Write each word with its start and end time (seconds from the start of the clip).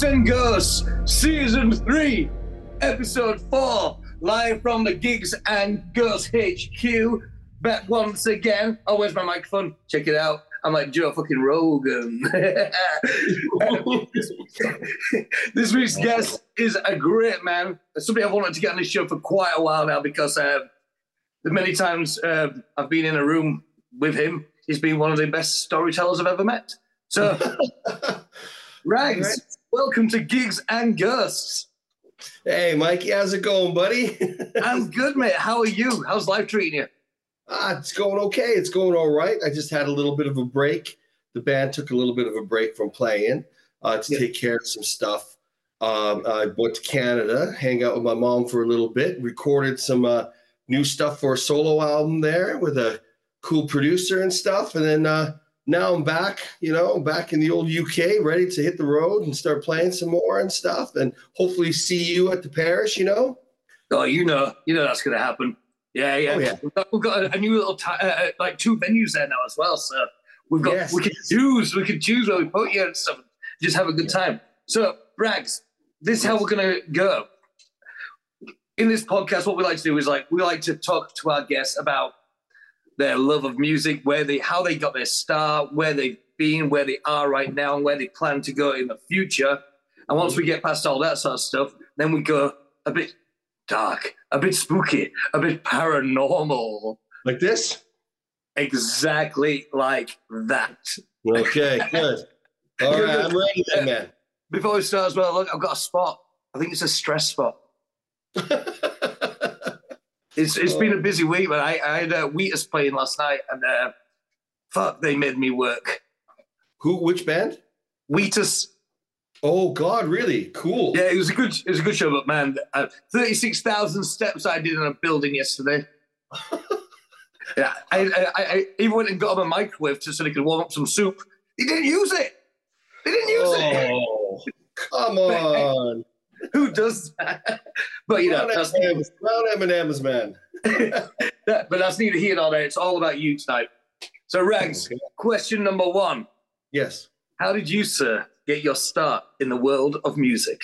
Gigs 0.00 0.14
and 0.14 0.26
Ghosts, 0.26 0.88
Season 1.04 1.70
3, 1.72 2.30
Episode 2.80 3.38
4, 3.50 3.98
live 4.22 4.62
from 4.62 4.82
the 4.82 4.94
Gigs 4.94 5.34
and 5.46 5.84
Ghosts 5.92 6.30
HQ. 6.34 7.20
Back 7.60 7.86
once 7.86 8.24
again. 8.24 8.78
Oh, 8.86 8.96
where's 8.96 9.14
my 9.14 9.22
microphone? 9.22 9.76
Check 9.88 10.06
it 10.06 10.14
out. 10.14 10.44
I'm 10.64 10.72
like 10.72 10.90
Joe 10.90 11.12
fucking 11.12 11.42
Rogan. 11.42 12.22
this 15.54 15.74
week's 15.74 15.96
guest 15.96 16.44
is 16.56 16.78
a 16.86 16.96
great 16.96 17.44
man. 17.44 17.78
Somebody 17.98 18.24
I've 18.24 18.32
wanted 18.32 18.54
to 18.54 18.60
get 18.60 18.70
on 18.70 18.78
this 18.78 18.88
show 18.88 19.06
for 19.06 19.20
quite 19.20 19.52
a 19.54 19.60
while 19.60 19.86
now 19.86 20.00
because 20.00 20.38
uh, 20.38 20.60
the 21.44 21.50
many 21.50 21.74
times 21.74 22.18
uh, 22.20 22.48
I've 22.78 22.88
been 22.88 23.04
in 23.04 23.16
a 23.16 23.24
room 23.26 23.64
with 23.98 24.14
him, 24.14 24.46
he's 24.66 24.78
been 24.78 24.98
one 24.98 25.12
of 25.12 25.18
the 25.18 25.26
best 25.26 25.60
storytellers 25.60 26.20
I've 26.20 26.26
ever 26.26 26.44
met. 26.44 26.74
So, 27.08 27.38
Rags, 28.86 29.26
right. 29.26 29.56
Welcome 29.72 30.08
to 30.08 30.18
Gigs 30.18 30.62
and 30.68 30.98
Ghosts. 30.98 31.68
Hey, 32.44 32.74
Mikey, 32.74 33.10
how's 33.10 33.32
it 33.32 33.42
going, 33.42 33.72
buddy? 33.72 34.18
I'm 34.62 34.90
good, 34.90 35.16
mate. 35.16 35.34
How 35.34 35.60
are 35.60 35.66
you? 35.66 36.02
How's 36.06 36.28
life 36.28 36.48
treating 36.48 36.80
you? 36.80 36.86
Ah, 37.48 37.78
it's 37.78 37.92
going 37.92 38.18
okay. 38.18 38.42
It's 38.42 38.68
going 38.68 38.96
all 38.96 39.10
right. 39.10 39.38
I 39.44 39.50
just 39.50 39.70
had 39.70 39.86
a 39.86 39.92
little 39.92 40.16
bit 40.16 40.26
of 40.26 40.36
a 40.38 40.44
break. 40.44 40.98
The 41.34 41.40
band 41.40 41.72
took 41.72 41.90
a 41.90 41.96
little 41.96 42.14
bit 42.14 42.26
of 42.26 42.34
a 42.34 42.42
break 42.42 42.76
from 42.76 42.90
playing 42.90 43.44
uh, 43.82 43.98
to 43.98 44.12
yeah. 44.12 44.18
take 44.18 44.34
care 44.34 44.56
of 44.56 44.66
some 44.66 44.82
stuff. 44.82 45.36
Um, 45.80 46.24
I 46.26 46.46
went 46.56 46.74
to 46.74 46.82
Canada, 46.82 47.52
hang 47.58 47.82
out 47.84 47.94
with 47.94 48.02
my 48.02 48.14
mom 48.14 48.48
for 48.48 48.64
a 48.64 48.66
little 48.66 48.88
bit, 48.88 49.22
recorded 49.22 49.80
some 49.80 50.04
uh, 50.04 50.26
new 50.68 50.84
stuff 50.84 51.20
for 51.20 51.34
a 51.34 51.38
solo 51.38 51.80
album 51.80 52.20
there 52.20 52.58
with 52.58 52.76
a 52.76 53.00
cool 53.40 53.66
producer 53.66 54.22
and 54.22 54.32
stuff. 54.32 54.74
And 54.74 54.84
then 54.84 55.06
uh, 55.06 55.36
now 55.70 55.94
I'm 55.94 56.02
back, 56.02 56.40
you 56.60 56.72
know, 56.72 56.98
back 56.98 57.32
in 57.32 57.38
the 57.38 57.50
old 57.50 57.70
UK, 57.70 58.22
ready 58.22 58.50
to 58.50 58.62
hit 58.62 58.76
the 58.76 58.84
road 58.84 59.22
and 59.22 59.36
start 59.36 59.64
playing 59.64 59.92
some 59.92 60.10
more 60.10 60.40
and 60.40 60.50
stuff. 60.50 60.96
And 60.96 61.12
hopefully 61.34 61.72
see 61.72 62.02
you 62.02 62.32
at 62.32 62.42
the 62.42 62.48
parish, 62.48 62.96
you 62.96 63.04
know. 63.04 63.38
Oh, 63.92 64.02
you 64.02 64.24
know, 64.24 64.52
you 64.66 64.74
know 64.74 64.82
that's 64.82 65.02
going 65.02 65.16
to 65.16 65.22
happen. 65.22 65.56
Yeah, 65.94 66.16
yeah. 66.16 66.34
Oh, 66.34 66.38
yeah. 66.38 66.56
We've 66.62 66.74
got, 66.74 66.92
we've 66.92 67.02
got 67.02 67.36
a, 67.36 67.38
new 67.38 67.56
little 67.56 67.76
t- 67.76 67.86
uh, 67.88 68.06
uh, 68.06 68.30
like 68.40 68.58
two 68.58 68.76
venues 68.76 69.12
there 69.12 69.28
now 69.28 69.36
as 69.46 69.54
well. 69.56 69.76
So 69.76 70.06
we've 70.50 70.62
got 70.62 70.74
yes. 70.74 70.92
we 70.92 71.02
can 71.02 71.12
choose 71.28 71.74
we 71.74 71.84
can 71.84 72.00
choose 72.00 72.28
where 72.28 72.38
we 72.38 72.46
put 72.46 72.72
you 72.72 72.84
and 72.84 72.96
stuff. 72.96 73.18
Just 73.62 73.76
have 73.76 73.88
a 73.88 73.92
good 73.92 74.06
yeah. 74.06 74.26
time. 74.26 74.40
So 74.66 74.96
Rags, 75.18 75.62
this 76.00 76.18
is 76.18 76.24
how 76.24 76.38
we're 76.38 76.48
gonna 76.48 76.78
go. 76.92 77.26
In 78.76 78.88
this 78.88 79.04
podcast, 79.04 79.46
what 79.46 79.56
we 79.56 79.64
like 79.64 79.76
to 79.76 79.82
do 79.82 79.98
is 79.98 80.06
like 80.06 80.30
we 80.30 80.42
like 80.42 80.62
to 80.62 80.74
talk 80.74 81.14
to 81.16 81.30
our 81.30 81.44
guests 81.44 81.78
about 81.78 82.12
their 83.00 83.16
love 83.16 83.44
of 83.44 83.58
music, 83.58 84.00
where 84.04 84.24
they 84.24 84.38
how 84.38 84.62
they 84.62 84.76
got 84.76 84.94
their 84.94 85.04
start, 85.04 85.74
where 85.74 85.94
they've 85.94 86.18
been, 86.38 86.70
where 86.70 86.84
they 86.84 86.98
are 87.04 87.28
right 87.28 87.52
now, 87.52 87.76
and 87.76 87.84
where 87.84 87.98
they 87.98 88.08
plan 88.08 88.40
to 88.42 88.52
go 88.52 88.72
in 88.72 88.86
the 88.86 88.98
future. 89.08 89.58
And 90.08 90.18
once 90.18 90.36
we 90.36 90.44
get 90.44 90.62
past 90.62 90.86
all 90.86 90.98
that 91.00 91.18
sort 91.18 91.34
of 91.34 91.40
stuff, 91.40 91.74
then 91.96 92.12
we 92.12 92.22
go 92.22 92.52
a 92.86 92.90
bit 92.90 93.14
dark, 93.68 94.14
a 94.32 94.38
bit 94.38 94.54
spooky, 94.54 95.12
a 95.32 95.38
bit 95.38 95.64
paranormal. 95.64 96.96
Like 97.24 97.38
this? 97.38 97.82
Exactly 98.56 99.66
like 99.72 100.18
that. 100.30 100.78
Okay, 101.28 101.80
good. 101.90 102.26
All 102.82 103.02
right, 103.02 103.24
I'm 103.24 103.36
ready 103.36 103.64
then, 103.74 103.84
man. 103.84 104.12
Before 104.50 104.74
we 104.74 104.82
start 104.82 105.06
as 105.06 105.16
well, 105.16 105.32
look, 105.34 105.48
I've 105.54 105.60
got 105.60 105.74
a 105.74 105.76
spot. 105.76 106.18
I 106.54 106.58
think 106.58 106.72
it's 106.72 106.82
a 106.82 106.88
stress 106.88 107.28
spot. 107.28 107.56
it's 110.36 110.56
it's 110.56 110.74
been 110.74 110.92
a 110.92 110.96
oh. 110.96 111.02
busy 111.02 111.24
week, 111.24 111.48
but 111.48 111.60
I, 111.60 111.80
I 111.84 111.98
had 112.00 112.12
uh, 112.12 112.28
Wheatus 112.28 112.64
playing 112.64 112.94
last 112.94 113.18
night, 113.18 113.40
and 113.50 113.62
uh, 113.64 113.92
fuck, 114.70 115.00
they 115.00 115.16
made 115.16 115.38
me 115.38 115.50
work. 115.50 116.02
Who? 116.80 116.96
Which 116.96 117.26
band? 117.26 117.58
Wheatus. 118.08 118.68
Oh 119.42 119.72
God, 119.72 120.06
really? 120.06 120.46
Cool. 120.46 120.92
Yeah, 120.96 121.10
it 121.10 121.16
was 121.16 121.30
a 121.30 121.34
good 121.34 121.54
it 121.66 121.70
was 121.70 121.80
a 121.80 121.82
good 121.82 121.96
show, 121.96 122.10
but 122.10 122.26
man, 122.26 122.56
uh, 122.74 122.86
thirty 123.12 123.34
six 123.34 123.62
thousand 123.62 124.04
steps 124.04 124.46
I 124.46 124.58
did 124.58 124.74
in 124.74 124.82
a 124.82 124.94
building 124.94 125.34
yesterday. 125.34 125.86
yeah, 127.56 127.72
I, 127.90 128.00
I, 128.00 128.30
I, 128.36 128.66
even 128.78 128.96
went 128.96 129.08
and 129.08 129.18
got 129.18 129.32
him 129.32 129.40
a 129.40 129.44
microwave 129.46 130.00
just 130.00 130.18
so 130.18 130.24
they 130.24 130.30
could 130.30 130.44
warm 130.44 130.60
up 130.60 130.72
some 130.72 130.86
soup. 130.86 131.22
He 131.56 131.64
didn't 131.64 131.84
use 131.84 132.12
it. 132.12 132.34
He 133.04 133.10
didn't 133.10 133.28
use 133.28 133.48
oh, 133.48 134.40
it. 134.46 134.54
come 134.76 135.18
on. 135.18 136.04
Who 136.52 136.70
does 136.70 137.14
that? 137.18 137.60
But 138.06 138.22
you 138.22 138.30
know, 138.30 138.48
that's 138.52 138.74
M&Ms, 138.74 139.12
M&M's, 139.56 140.02
man. 140.02 140.34
but 140.64 141.70
that's 141.70 141.98
neither 141.98 142.18
here 142.18 142.36
nor 142.36 142.50
there. 142.50 142.64
It's 142.64 142.76
all 142.76 142.96
about 142.96 143.18
you 143.18 143.38
tonight. 143.38 143.68
So, 144.26 144.42
Rags, 144.42 144.86
okay. 144.86 144.96
question 145.16 145.64
number 145.64 145.88
one. 145.88 146.26
Yes. 146.72 147.08
How 147.36 147.52
did 147.52 147.68
you, 147.68 147.84
sir, 147.84 148.26
get 148.46 148.62
your 148.62 148.74
start 148.74 149.24
in 149.40 149.48
the 149.48 149.56
world 149.56 149.98
of 150.04 150.16
music? 150.16 150.62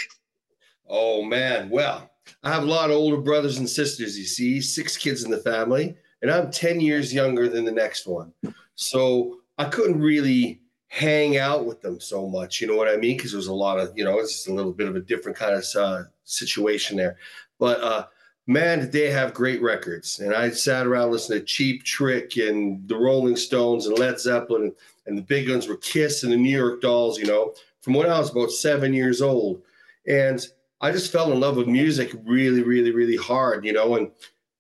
Oh, 0.89 1.23
man. 1.23 1.69
Well, 1.71 2.11
I 2.43 2.53
have 2.53 2.63
a 2.63 2.67
lot 2.67 2.91
of 2.91 2.97
older 2.97 3.17
brothers 3.17 3.59
and 3.59 3.69
sisters, 3.69 4.19
you 4.19 4.25
see, 4.25 4.61
six 4.61 4.97
kids 4.97 5.25
in 5.25 5.31
the 5.31 5.39
family, 5.39 5.97
and 6.23 6.31
I'm 6.31 6.51
10 6.51 6.81
years 6.81 7.13
younger 7.13 7.49
than 7.49 7.65
the 7.65 7.73
next 7.73 8.07
one. 8.07 8.33
So 8.75 9.41
I 9.59 9.65
couldn't 9.65 10.01
really 10.01 10.61
hang 10.89 11.37
out 11.37 11.67
with 11.67 11.81
them 11.83 12.01
so 12.01 12.29
much, 12.29 12.61
you 12.61 12.67
know 12.67 12.77
what 12.77 12.89
I 12.89 12.97
mean? 12.97 13.17
Because 13.17 13.33
there 13.33 13.39
was 13.39 13.49
a 13.49 13.55
lot 13.55 13.79
of, 13.79 13.97
you 13.97 14.05
know, 14.05 14.19
it's 14.19 14.33
just 14.33 14.49
a 14.49 14.55
little 14.55 14.73
bit 14.73 14.89
of 14.89 14.97
a 14.97 15.01
different 15.01 15.37
kind 15.37 15.55
of 15.55 15.65
uh, 15.77 16.05
situation 16.25 16.97
there. 16.97 17.17
But 17.59 17.81
uh, 17.81 18.07
man, 18.47 18.81
did 18.81 18.93
they 18.93 19.11
have 19.11 19.35
great 19.35 19.61
records. 19.63 20.21
And 20.21 20.35
I 20.35 20.51
sat 20.51 20.87
around 20.87 21.11
listening 21.11 21.41
to 21.41 21.45
Cheap 21.45 21.85
Trick 21.85 22.37
and 22.37 22.87
the 22.89 22.97
Rolling 22.97 23.37
Stones 23.37 23.87
and 23.87 23.99
Led 23.99 24.21
Zeppelin, 24.21 24.63
and, 24.63 24.73
and 25.07 25.19
the 25.19 25.23
big 25.23 25.49
guns 25.49 25.67
were 25.67 25.77
Kiss 25.79 26.23
and 26.23 26.33
the 26.33 26.37
New 26.37 26.57
York 26.57 26.81
Dolls, 26.81 27.19
you 27.19 27.27
know 27.27 27.55
from 27.87 27.95
when 27.95 28.11
I 28.11 28.19
was 28.19 28.33
about 28.33 28.51
seven 28.51 28.93
years 28.93 29.23
old. 29.23 29.63
And 30.09 30.45
I 30.81 30.91
just 30.91 31.13
fell 31.13 31.31
in 31.31 31.39
love 31.39 31.57
with 31.57 31.69
music 31.69 32.11
really, 32.25 32.65
really, 32.65 32.91
really 32.91 33.17
hard, 33.17 33.65
you 33.65 33.73
know. 33.73 33.95
And 33.95 34.11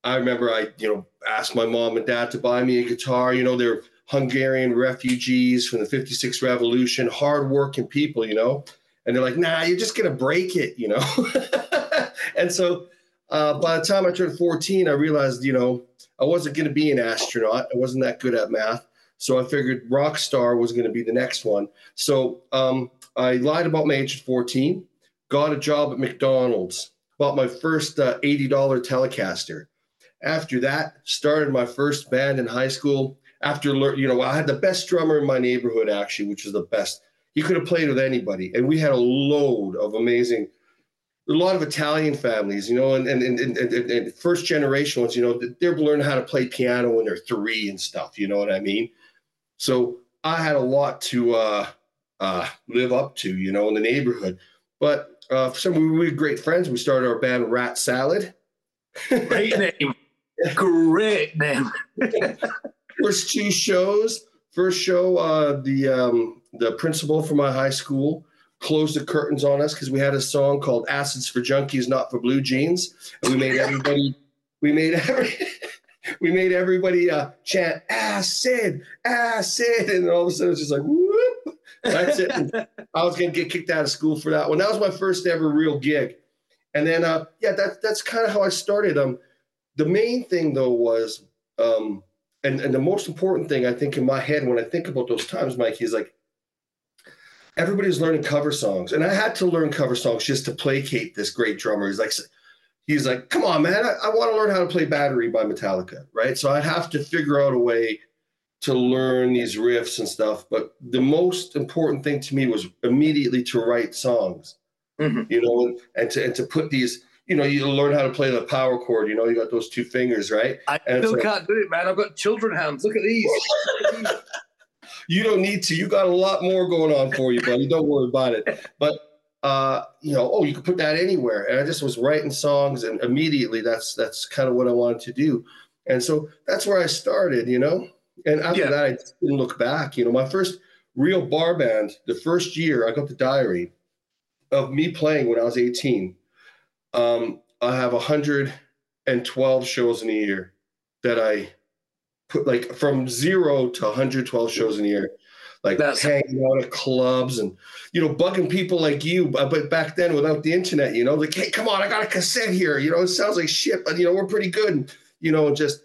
I 0.04 0.14
remember 0.14 0.54
I, 0.54 0.68
you 0.78 0.94
know, 0.94 1.06
asked 1.28 1.56
my 1.56 1.66
mom 1.66 1.96
and 1.96 2.06
dad 2.06 2.30
to 2.30 2.38
buy 2.38 2.62
me 2.62 2.78
a 2.78 2.88
guitar. 2.88 3.34
You 3.34 3.42
know, 3.42 3.56
they're 3.56 3.82
Hungarian 4.06 4.74
refugees 4.74 5.68
from 5.68 5.80
the 5.80 5.86
56 5.86 6.42
revolution, 6.42 7.08
hardworking 7.08 7.86
people, 7.86 8.26
you 8.26 8.34
know. 8.34 8.64
And 9.04 9.14
they're 9.14 9.22
like, 9.22 9.36
nah, 9.36 9.62
you're 9.62 9.78
just 9.78 9.96
going 9.96 10.10
to 10.10 10.16
break 10.16 10.56
it, 10.56 10.78
you 10.78 10.88
know. 10.88 11.02
and 12.36 12.50
so 12.50 12.86
uh, 13.30 13.58
by 13.60 13.78
the 13.78 13.84
time 13.84 14.06
I 14.06 14.12
turned 14.12 14.38
14, 14.38 14.88
I 14.88 14.92
realized, 14.92 15.44
you 15.44 15.52
know, 15.52 15.84
I 16.20 16.24
wasn't 16.24 16.56
going 16.56 16.68
to 16.68 16.72
be 16.72 16.90
an 16.90 16.98
astronaut. 16.98 17.66
I 17.74 17.76
wasn't 17.76 18.04
that 18.04 18.20
good 18.20 18.34
at 18.34 18.50
math. 18.50 18.86
So 19.18 19.40
I 19.40 19.44
figured 19.44 19.86
rock 19.90 20.18
star 20.18 20.56
was 20.56 20.72
going 20.72 20.84
to 20.84 20.92
be 20.92 21.02
the 21.02 21.12
next 21.12 21.44
one. 21.44 21.68
So 21.94 22.42
um, 22.52 22.90
I 23.16 23.34
lied 23.34 23.66
about 23.66 23.86
my 23.86 23.94
age 23.94 24.18
at 24.18 24.26
14, 24.26 24.84
got 25.28 25.52
a 25.52 25.58
job 25.58 25.92
at 25.92 25.98
McDonald's, 25.98 26.92
bought 27.18 27.36
my 27.36 27.48
first 27.48 27.98
uh, 27.98 28.18
$80 28.20 28.48
Telecaster. 28.48 29.66
After 30.22 30.60
that, 30.60 30.96
started 31.04 31.52
my 31.52 31.64
first 31.64 32.10
band 32.10 32.38
in 32.38 32.46
high 32.46 32.68
school. 32.68 33.18
After, 33.42 33.74
you 33.94 34.08
know, 34.08 34.20
I 34.22 34.34
had 34.34 34.46
the 34.46 34.54
best 34.54 34.88
drummer 34.88 35.18
in 35.18 35.26
my 35.26 35.38
neighborhood, 35.38 35.88
actually, 35.88 36.28
which 36.28 36.44
was 36.44 36.52
the 36.52 36.62
best. 36.62 37.02
He 37.34 37.42
could 37.42 37.56
have 37.56 37.66
played 37.66 37.88
with 37.88 37.98
anybody. 37.98 38.50
And 38.54 38.66
we 38.66 38.78
had 38.78 38.92
a 38.92 38.96
load 38.96 39.76
of 39.76 39.94
amazing, 39.94 40.48
a 41.28 41.32
lot 41.32 41.54
of 41.54 41.62
Italian 41.62 42.14
families, 42.14 42.70
you 42.70 42.76
know, 42.76 42.94
and, 42.94 43.06
and, 43.06 43.22
and, 43.22 43.56
and, 43.58 43.90
and 43.90 44.14
first 44.14 44.46
generation 44.46 45.02
ones, 45.02 45.14
you 45.14 45.22
know, 45.22 45.40
they're 45.60 45.76
learning 45.76 46.06
how 46.06 46.14
to 46.14 46.22
play 46.22 46.46
piano 46.46 46.90
when 46.90 47.04
they're 47.04 47.18
three 47.18 47.68
and 47.68 47.80
stuff, 47.80 48.18
you 48.18 48.26
know 48.26 48.38
what 48.38 48.50
I 48.50 48.60
mean? 48.60 48.90
So 49.58 49.98
I 50.24 50.36
had 50.42 50.56
a 50.56 50.60
lot 50.60 51.00
to, 51.02 51.34
uh, 51.34 51.66
uh, 52.20 52.48
live 52.68 52.92
up 52.92 53.16
to, 53.16 53.36
you 53.36 53.52
know, 53.52 53.68
in 53.68 53.74
the 53.74 53.80
neighborhood. 53.80 54.38
But 54.80 55.16
uh, 55.30 55.50
for 55.50 55.58
some, 55.58 55.74
we 55.74 55.90
were 55.90 56.10
great 56.10 56.40
friends. 56.40 56.68
We 56.68 56.76
started 56.76 57.08
our 57.08 57.18
band 57.18 57.50
Rat 57.50 57.78
Salad. 57.78 58.34
Great 59.08 59.58
name. 59.58 59.94
Great 60.54 61.36
name. 61.36 61.70
First 63.02 63.30
two 63.30 63.50
shows. 63.50 64.26
First 64.52 64.80
show, 64.80 65.18
uh, 65.18 65.60
the 65.60 65.88
um, 65.88 66.42
the 66.54 66.72
principal 66.72 67.22
from 67.22 67.36
my 67.36 67.52
high 67.52 67.70
school 67.70 68.24
closed 68.60 68.96
the 68.96 69.04
curtains 69.04 69.44
on 69.44 69.60
us 69.60 69.74
because 69.74 69.90
we 69.90 69.98
had 69.98 70.14
a 70.14 70.20
song 70.20 70.60
called 70.60 70.86
"Acids 70.88 71.28
for 71.28 71.40
Junkies, 71.40 71.88
Not 71.88 72.10
for 72.10 72.18
Blue 72.18 72.40
Jeans," 72.40 72.94
and 73.22 73.32
we 73.32 73.38
made 73.38 73.58
everybody. 73.58 74.14
we 74.60 74.72
made 74.72 74.94
every. 74.94 75.34
we 76.20 76.30
made 76.30 76.52
everybody 76.52 77.10
uh, 77.10 77.30
chant 77.44 77.82
acid, 77.90 78.82
acid, 79.04 79.90
and 79.90 80.08
all 80.08 80.22
of 80.22 80.28
a 80.28 80.30
sudden 80.30 80.52
it's 80.52 80.60
just 80.60 80.72
like 80.72 80.82
whoop, 80.82 81.58
that's 81.82 82.18
it. 82.18 82.30
I 82.94 83.04
was 83.04 83.16
gonna 83.16 83.32
get 83.32 83.50
kicked 83.50 83.70
out 83.70 83.84
of 83.84 83.90
school 83.90 84.18
for 84.18 84.30
that 84.30 84.48
one. 84.48 84.58
That 84.58 84.70
was 84.70 84.80
my 84.80 84.96
first 84.96 85.26
ever 85.26 85.48
real 85.50 85.78
gig. 85.78 86.16
And 86.74 86.86
then 86.86 87.04
uh, 87.04 87.24
yeah, 87.40 87.52
that 87.52 87.82
that's 87.82 88.02
kind 88.02 88.24
of 88.24 88.32
how 88.32 88.42
I 88.42 88.50
started. 88.50 88.98
Um 88.98 89.18
the 89.76 89.86
main 89.86 90.24
thing 90.24 90.54
though 90.54 90.72
was 90.72 91.24
um 91.58 92.02
and, 92.46 92.60
and 92.60 92.72
the 92.72 92.78
most 92.78 93.08
important 93.08 93.48
thing 93.48 93.66
I 93.66 93.72
think 93.72 93.96
in 93.96 94.06
my 94.06 94.20
head 94.20 94.46
when 94.46 94.58
I 94.58 94.62
think 94.62 94.88
about 94.88 95.08
those 95.08 95.26
times, 95.26 95.58
Mike, 95.58 95.82
is 95.82 95.92
like 95.92 96.14
everybody's 97.56 98.00
learning 98.00 98.22
cover 98.22 98.52
songs. 98.52 98.92
And 98.92 99.04
I 99.04 99.12
had 99.12 99.34
to 99.36 99.46
learn 99.46 99.70
cover 99.70 99.96
songs 99.96 100.24
just 100.24 100.44
to 100.44 100.52
placate 100.52 101.14
this 101.14 101.30
great 101.30 101.58
drummer. 101.58 101.88
He's 101.88 101.98
like 101.98 102.12
he's 102.86 103.06
like, 103.06 103.30
come 103.30 103.44
on, 103.44 103.62
man, 103.62 103.84
I, 103.84 103.94
I 104.04 104.08
want 104.08 104.30
to 104.30 104.36
learn 104.36 104.50
how 104.50 104.60
to 104.60 104.66
play 104.66 104.84
battery 104.84 105.28
by 105.28 105.44
Metallica, 105.44 106.06
right? 106.14 106.38
So 106.38 106.50
I'd 106.50 106.64
have 106.64 106.88
to 106.90 107.02
figure 107.02 107.40
out 107.40 107.52
a 107.52 107.58
way 107.58 108.00
to 108.62 108.74
learn 108.74 109.32
these 109.32 109.56
riffs 109.56 109.98
and 109.98 110.08
stuff. 110.08 110.46
But 110.50 110.74
the 110.90 111.00
most 111.00 111.56
important 111.56 112.04
thing 112.04 112.20
to 112.20 112.34
me 112.34 112.46
was 112.46 112.66
immediately 112.82 113.42
to 113.44 113.60
write 113.60 113.94
songs. 113.94 114.56
mm-hmm. 115.00 115.22
you 115.28 115.42
know, 115.42 115.66
and, 115.66 115.80
and 115.96 116.10
to 116.10 116.24
and 116.24 116.34
to 116.36 116.44
put 116.44 116.70
these 116.70 117.04
you 117.26 117.34
know, 117.34 117.44
you 117.44 117.68
learn 117.68 117.92
how 117.92 118.02
to 118.02 118.10
play 118.10 118.30
the 118.30 118.42
power 118.42 118.78
chord. 118.78 119.08
You 119.08 119.16
know, 119.16 119.26
you 119.26 119.34
got 119.34 119.50
those 119.50 119.68
two 119.68 119.84
fingers, 119.84 120.30
right? 120.30 120.60
I 120.68 120.78
and 120.86 121.04
still 121.04 121.16
can't 121.16 121.46
do 121.46 121.54
it, 121.54 121.70
man. 121.70 121.88
I've 121.88 121.96
got 121.96 122.16
children 122.16 122.56
hands. 122.56 122.84
Look 122.84 122.96
at 122.96 123.02
these. 123.02 123.30
you 125.08 125.24
don't 125.24 125.40
need 125.40 125.62
to. 125.64 125.74
You 125.74 125.88
got 125.88 126.06
a 126.06 126.10
lot 126.10 126.42
more 126.42 126.68
going 126.68 126.94
on 126.94 127.12
for 127.12 127.32
you, 127.32 127.40
buddy. 127.40 127.66
Don't 127.66 127.88
worry 127.88 128.08
about 128.08 128.34
it. 128.34 128.70
But 128.78 129.00
uh, 129.42 129.84
you 130.00 130.14
know, 130.14 130.30
oh, 130.32 130.44
you 130.44 130.54
could 130.54 130.64
put 130.64 130.76
that 130.76 130.96
anywhere. 130.96 131.44
And 131.44 131.58
I 131.58 131.64
just 131.64 131.82
was 131.82 131.98
writing 131.98 132.30
songs, 132.30 132.84
and 132.84 133.00
immediately 133.00 133.60
that's 133.60 133.94
that's 133.94 134.24
kind 134.24 134.48
of 134.48 134.54
what 134.54 134.68
I 134.68 134.72
wanted 134.72 135.00
to 135.02 135.12
do. 135.12 135.44
And 135.86 136.02
so 136.02 136.28
that's 136.46 136.66
where 136.66 136.80
I 136.80 136.86
started, 136.86 137.48
you 137.48 137.58
know. 137.58 137.88
And 138.24 138.40
after 138.40 138.62
yeah. 138.62 138.70
that, 138.70 138.84
I 138.84 138.90
didn't 139.20 139.36
look 139.36 139.58
back. 139.58 139.96
You 139.96 140.04
know, 140.04 140.12
my 140.12 140.28
first 140.28 140.60
real 140.94 141.24
bar 141.24 141.58
band, 141.58 141.92
the 142.06 142.14
first 142.14 142.56
year 142.56 142.88
I 142.88 142.92
got 142.92 143.08
the 143.08 143.14
diary 143.14 143.72
of 144.52 144.70
me 144.70 144.90
playing 144.92 145.28
when 145.28 145.40
I 145.40 145.44
was 145.44 145.58
18. 145.58 146.14
Um, 146.96 147.40
I 147.60 147.76
have 147.76 147.92
112 147.92 149.66
shows 149.66 150.02
in 150.02 150.10
a 150.10 150.12
year 150.12 150.52
that 151.02 151.20
I 151.20 151.50
put 152.28 152.46
like 152.46 152.74
from 152.74 153.08
zero 153.08 153.68
to 153.68 153.84
112 153.84 154.50
shows 154.50 154.78
in 154.78 154.84
a 154.84 154.88
year. 154.88 155.10
Like 155.62 155.78
That's 155.78 156.00
hanging 156.00 156.46
out 156.48 156.62
at 156.62 156.70
clubs 156.70 157.38
and 157.38 157.56
you 157.92 158.00
know 158.00 158.14
bugging 158.14 158.48
people 158.48 158.80
like 158.80 159.04
you 159.04 159.26
but 159.26 159.68
back 159.68 159.96
then 159.96 160.14
without 160.14 160.44
the 160.44 160.52
internet 160.52 160.94
you 160.94 161.02
know 161.02 161.14
like 161.14 161.34
hey 161.34 161.50
come 161.50 161.66
on 161.66 161.82
i 161.82 161.88
got 161.88 162.04
a 162.04 162.06
cassette 162.06 162.54
here 162.54 162.78
you 162.78 162.88
know 162.88 163.02
it 163.02 163.08
sounds 163.08 163.36
like 163.36 163.48
shit 163.48 163.84
but 163.84 163.98
you 163.98 164.04
know 164.04 164.14
we're 164.14 164.26
pretty 164.26 164.48
good 164.48 164.70
and, 164.70 164.96
you 165.18 165.32
know 165.32 165.52
just 165.52 165.82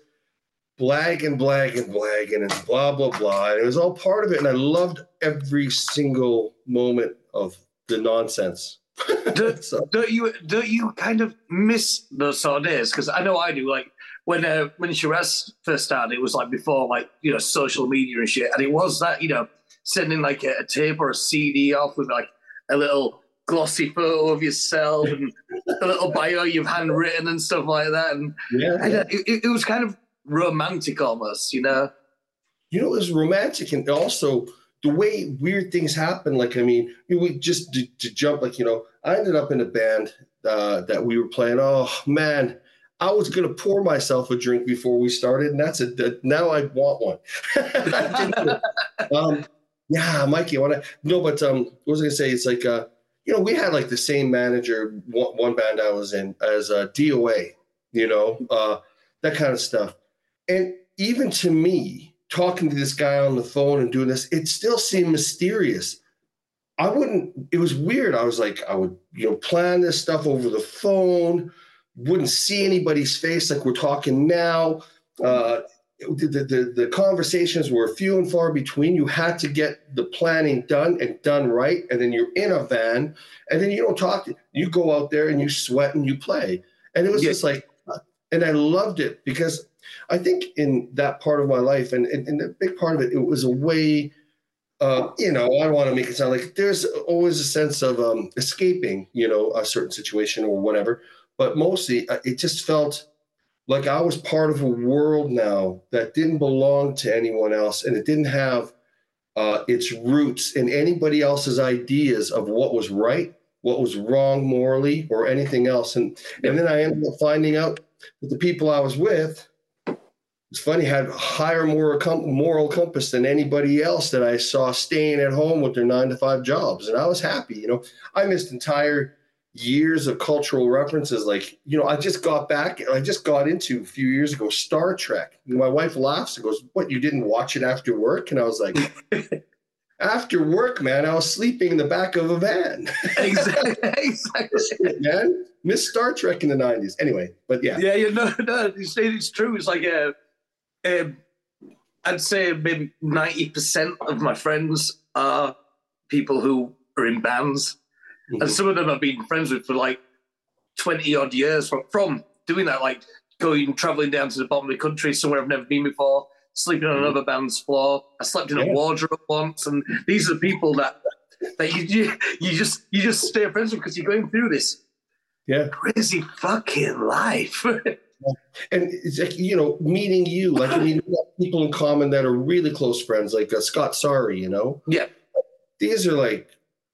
blagging 0.79 1.39
blagging 1.39 1.89
blagging 1.89 2.43
and 2.43 2.65
blah 2.67 2.91
blah 2.91 3.09
blah. 3.17 3.53
And 3.53 3.61
it 3.61 3.65
was 3.65 3.77
all 3.77 3.93
part 3.93 4.23
of 4.23 4.31
it 4.31 4.37
and 4.37 4.47
i 4.47 4.51
loved 4.51 4.99
every 5.23 5.71
single 5.71 6.53
moment 6.67 7.15
of 7.33 7.57
the 7.87 7.97
nonsense 7.97 8.81
do, 9.33 9.56
so. 9.62 9.88
don't 9.92 10.09
you 10.09 10.33
don't 10.45 10.68
you 10.68 10.92
kind 10.94 11.21
of 11.21 11.36
miss 11.50 12.06
those 12.12 12.39
sort 12.39 12.57
of 12.57 12.63
days 12.63 12.92
because 12.92 13.09
i 13.09 13.24
know 13.24 13.38
i 13.38 13.51
do 13.51 13.69
like 13.69 13.92
when 14.25 14.45
uh, 14.45 14.69
when 14.77 14.94
Shiraz 14.94 15.53
first 15.63 15.86
started, 15.86 16.13
it 16.13 16.21
was 16.21 16.36
like 16.36 16.50
before 16.50 16.88
like 16.88 17.09
you 17.21 17.31
know 17.31 17.38
social 17.38 17.88
media 17.88 18.18
and 18.19 18.30
shit, 18.30 18.51
and 18.53 18.63
it 18.63 18.71
was 18.71 19.00
that 19.00 19.21
you 19.21 19.30
know 19.30 19.48
sending 19.83 20.21
like 20.21 20.44
a, 20.44 20.53
a 20.59 20.65
tape 20.65 21.00
or 21.00 21.09
a 21.09 21.15
CD 21.15 21.74
off 21.74 21.98
with 21.98 22.09
like 22.09 22.30
a 22.69 22.77
little 22.77 23.21
glossy 23.48 23.89
photo 23.89 24.30
of 24.30 24.44
yourself 24.44 25.07
and 25.09 25.33
a 25.81 25.86
little 25.86 26.12
bio 26.12 26.44
you've 26.44 26.68
handwritten 26.68 27.27
and 27.27 27.42
stuff 27.42 27.65
like 27.65 27.89
that, 27.89 28.13
and 28.15 28.33
yeah, 28.51 28.74
uh, 28.74 29.04
it, 29.09 29.44
it 29.44 29.47
was 29.50 29.65
kind 29.65 29.83
of 29.83 29.97
romantic 30.25 31.01
almost, 31.01 31.54
you 31.54 31.62
know. 31.62 31.89
You 32.69 32.81
know, 32.81 32.88
it 32.88 32.97
was 32.97 33.12
romantic, 33.12 33.74
and 33.74 33.88
also 33.89 34.45
the 34.83 34.89
way 34.89 35.36
weird 35.39 35.71
things 35.71 35.94
happen. 35.94 36.36
Like, 36.36 36.56
I 36.57 36.62
mean, 36.62 36.94
we 37.09 37.38
just 37.38 37.74
to, 37.74 37.86
to 38.00 38.13
jump, 38.13 38.42
like, 38.42 38.57
you 38.57 38.65
know, 38.65 38.86
I 39.03 39.18
ended 39.18 39.36
up 39.36 39.51
in 39.51 39.62
a 39.62 39.65
band 39.65 40.13
uh, 40.45 40.81
that 40.81 41.06
we 41.06 41.18
were 41.18 41.27
playing. 41.27 41.57
Oh 41.59 41.89
man, 42.06 42.57
I 43.00 43.12
was 43.12 43.30
to 43.48 43.53
pour 43.56 43.83
myself 43.83 44.30
a 44.30 44.38
drink 44.38 44.68
before 44.68 45.00
we 45.00 45.09
started, 45.09 45.51
and 45.51 45.59
that's 45.59 45.81
a 45.81 46.18
now 46.24 46.50
I 46.50 46.65
want 46.68 47.01
one. 47.01 48.59
um, 49.15 49.45
yeah, 49.89 50.25
Mikey, 50.25 50.59
want 50.59 50.74
to 50.74 50.83
no, 51.03 51.19
but 51.21 51.42
um, 51.42 51.65
what 51.65 51.94
was 51.94 52.01
I 52.01 52.06
to 52.06 52.12
say? 52.12 52.30
It's 52.30 52.45
like 52.45 52.63
uh, 52.63 52.86
you 53.25 53.33
know, 53.33 53.39
we 53.39 53.53
had 53.53 53.74
like 53.74 53.89
the 53.89 53.98
same 53.98 54.30
manager 54.30 55.01
one, 55.07 55.36
one 55.36 55.56
band 55.56 55.81
I 55.81 55.92
was 55.92 56.13
in 56.13 56.36
as 56.42 56.69
uh, 56.69 56.88
DOA, 56.94 57.54
you 57.92 58.07
know, 58.07 58.38
uh, 58.51 58.77
that 59.24 59.36
kind 59.36 59.51
of 59.51 59.59
stuff, 59.59 59.95
and 60.47 60.75
even 60.97 61.31
to 61.31 61.50
me, 61.50 62.13
talking 62.30 62.69
to 62.69 62.75
this 62.75 62.94
guy 62.94 63.18
on 63.18 63.36
the 63.36 63.44
phone 63.44 63.81
and 63.81 63.92
doing 63.92 64.07
this, 64.07 64.27
it 64.31 64.47
still 64.47 64.77
seemed 64.77 65.12
mysterious. 65.12 66.00
I 66.81 66.89
wouldn't. 66.89 67.33
It 67.51 67.60
was 67.60 67.74
weird. 67.75 68.16
I 68.16 68.24
was 68.24 68.39
like, 68.39 68.62
I 68.68 68.75
would, 68.75 68.95
you 69.13 69.30
know, 69.30 69.36
plan 69.38 69.81
this 69.81 70.01
stuff 70.01 70.25
over 70.25 70.50
the 70.50 70.60
phone 70.60 71.51
wouldn't 71.95 72.30
see 72.30 72.66
anybody's 72.66 73.18
face 73.18 73.51
like 73.51 73.66
we're 73.66 73.74
talking 73.74 74.28
now. 74.28 74.81
Uh, 75.24 75.62
the, 76.00 76.28
the, 76.28 76.74
the 76.75 76.88
conversations 76.88 77.69
were 77.69 77.94
few 77.95 78.18
and 78.18 78.31
far 78.31 78.51
between. 78.51 78.95
You 78.95 79.06
had 79.06 79.38
to 79.39 79.48
get 79.48 79.95
the 79.95 80.06
planning 80.06 80.62
done 80.68 80.98
and 81.00 81.22
done 81.22 81.50
right. 81.50 81.83
And 81.92 82.01
then 82.01 82.12
you're 82.12 82.31
in 82.36 82.51
a 82.51 82.63
van 82.63 83.16
and 83.51 83.62
then 83.62 83.69
you 83.69 83.83
don't 83.83 83.98
talk. 83.98 84.25
To, 84.25 84.36
you 84.51 84.69
go 84.69 84.95
out 84.95 85.12
there 85.12 85.30
and 85.30 85.39
you 85.39 85.50
sweat 85.50 85.94
and 85.94 86.06
you 86.06 86.18
play. 86.18 86.63
And 86.95 87.06
it 87.06 87.11
was 87.11 87.23
yeah. 87.23 87.30
just 87.30 87.44
like, 87.44 87.68
and 88.31 88.44
I 88.44 88.52
loved 88.52 89.00
it 89.00 89.23
because 89.26 89.68
I 90.09 90.18
think 90.18 90.45
in 90.57 90.90
that 90.94 91.19
part 91.19 91.42
of 91.42 91.50
my 91.50 91.59
life 91.59 91.94
and, 91.94 92.07
and, 92.07 92.28
and 92.28 92.42
a 92.42 92.50
big 92.59 92.78
part 92.78 92.95
of 92.95 93.02
it, 93.02 93.14
it 93.14 93.19
was 93.19 93.44
a 93.44 93.50
way, 93.50 94.11
uh, 94.81 95.11
you 95.18 95.31
know, 95.31 95.45
I 95.45 95.66
don't 95.66 95.73
want 95.73 95.90
to 95.90 95.95
make 95.95 96.07
it 96.07 96.18
sound 96.18 96.31
like 96.31 96.56
there's 96.56 96.85
always 97.07 97.40
a 97.40 97.44
sense 97.44 97.81
of 97.81 98.00
um, 98.00 98.30
escaping, 98.35 99.07
you 99.14 99.28
know, 99.28 99.52
a 99.54 99.64
certain 99.64 99.92
situation 99.92 100.44
or 100.44 100.59
whatever 100.59 101.02
but 101.42 101.57
mostly 101.57 102.07
uh, 102.07 102.19
it 102.23 102.38
just 102.38 102.68
felt 102.68 103.07
like 103.68 103.88
I 103.88 104.00
was 104.00 104.16
part 104.18 104.52
of 104.52 104.61
a 104.61 104.68
world 104.68 105.31
now 105.31 105.81
that 105.90 106.14
didn't 106.14 106.38
belong 106.38 106.94
to 106.97 107.18
anyone 107.18 107.52
else 107.52 107.83
and 107.83 107.97
it 107.97 108.06
didn't 108.06 108.26
have 108.26 108.73
uh, 109.35 109.64
its 109.68 109.92
roots 109.92 110.52
in 110.56 110.69
anybody 110.69 111.23
else's 111.23 111.57
ideas 111.57 112.30
of 112.30 112.47
what 112.47 112.76
was 112.76 112.92
right, 112.92 113.33
what 113.61 113.81
was 113.81 113.95
wrong 113.95 114.45
morally, 114.45 115.07
or 115.09 115.26
anything 115.26 115.66
else. 115.66 115.95
And, 115.95 116.16
and 116.44 116.56
then 116.56 116.68
I 116.68 116.83
ended 116.83 117.07
up 117.07 117.19
finding 117.19 117.56
out 117.56 117.80
that 118.21 118.30
the 118.30 118.38
people 118.38 118.69
I 118.69 118.80
was 118.80 118.95
with, 118.95 119.47
it's 120.51 120.59
funny, 120.59 120.83
had 120.83 121.07
a 121.07 121.13
higher 121.13 121.65
moral, 121.65 122.27
moral 122.27 122.67
compass 122.67 123.09
than 123.11 123.25
anybody 123.25 123.81
else 123.81 124.11
that 124.11 124.21
I 124.21 124.35
saw 124.35 124.73
staying 124.73 125.21
at 125.21 125.31
home 125.31 125.61
with 125.61 125.73
their 125.73 125.85
nine 125.85 126.09
to 126.09 126.17
five 126.17 126.43
jobs. 126.43 126.89
And 126.89 126.97
I 126.97 127.07
was 127.07 127.21
happy. 127.21 127.55
You 127.55 127.67
know, 127.67 127.83
I 128.15 128.25
missed 128.25 128.51
entire 128.51 129.15
years 129.53 130.07
of 130.07 130.19
cultural 130.19 130.69
references. 130.69 131.25
Like, 131.25 131.57
you 131.65 131.77
know, 131.77 131.85
I 131.85 131.95
just 131.95 132.21
got 132.21 132.49
back, 132.49 132.81
I 132.91 132.99
just 132.99 133.23
got 133.23 133.47
into 133.47 133.81
a 133.81 133.85
few 133.85 134.09
years 134.09 134.33
ago 134.33 134.49
Star 134.49 134.93
Trek. 134.93 135.39
And 135.47 135.57
my 135.57 135.69
wife 135.69 135.95
laughs 135.95 136.35
and 136.35 136.43
goes, 136.43 136.61
What, 136.73 136.91
you 136.91 136.99
didn't 136.99 137.25
watch 137.25 137.55
it 137.55 137.63
after 137.63 137.97
work? 137.97 138.31
And 138.31 138.39
I 138.39 138.43
was 138.43 138.59
like, 138.59 138.75
After 140.01 140.43
work, 140.43 140.81
man, 140.81 141.05
I 141.05 141.13
was 141.13 141.31
sleeping 141.31 141.71
in 141.71 141.77
the 141.77 141.85
back 141.85 142.15
of 142.15 142.31
a 142.31 142.37
van. 142.39 142.89
exactly. 143.17 143.75
exactly. 143.97 144.95
man, 144.99 145.45
miss 145.63 145.87
Star 145.87 146.11
Trek 146.11 146.43
in 146.43 146.49
the 146.49 146.55
90s. 146.55 146.93
Anyway, 146.99 147.29
but 147.47 147.63
yeah. 147.63 147.77
Yeah, 147.77 147.93
you 147.93 148.11
know, 148.11 148.33
no, 148.39 148.73
it's 148.75 149.29
true. 149.29 149.55
It's 149.55 149.67
like, 149.67 149.85
uh, 149.85 150.11
uh, 150.85 151.06
I'd 152.04 152.21
say 152.21 152.54
maybe 152.54 152.92
90% 153.04 153.97
of 154.07 154.21
my 154.21 154.33
friends 154.33 155.02
are 155.16 155.56
people 156.09 156.42
who 156.42 156.73
are 156.97 157.06
in 157.06 157.21
bands 157.21 157.78
Mm-hmm. 158.31 158.44
And 158.44 158.52
some 158.52 158.68
of 158.68 158.76
them 158.76 158.90
I've 158.90 159.02
been 159.02 159.23
friends 159.26 159.52
with 159.52 159.66
for 159.66 159.73
like 159.73 160.00
20 160.80 161.16
odd 161.16 161.33
years 161.33 161.68
from, 161.68 161.83
from 161.92 162.23
doing 162.47 162.66
that, 162.66 162.81
like 162.81 163.02
going, 163.40 163.73
traveling 163.73 164.09
down 164.09 164.30
to 164.30 164.40
the 164.40 164.45
bottom 164.45 164.69
of 164.69 164.71
the 164.71 164.78
country, 164.78 165.14
somewhere 165.14 165.42
I've 165.42 165.47
never 165.47 165.66
been 165.66 165.83
before, 165.83 166.28
sleeping 166.54 166.88
on 166.88 166.95
mm-hmm. 166.95 167.06
another 167.06 167.26
band's 167.26 167.59
floor. 167.59 168.04
I 168.19 168.23
slept 168.23 168.52
in 168.52 168.57
a 168.57 168.68
wardrobe 168.68 169.19
once. 169.28 169.68
And 169.68 169.83
these 170.07 170.30
are 170.30 170.35
the 170.35 170.40
people 170.40 170.73
that, 170.76 171.02
that 171.57 171.73
you, 171.73 171.83
you, 171.83 172.14
you 172.40 172.52
just, 172.57 172.83
you 172.92 173.02
just 173.02 173.23
stay 173.23 173.50
friends 173.50 173.71
with 173.71 173.81
because 173.81 173.97
you're 173.97 174.09
going 174.09 174.30
through 174.30 174.50
this 174.50 174.81
yeah. 175.47 175.68
crazy 175.68 176.21
fucking 176.21 177.02
life. 177.02 177.66
and 178.71 178.83
it's 178.83 179.19
like 179.19 179.37
you 179.37 179.56
know 179.56 179.78
meeting 179.81 180.25
you 180.25 180.51
like 180.51 180.71
i 180.71 180.78
mean 180.78 181.01
people 181.40 181.63
in 181.63 181.71
common 181.71 182.09
that 182.09 182.25
are 182.25 182.35
really 182.35 182.71
close 182.71 183.01
friends 183.04 183.33
like 183.33 183.51
uh, 183.54 183.61
scott 183.61 183.95
sorry 183.95 184.40
you 184.40 184.49
know 184.49 184.81
yeah 184.87 185.07
these 185.80 186.06
are 186.06 186.13
like 186.13 186.49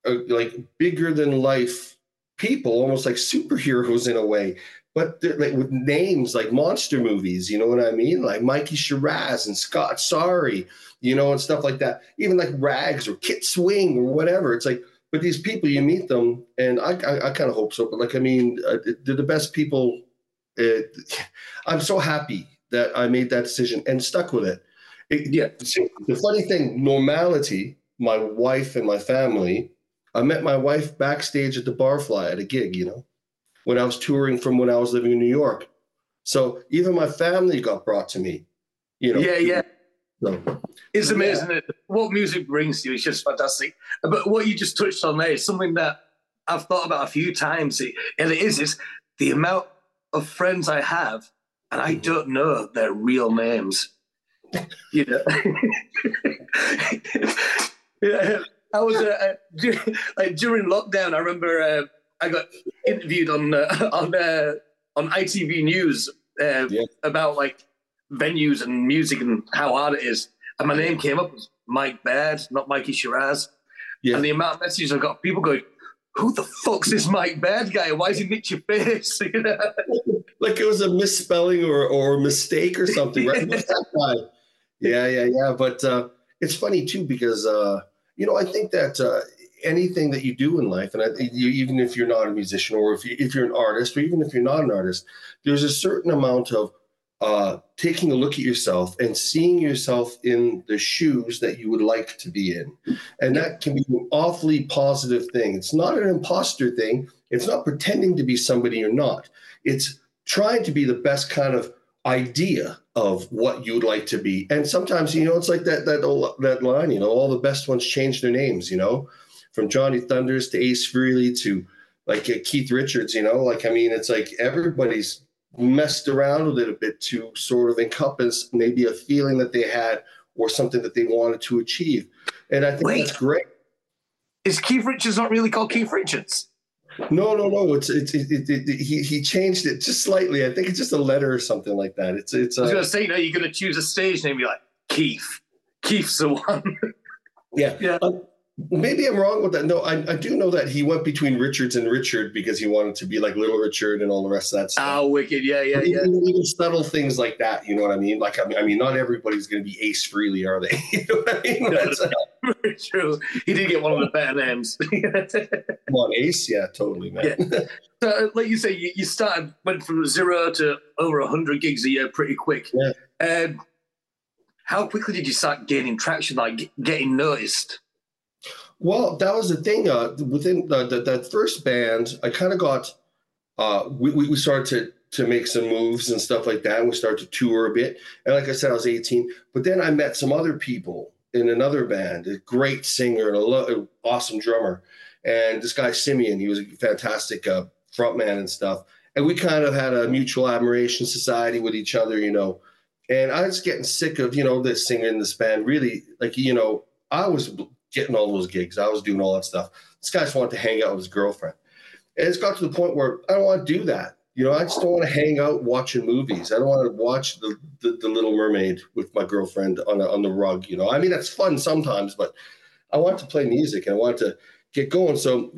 uh, 0.06 0.16
like 0.28 0.56
bigger 0.78 1.14
than 1.14 1.42
life 1.42 1.98
people, 2.38 2.72
almost 2.72 3.06
like 3.06 3.16
superheroes 3.16 4.10
in 4.10 4.16
a 4.16 4.26
way, 4.26 4.58
but 4.96 5.22
like 5.38 5.54
with 5.54 5.72
names 5.72 6.34
like 6.34 6.52
monster 6.52 7.00
movies. 7.00 7.50
You 7.50 7.60
know 7.60 7.68
what 7.68 7.86
I 7.86 7.92
mean? 7.92 8.24
Like 8.24 8.42
Mikey 8.42 8.76
Shiraz 8.76 9.46
and 9.46 9.58
Scott 9.58 10.00
Sorry, 10.00 10.68
you 11.02 11.16
know, 11.16 11.32
and 11.32 11.42
stuff 11.42 11.64
like 11.64 11.80
that. 11.80 12.02
Even 12.18 12.38
like 12.38 12.50
Rags 12.58 13.08
or 13.08 13.16
Kit 13.16 13.44
Swing 13.44 13.98
or 13.98 14.14
whatever. 14.14 14.54
It's 14.54 14.66
like, 14.66 14.82
but 15.12 15.22
these 15.22 15.40
people, 15.40 15.70
you 15.70 15.82
meet 15.82 16.08
them, 16.08 16.44
and 16.58 16.80
I, 16.80 16.92
I, 16.94 17.28
I 17.28 17.32
kind 17.32 17.50
of 17.50 17.56
hope 17.56 17.74
so. 17.74 17.88
But 17.90 18.00
like, 18.00 18.16
I 18.16 18.20
mean, 18.20 18.60
uh, 18.68 18.78
they're 19.04 19.16
the 19.16 19.24
best 19.24 19.54
people. 19.54 20.02
Uh, 20.58 20.82
I'm 21.68 21.82
so 21.82 22.00
happy 22.00 22.48
that 22.72 22.92
I 22.98 23.08
made 23.08 23.30
that 23.30 23.44
decision 23.44 23.84
and 23.88 24.04
stuck 24.04 24.34
with 24.34 24.46
it. 24.46 24.64
it 25.10 25.34
yeah. 25.34 25.50
The 26.08 26.16
funny 26.16 26.44
thing, 26.44 26.84
normality, 26.84 27.78
my 28.00 28.18
wife 28.18 28.76
and 28.76 28.86
my 28.86 29.00
family 29.00 29.72
I 30.18 30.24
met 30.24 30.42
my 30.42 30.58
wife 30.58 30.98
backstage 30.98 31.60
at 31.60 31.66
the 31.66 31.74
Barfly 31.74 32.32
at 32.32 32.40
a 32.40 32.44
gig, 32.44 32.76
you 32.76 32.86
know, 32.86 33.06
when 33.66 33.78
I 33.78 33.84
was 33.84 34.00
touring 34.00 34.40
from 34.40 34.58
when 34.58 34.68
I 34.68 34.76
was 34.78 34.92
living 34.92 35.12
in 35.12 35.20
New 35.20 35.28
York. 35.28 35.70
So 36.24 36.64
even 36.72 36.96
my 36.96 37.08
family 37.08 37.62
got 37.62 37.86
brought 37.86 38.10
to 38.10 38.20
me, 38.20 38.48
you 39.00 39.14
know. 39.14 39.20
Yeah, 39.20 39.38
yeah. 39.38 39.62
So, 40.24 40.60
it's 40.92 41.12
amazing 41.12 41.52
yeah. 41.52 41.60
what 41.86 42.12
music 42.12 42.48
brings 42.48 42.82
to 42.82 42.90
you. 42.90 42.96
It's 42.96 43.04
just 43.04 43.24
fantastic. 43.24 43.76
But 44.02 44.28
what 44.28 44.48
you 44.48 44.56
just 44.56 44.76
touched 44.76 45.06
on 45.06 45.20
there 45.20 45.34
is 45.34 45.46
something 45.46 45.76
that 45.76 46.00
I've 46.48 46.66
thought 46.66 46.88
about 46.88 47.04
a 47.04 47.12
few 47.12 47.32
times. 47.36 47.80
And 47.80 48.32
it 48.32 48.40
is, 48.40 48.58
is 48.60 48.80
the 49.20 49.30
amount 49.30 49.68
of 50.14 50.28
friends 50.28 50.70
I 50.70 50.82
have, 50.82 51.30
and 51.72 51.82
I 51.82 51.94
mm-hmm. 51.94 52.02
don't 52.02 52.30
know 52.30 52.68
their 52.68 52.94
real 52.94 53.32
names. 53.32 53.90
you 54.94 55.06
know. 55.06 55.22
yeah. 58.02 58.40
I 58.74 58.82
was 58.82 58.98
uh, 58.98 59.36
uh 59.64 59.94
like 60.18 60.36
during 60.36 60.66
lockdown. 60.66 61.14
I 61.14 61.20
remember 61.20 61.62
uh, 61.62 61.84
I 62.20 62.30
got 62.30 62.48
interviewed 62.86 63.30
on 63.30 63.54
uh, 63.54 63.90
on 63.94 64.14
uh, 64.14 64.54
on 64.96 65.10
ITV 65.10 65.64
News 65.64 66.10
uh, 66.42 66.68
yeah. 66.70 66.84
about 67.04 67.38
like 67.38 67.64
venues 68.12 68.62
and 68.62 68.86
music 68.86 69.22
and 69.22 69.44
how 69.54 69.74
hard 69.74 69.94
it 69.94 70.04
is, 70.04 70.30
and 70.60 70.68
my 70.68 70.76
name 70.76 70.98
came 70.98 71.18
up 71.18 71.34
as 71.34 71.50
Mike 71.68 72.04
Baird, 72.04 72.42
not 72.52 72.68
Mikey 72.68 72.92
Shiraz. 72.92 73.50
Yeah. 74.04 74.16
And 74.16 74.26
the 74.26 74.30
amount 74.30 74.56
of 74.56 74.62
messages 74.62 74.92
I 74.92 74.98
got, 74.98 75.22
people 75.24 75.42
going, 75.42 75.64
"Who 76.18 76.34
the 76.34 76.44
fuck's 76.44 76.92
this 76.92 77.08
Mike 77.08 77.40
Baird 77.40 77.74
guy? 77.74 77.92
Why 77.92 78.10
is 78.10 78.18
he 78.18 78.28
nick 78.28 78.50
your 78.50 78.62
face?" 78.62 79.22
like 80.40 80.60
it 80.60 80.66
was 80.66 80.82
a 80.82 80.90
misspelling 80.90 81.64
or 81.64 81.88
or 81.88 82.20
mistake 82.20 82.80
or 82.80 82.88
something, 82.88 83.26
right? 83.26 83.48
yeah, 84.80 85.08
yeah, 85.08 85.26
yeah. 85.26 85.56
But 85.58 85.84
uh, 85.84 86.10
it's 86.42 86.56
funny 86.56 86.86
too 86.86 87.06
because 87.06 87.46
uh, 87.46 87.82
you 88.16 88.26
know 88.26 88.38
I 88.38 88.46
think 88.46 88.72
that 88.72 89.00
uh, 89.00 89.22
anything 89.64 90.12
that 90.12 90.24
you 90.24 90.36
do 90.36 90.60
in 90.60 90.70
life, 90.70 90.94
and 90.94 91.04
I, 91.04 91.08
you, 91.20 91.50
even 91.50 91.80
if 91.80 91.96
you're 91.96 92.08
not 92.08 92.28
a 92.28 92.32
musician 92.32 92.78
or 92.78 92.94
if 92.94 93.06
you 93.06 93.16
if 93.20 93.34
you're 93.34 93.46
an 93.46 93.56
artist 93.56 93.96
or 93.98 94.02
even 94.02 94.22
if 94.22 94.34
you're 94.34 94.44
not 94.44 94.64
an 94.64 94.72
artist, 94.72 95.06
there's 95.44 95.64
a 95.64 95.70
certain 95.70 96.12
amount 96.12 96.52
of 96.52 96.72
uh, 97.22 97.58
taking 97.78 98.12
a 98.12 98.16
look 98.16 98.34
at 98.34 98.40
yourself 98.40 98.96
and 99.00 99.18
seeing 99.18 99.60
yourself 99.60 100.18
in 100.24 100.64
the 100.68 100.78
shoes 100.78 101.40
that 101.40 101.58
you 101.58 101.70
would 101.70 101.82
like 101.82 102.18
to 102.20 102.30
be 102.30 102.56
in. 102.56 102.72
And 103.22 103.36
that 103.36 103.62
can 103.62 103.76
be 103.76 103.86
an 103.90 104.08
awfully 104.12 104.66
positive 104.66 105.28
thing. 105.34 105.56
It's 105.56 105.74
not 105.74 105.98
an 105.98 106.08
imposter 106.08 106.72
thing. 106.76 107.10
It's 107.32 107.48
not 107.48 107.66
pretending 107.66 108.16
to 108.18 108.24
be 108.24 108.38
somebody 108.38 108.80
you're 108.80 108.94
not. 108.94 109.30
It's 109.64 110.00
trying 110.26 110.64
to 110.64 110.72
be 110.72 110.86
the 110.86 110.94
best 110.94 111.30
kind 111.30 111.56
of 111.56 111.74
idea 112.06 112.78
of 112.96 113.26
what 113.32 113.66
you'd 113.66 113.84
like 113.84 114.06
to 114.08 114.18
be. 114.18 114.48
And 114.50 114.66
sometimes, 114.66 115.14
you 115.14 115.26
know, 115.26 115.36
it's 115.36 115.50
like 115.50 115.64
that 115.64 115.86
that 115.86 116.04
old, 116.04 116.36
that 116.40 116.64
line, 116.64 116.92
you 116.92 117.00
know, 117.00 117.10
all 117.10 117.30
the 117.30 117.40
best 117.40 117.68
ones 117.68 117.86
change 117.86 118.22
their 118.22 118.32
names, 118.32 118.72
you 118.72 118.78
know, 118.78 119.10
from 119.54 119.70
Johnny 119.70 120.00
Thunders 120.00 120.50
to 120.50 120.64
Ace 120.64 120.92
Frehley 120.92 121.38
to 121.42 121.66
like 122.06 122.30
uh, 122.30 122.36
Keith 122.46 122.72
Richards, 122.72 123.14
you 123.14 123.24
know, 123.24 123.44
like 123.44 123.66
I 123.66 123.70
mean, 123.70 123.92
it's 123.92 124.10
like 124.10 124.30
everybody's 124.40 125.22
messed 125.58 126.08
around 126.08 126.46
with 126.46 126.60
it 126.60 126.70
a 126.70 126.74
bit 126.74 127.02
to 127.02 127.32
sort 127.36 127.72
of 127.72 127.80
encompass 127.80 128.50
maybe 128.54 128.86
a 128.86 128.94
feeling 128.94 129.38
that 129.40 129.52
they 129.52 129.68
had 129.68 130.04
or 130.36 130.50
something 130.50 130.82
that 130.82 130.94
they 130.94 131.06
wanted 131.06 131.42
to 131.42 131.60
achieve. 131.60 132.08
And 132.52 132.66
I 132.66 132.72
think 132.72 132.84
Wait, 132.84 133.00
that's 133.00 133.18
great. 133.18 133.46
Is 134.46 134.60
Keith 134.60 134.86
Richards 134.86 135.18
not 135.18 135.32
really 135.32 135.50
called 135.50 135.72
Keith 135.72 135.92
Richards? 135.92 136.50
No, 137.12 137.36
no, 137.36 137.48
no. 137.48 137.74
It's 137.74 137.90
it's 137.90 138.14
it, 138.14 138.32
it, 138.32 138.50
it, 138.50 138.80
he 138.80 139.02
he 139.02 139.22
changed 139.22 139.66
it 139.66 139.82
just 139.82 140.04
slightly. 140.04 140.46
I 140.46 140.54
think 140.54 140.68
it's 140.68 140.78
just 140.78 140.94
a 140.94 140.98
letter 140.98 141.32
or 141.32 141.40
something 141.40 141.76
like 141.76 141.96
that. 141.96 142.16
It's 142.16 142.34
it's. 142.34 142.58
Uh, 142.58 142.62
I 142.62 142.64
was 142.64 142.74
gonna 142.74 142.86
say, 142.86 143.02
you 143.04 143.08
know, 143.08 143.16
you're 143.16 143.40
gonna 143.40 143.52
choose 143.52 143.78
a 143.78 143.82
stage 143.82 144.24
name. 144.24 144.40
You're 144.40 144.50
like 144.50 144.62
Keith. 144.88 145.42
Keith's 145.84 146.18
the 146.18 146.30
one. 146.30 146.80
yeah, 147.56 147.76
yeah. 147.80 147.98
Um, 148.02 148.22
Maybe 148.72 149.06
I'm 149.06 149.16
wrong 149.16 149.44
with 149.44 149.52
that. 149.52 149.66
No, 149.66 149.82
I, 149.82 149.98
I 150.12 150.16
do 150.16 150.36
know 150.36 150.50
that 150.50 150.68
he 150.68 150.82
went 150.82 151.04
between 151.04 151.38
Richards 151.38 151.76
and 151.76 151.90
Richard 151.90 152.34
because 152.34 152.58
he 152.58 152.66
wanted 152.66 152.96
to 152.96 153.06
be 153.06 153.20
like 153.20 153.36
Little 153.36 153.58
Richard 153.58 154.02
and 154.02 154.10
all 154.10 154.24
the 154.24 154.30
rest 154.30 154.52
of 154.52 154.60
that 154.60 154.72
stuff. 154.72 154.84
Oh, 154.88 155.08
wicked! 155.08 155.46
Yeah, 155.46 155.62
yeah, 155.62 155.82
yeah. 155.82 156.00
Even, 156.00 156.24
even 156.28 156.44
subtle 156.44 156.82
things 156.82 157.20
like 157.20 157.38
that. 157.38 157.68
You 157.68 157.76
know 157.76 157.84
what 157.84 157.92
I 157.92 157.98
mean? 157.98 158.18
Like, 158.18 158.40
I 158.44 158.48
mean, 158.48 158.58
I 158.58 158.64
mean 158.64 158.80
not 158.80 158.98
everybody's 158.98 159.46
going 159.46 159.64
to 159.64 159.70
be 159.70 159.80
Ace 159.80 160.12
Frehley, 160.12 160.48
are 160.48 160.60
they? 160.60 160.82
you 160.92 161.06
know 161.08 161.22
what 161.22 161.38
I 161.38 161.42
mean? 161.42 161.72
That's, 161.72 162.02
Very 162.64 162.76
true. 162.80 163.20
He 163.46 163.54
did 163.54 163.70
get 163.70 163.84
one 163.84 163.94
of 163.94 164.00
the 164.00 164.08
better 164.08 164.44
names. 164.44 164.76
Come 164.92 165.96
on, 165.96 166.14
Ace. 166.16 166.50
Yeah, 166.50 166.66
totally, 166.74 167.12
man. 167.12 167.36
Yeah. 167.40 167.60
So, 168.02 168.32
like 168.34 168.48
you 168.48 168.58
say, 168.58 168.72
you, 168.72 168.92
you 168.96 169.06
started 169.06 169.54
went 169.66 169.84
from 169.84 170.04
zero 170.08 170.52
to 170.54 170.78
over 170.98 171.22
hundred 171.28 171.62
gigs 171.62 171.86
a 171.86 171.90
year 171.92 172.10
pretty 172.10 172.34
quick. 172.34 172.72
Yeah. 172.74 172.94
Um, 173.24 173.62
how 174.66 174.88
quickly 174.88 175.14
did 175.14 175.28
you 175.28 175.34
start 175.34 175.68
gaining 175.68 175.96
traction, 175.96 176.38
like 176.38 176.72
getting 176.82 177.16
noticed? 177.16 177.82
Well, 178.80 179.18
that 179.18 179.34
was 179.34 179.50
the 179.50 179.58
thing. 179.58 179.90
Uh, 179.90 180.16
within 180.28 180.68
the, 180.68 180.86
the, 180.88 181.02
that 181.02 181.32
first 181.32 181.64
band, 181.64 182.20
I 182.24 182.30
kind 182.30 182.54
of 182.54 182.60
got. 182.60 182.94
Uh, 183.58 183.90
we, 183.90 184.12
we 184.12 184.36
started 184.36 184.68
to 184.68 184.94
to 185.12 185.28
make 185.28 185.48
some 185.48 185.68
moves 185.68 186.10
and 186.12 186.20
stuff 186.20 186.46
like 186.46 186.64
that. 186.64 186.80
And 186.80 186.90
we 186.90 186.96
started 186.96 187.20
to 187.20 187.26
tour 187.38 187.68
a 187.68 187.74
bit. 187.74 187.98
And 188.26 188.36
like 188.36 188.50
I 188.50 188.52
said, 188.52 188.72
I 188.72 188.74
was 188.74 188.88
18. 188.88 189.30
But 189.54 189.64
then 189.64 189.82
I 189.82 189.90
met 189.92 190.18
some 190.18 190.34
other 190.34 190.58
people 190.58 191.12
in 191.34 191.50
another 191.50 191.86
band, 191.86 192.28
a 192.28 192.38
great 192.40 192.86
singer 192.86 193.28
and 193.28 193.36
a 193.36 193.40
lo- 193.40 193.88
awesome 194.04 194.40
drummer. 194.40 194.84
And 195.24 195.62
this 195.62 195.74
guy 195.74 195.92
Simeon, 195.92 196.40
he 196.40 196.48
was 196.48 196.60
a 196.60 196.66
fantastic 196.66 197.48
uh, 197.48 197.66
frontman 197.96 198.38
and 198.38 198.50
stuff. 198.50 198.84
And 199.16 199.26
we 199.26 199.36
kind 199.36 199.64
of 199.64 199.74
had 199.74 199.94
a 199.94 200.08
mutual 200.08 200.50
admiration 200.50 201.06
society 201.06 201.60
with 201.60 201.76
each 201.76 201.96
other, 201.96 202.18
you 202.18 202.32
know. 202.32 202.62
And 203.10 203.32
I 203.32 203.46
was 203.46 203.62
getting 203.62 203.84
sick 203.84 204.20
of, 204.20 204.36
you 204.36 204.44
know, 204.44 204.62
this 204.62 204.86
singer 204.86 205.08
in 205.08 205.18
this 205.18 205.34
band. 205.34 205.66
Really, 205.66 206.04
like, 206.20 206.38
you 206.38 206.54
know, 206.54 206.84
I 207.10 207.28
was 207.28 207.56
getting 207.92 208.16
all 208.16 208.32
those 208.32 208.48
gigs. 208.48 208.78
I 208.78 208.88
was 208.88 209.02
doing 209.02 209.22
all 209.22 209.34
that 209.36 209.46
stuff. 209.46 209.70
This 210.02 210.10
guy 210.10 210.22
just 210.22 210.36
wanted 210.36 210.52
to 210.52 210.58
hang 210.58 210.84
out 210.84 210.92
with 210.92 211.00
his 211.00 211.08
girlfriend. 211.08 211.56
And 212.18 212.28
it's 212.28 212.38
got 212.38 212.58
to 212.58 212.68
the 212.68 212.76
point 212.76 212.96
where 212.96 213.20
I 213.30 213.34
don't 213.34 213.44
want 213.44 213.66
to 213.66 213.74
do 213.74 213.84
that. 213.86 214.18
You 214.36 214.44
know, 214.44 214.54
I 214.54 214.64
just 214.64 214.82
don't 214.82 214.92
want 214.92 215.04
to 215.04 215.10
hang 215.10 215.40
out 215.40 215.64
watching 215.64 216.06
movies. 216.06 216.52
I 216.52 216.58
don't 216.58 216.68
want 216.68 216.86
to 216.86 217.04
watch 217.04 217.40
the, 217.40 217.56
the, 217.82 217.98
the 218.00 218.08
Little 218.08 218.36
Mermaid 218.36 218.82
with 218.94 219.14
my 219.16 219.26
girlfriend 219.26 219.80
on, 219.88 219.98
the, 219.98 220.10
on 220.10 220.22
the 220.22 220.32
rug. 220.32 220.68
You 220.68 220.78
know, 220.78 220.92
I 220.92 221.00
mean, 221.00 221.10
that's 221.10 221.30
fun 221.30 221.58
sometimes, 221.58 222.14
but 222.14 222.34
I 222.94 222.98
want 222.98 223.18
to 223.20 223.26
play 223.26 223.46
music 223.46 223.88
and 223.88 223.96
I 223.96 223.98
want 223.98 224.18
to 224.18 224.38
get 224.74 224.90
going. 224.90 225.18
So 225.18 225.52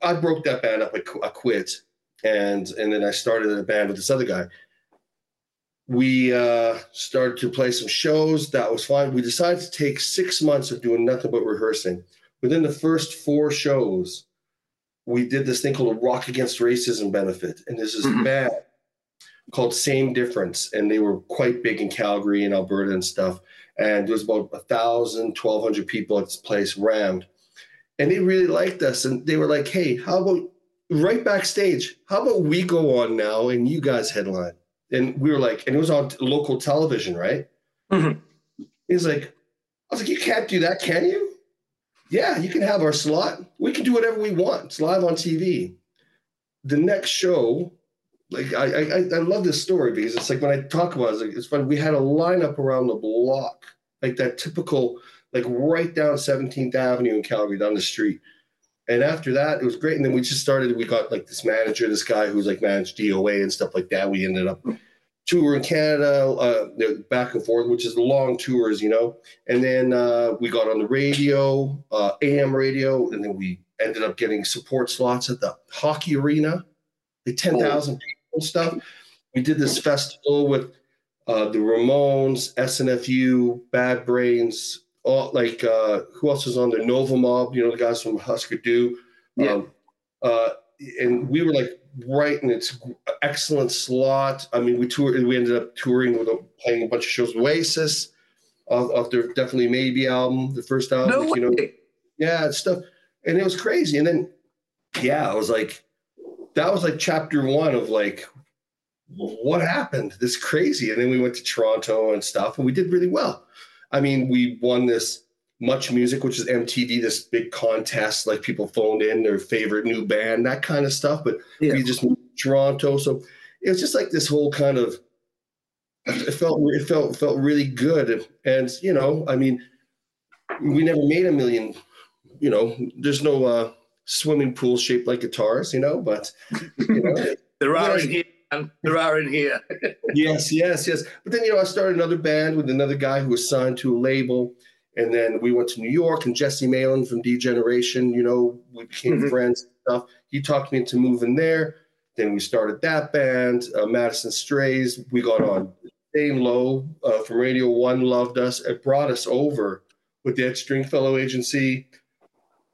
I 0.00 0.14
broke 0.14 0.44
that 0.44 0.62
band 0.62 0.82
up. 0.82 0.94
I, 0.94 1.02
I 1.26 1.28
quit. 1.28 1.70
And, 2.24 2.66
and 2.70 2.90
then 2.90 3.04
I 3.04 3.10
started 3.10 3.58
a 3.58 3.62
band 3.62 3.88
with 3.88 3.98
this 3.98 4.08
other 4.08 4.24
guy 4.24 4.46
we 5.86 6.32
uh, 6.32 6.78
started 6.92 7.36
to 7.38 7.50
play 7.50 7.70
some 7.70 7.88
shows. 7.88 8.50
That 8.50 8.72
was 8.72 8.84
fine. 8.84 9.12
We 9.12 9.20
decided 9.20 9.60
to 9.60 9.70
take 9.70 10.00
six 10.00 10.40
months 10.40 10.70
of 10.70 10.80
doing 10.80 11.04
nothing 11.04 11.30
but 11.30 11.44
rehearsing. 11.44 12.02
Within 12.42 12.62
the 12.62 12.72
first 12.72 13.24
four 13.24 13.50
shows, 13.50 14.26
we 15.06 15.28
did 15.28 15.44
this 15.44 15.60
thing 15.60 15.74
called 15.74 15.96
a 15.96 16.00
Rock 16.00 16.28
Against 16.28 16.60
Racism 16.60 17.12
benefit. 17.12 17.60
And 17.66 17.78
this 17.78 17.94
is 17.94 18.06
mm-hmm. 18.06 18.24
band 18.24 18.52
called 19.52 19.74
Same 19.74 20.14
Difference. 20.14 20.72
And 20.72 20.90
they 20.90 21.00
were 21.00 21.18
quite 21.20 21.62
big 21.62 21.82
in 21.82 21.90
Calgary 21.90 22.44
and 22.44 22.54
Alberta 22.54 22.92
and 22.92 23.04
stuff. 23.04 23.40
And 23.78 24.06
there 24.06 24.14
was 24.14 24.24
about 24.24 24.50
a 24.52 24.60
thousand, 24.60 25.34
twelve 25.34 25.62
hundred 25.62 25.86
people 25.86 26.18
at 26.18 26.26
this 26.26 26.36
place 26.36 26.78
rammed. 26.78 27.26
And 27.98 28.10
they 28.10 28.20
really 28.20 28.46
liked 28.46 28.82
us. 28.82 29.04
And 29.04 29.26
they 29.26 29.36
were 29.36 29.46
like, 29.46 29.68
hey, 29.68 29.96
how 29.96 30.22
about 30.22 30.50
right 30.90 31.24
backstage? 31.24 31.96
How 32.08 32.22
about 32.22 32.42
we 32.42 32.62
go 32.62 32.98
on 33.00 33.16
now 33.16 33.50
and 33.50 33.68
you 33.68 33.80
guys 33.82 34.10
headline? 34.10 34.54
And 34.92 35.18
we 35.20 35.30
were 35.30 35.38
like, 35.38 35.66
and 35.66 35.74
it 35.74 35.78
was 35.78 35.90
on 35.90 36.10
local 36.20 36.60
television, 36.60 37.16
right? 37.16 37.48
Mm-hmm. 37.90 38.18
He's 38.88 39.06
like, 39.06 39.34
I 39.90 39.94
was 39.94 40.00
like, 40.00 40.10
you 40.10 40.18
can't 40.18 40.48
do 40.48 40.60
that, 40.60 40.80
can 40.80 41.04
you? 41.04 41.32
Yeah, 42.10 42.38
you 42.38 42.48
can 42.48 42.62
have 42.62 42.82
our 42.82 42.92
slot. 42.92 43.42
We 43.58 43.72
can 43.72 43.84
do 43.84 43.92
whatever 43.92 44.20
we 44.20 44.30
want. 44.30 44.66
It's 44.66 44.80
live 44.80 45.04
on 45.04 45.14
TV. 45.14 45.74
The 46.64 46.76
next 46.76 47.10
show, 47.10 47.72
like 48.30 48.52
I, 48.54 48.64
I, 48.64 48.96
I 48.98 49.18
love 49.18 49.44
this 49.44 49.62
story 49.62 49.92
because 49.92 50.14
it's 50.16 50.30
like 50.30 50.40
when 50.40 50.50
I 50.50 50.62
talk 50.62 50.94
about 50.94 51.08
it, 51.08 51.12
it's, 51.12 51.20
like, 51.22 51.36
it's 51.36 51.46
fun. 51.46 51.68
We 51.68 51.76
had 51.76 51.94
a 51.94 51.98
lineup 51.98 52.58
around 52.58 52.86
the 52.86 52.94
block, 52.94 53.64
like 54.02 54.16
that 54.16 54.38
typical, 54.38 55.00
like 55.32 55.44
right 55.46 55.94
down 55.94 56.14
17th 56.14 56.74
Avenue 56.74 57.14
in 57.14 57.22
Calgary, 57.22 57.58
down 57.58 57.74
the 57.74 57.80
street. 57.80 58.20
And 58.88 59.02
after 59.02 59.32
that, 59.32 59.60
it 59.60 59.64
was 59.64 59.76
great. 59.76 59.96
And 59.96 60.04
then 60.04 60.12
we 60.12 60.20
just 60.20 60.40
started, 60.40 60.76
we 60.76 60.84
got 60.84 61.10
like 61.10 61.26
this 61.26 61.44
manager, 61.44 61.88
this 61.88 62.02
guy 62.02 62.26
who's 62.26 62.46
like 62.46 62.60
managed 62.60 62.98
DOA 62.98 63.42
and 63.42 63.52
stuff 63.52 63.74
like 63.74 63.88
that. 63.88 64.10
We 64.10 64.24
ended 64.26 64.46
up 64.46 64.62
touring 65.26 65.62
Canada, 65.62 66.28
uh, 66.28 66.68
back 67.08 67.34
and 67.34 67.44
forth, 67.44 67.68
which 67.68 67.86
is 67.86 67.96
long 67.96 68.36
tours, 68.36 68.82
you 68.82 68.90
know. 68.90 69.16
And 69.46 69.64
then 69.64 69.92
uh, 69.92 70.34
we 70.40 70.50
got 70.50 70.68
on 70.68 70.78
the 70.78 70.86
radio, 70.86 71.82
uh, 71.90 72.12
AM 72.20 72.54
radio, 72.54 73.10
and 73.10 73.24
then 73.24 73.34
we 73.34 73.60
ended 73.80 74.02
up 74.02 74.16
getting 74.16 74.44
support 74.44 74.90
slots 74.90 75.30
at 75.30 75.40
the 75.40 75.56
hockey 75.70 76.16
arena, 76.16 76.64
the 77.24 77.34
10,000 77.34 77.98
people 77.98 78.44
stuff. 78.44 78.74
We 79.34 79.42
did 79.42 79.58
this 79.58 79.78
festival 79.78 80.46
with 80.46 80.72
uh, 81.26 81.48
the 81.48 81.58
Ramones, 81.58 82.54
SNFU, 82.54 83.62
Bad 83.72 84.04
Brains, 84.04 84.83
all 85.04 85.30
like 85.32 85.62
uh, 85.62 86.02
who 86.14 86.30
else 86.30 86.46
is 86.46 86.58
on 86.58 86.70
there? 86.70 86.84
Nova 86.84 87.16
Mob, 87.16 87.54
you 87.54 87.62
know, 87.62 87.70
the 87.70 87.76
guys 87.76 88.02
from 88.02 88.18
Husker 88.18 88.56
Du. 88.56 88.98
Yeah. 89.36 89.52
Um, 89.52 89.70
uh, 90.22 90.50
and 91.00 91.28
we 91.28 91.42
were 91.42 91.52
like 91.52 91.78
right 92.06 92.42
in 92.42 92.50
its 92.50 92.78
excellent 93.22 93.70
slot. 93.70 94.48
I 94.52 94.60
mean, 94.60 94.78
we 94.78 94.88
toured. 94.88 95.22
We 95.24 95.36
ended 95.36 95.56
up 95.56 95.76
touring 95.76 96.18
with 96.18 96.28
a, 96.28 96.42
playing 96.58 96.82
a 96.82 96.88
bunch 96.88 97.04
of 97.04 97.10
shows. 97.10 97.34
with 97.34 97.44
Oasis, 97.44 98.08
off, 98.66 98.90
off 98.90 99.10
their 99.10 99.28
definitely 99.34 99.68
maybe 99.68 100.06
album, 100.06 100.54
the 100.54 100.62
first 100.62 100.90
album. 100.90 101.10
No 101.10 101.20
like, 101.20 101.36
you 101.36 101.50
know, 101.50 101.66
yeah, 102.18 102.50
stuff. 102.50 102.78
And 103.26 103.38
it 103.38 103.44
was 103.44 103.60
crazy. 103.60 103.98
And 103.98 104.06
then, 104.06 104.30
yeah, 105.00 105.30
I 105.30 105.34
was 105.34 105.50
like, 105.50 105.84
that 106.54 106.72
was 106.72 106.82
like 106.82 106.98
chapter 106.98 107.44
one 107.44 107.74
of 107.74 107.88
like, 107.88 108.26
what 109.16 109.60
happened? 109.60 110.14
This 110.20 110.36
crazy. 110.36 110.90
And 110.90 111.00
then 111.00 111.10
we 111.10 111.20
went 111.20 111.34
to 111.36 111.42
Toronto 111.42 112.12
and 112.14 112.24
stuff, 112.24 112.58
and 112.58 112.64
we 112.64 112.72
did 112.72 112.92
really 112.92 113.08
well. 113.08 113.43
I 113.94 114.00
mean, 114.00 114.28
we 114.28 114.58
won 114.60 114.86
this 114.86 115.22
Much 115.60 115.92
Music, 115.92 116.24
which 116.24 116.40
is 116.40 116.48
MTV, 116.48 117.00
this 117.00 117.22
big 117.22 117.52
contest, 117.52 118.26
like 118.26 118.42
people 118.42 118.66
phoned 118.66 119.02
in 119.02 119.22
their 119.22 119.38
favorite 119.38 119.86
new 119.86 120.04
band, 120.04 120.44
that 120.46 120.62
kind 120.62 120.84
of 120.84 120.92
stuff. 120.92 121.22
But 121.24 121.36
yeah. 121.60 121.74
we 121.74 121.84
just 121.84 122.02
moved 122.02 122.16
to 122.16 122.42
Toronto. 122.42 122.98
So 122.98 123.22
it 123.62 123.70
was 123.70 123.80
just 123.80 123.94
like 123.94 124.10
this 124.10 124.26
whole 124.26 124.50
kind 124.50 124.78
of 124.78 124.98
it 126.06 126.34
felt 126.34 126.60
it 126.64 126.86
felt 126.88 127.16
felt 127.16 127.38
really 127.38 127.66
good. 127.66 128.26
And 128.44 128.68
you 128.82 128.92
know, 128.92 129.24
I 129.28 129.36
mean, 129.36 129.62
we 130.60 130.82
never 130.82 131.02
made 131.04 131.26
a 131.26 131.32
million, 131.32 131.72
you 132.40 132.50
know, 132.50 132.76
there's 132.98 133.22
no 133.22 133.44
uh 133.44 133.72
swimming 134.06 134.54
pool 134.54 134.76
shaped 134.76 135.06
like 135.06 135.20
guitars, 135.20 135.72
you 135.72 135.80
know. 135.80 136.00
But 136.00 136.32
you 136.78 137.00
know, 137.00 137.34
there 137.60 137.76
are 137.76 137.96
in 137.98 138.24
here. 138.62 138.70
There 138.82 138.98
are 138.98 139.18
in 139.18 139.32
here. 139.32 139.60
yes, 140.14 140.52
yes, 140.52 140.86
yes. 140.86 141.04
But 141.22 141.32
then 141.32 141.44
you 141.44 141.52
know, 141.52 141.60
I 141.60 141.64
started 141.64 141.96
another 141.96 142.18
band 142.18 142.56
with 142.56 142.70
another 142.70 142.96
guy 142.96 143.20
who 143.20 143.30
was 143.30 143.48
signed 143.48 143.78
to 143.78 143.96
a 143.96 143.98
label, 143.98 144.54
and 144.96 145.12
then 145.12 145.40
we 145.40 145.52
went 145.52 145.68
to 145.70 145.80
New 145.80 145.90
York. 145.90 146.26
And 146.26 146.34
Jesse 146.34 146.66
Malin 146.66 147.04
from 147.04 147.22
D 147.22 147.36
Generation, 147.38 148.12
you 148.12 148.22
know, 148.22 148.58
we 148.72 148.84
became 148.84 149.18
mm-hmm. 149.18 149.28
friends 149.28 149.62
and 149.62 149.72
stuff. 149.86 150.10
He 150.28 150.40
talked 150.40 150.72
me 150.72 150.78
into 150.78 150.96
moving 150.96 151.34
there. 151.34 151.76
Then 152.16 152.32
we 152.32 152.40
started 152.40 152.80
that 152.82 153.12
band, 153.12 153.64
uh, 153.76 153.86
Madison 153.86 154.30
Strays. 154.30 155.00
We 155.10 155.20
got 155.20 155.40
on 155.40 155.72
Zane 156.16 156.40
Lowe 156.40 156.88
uh, 157.02 157.22
from 157.22 157.38
Radio 157.38 157.68
One 157.70 158.02
loved 158.02 158.38
us. 158.38 158.60
It 158.60 158.82
brought 158.82 159.10
us 159.10 159.26
over 159.26 159.82
with 160.24 160.36
the 160.36 160.44
Ed 160.44 160.56
Stringfellow 160.56 161.16
agency. 161.16 161.88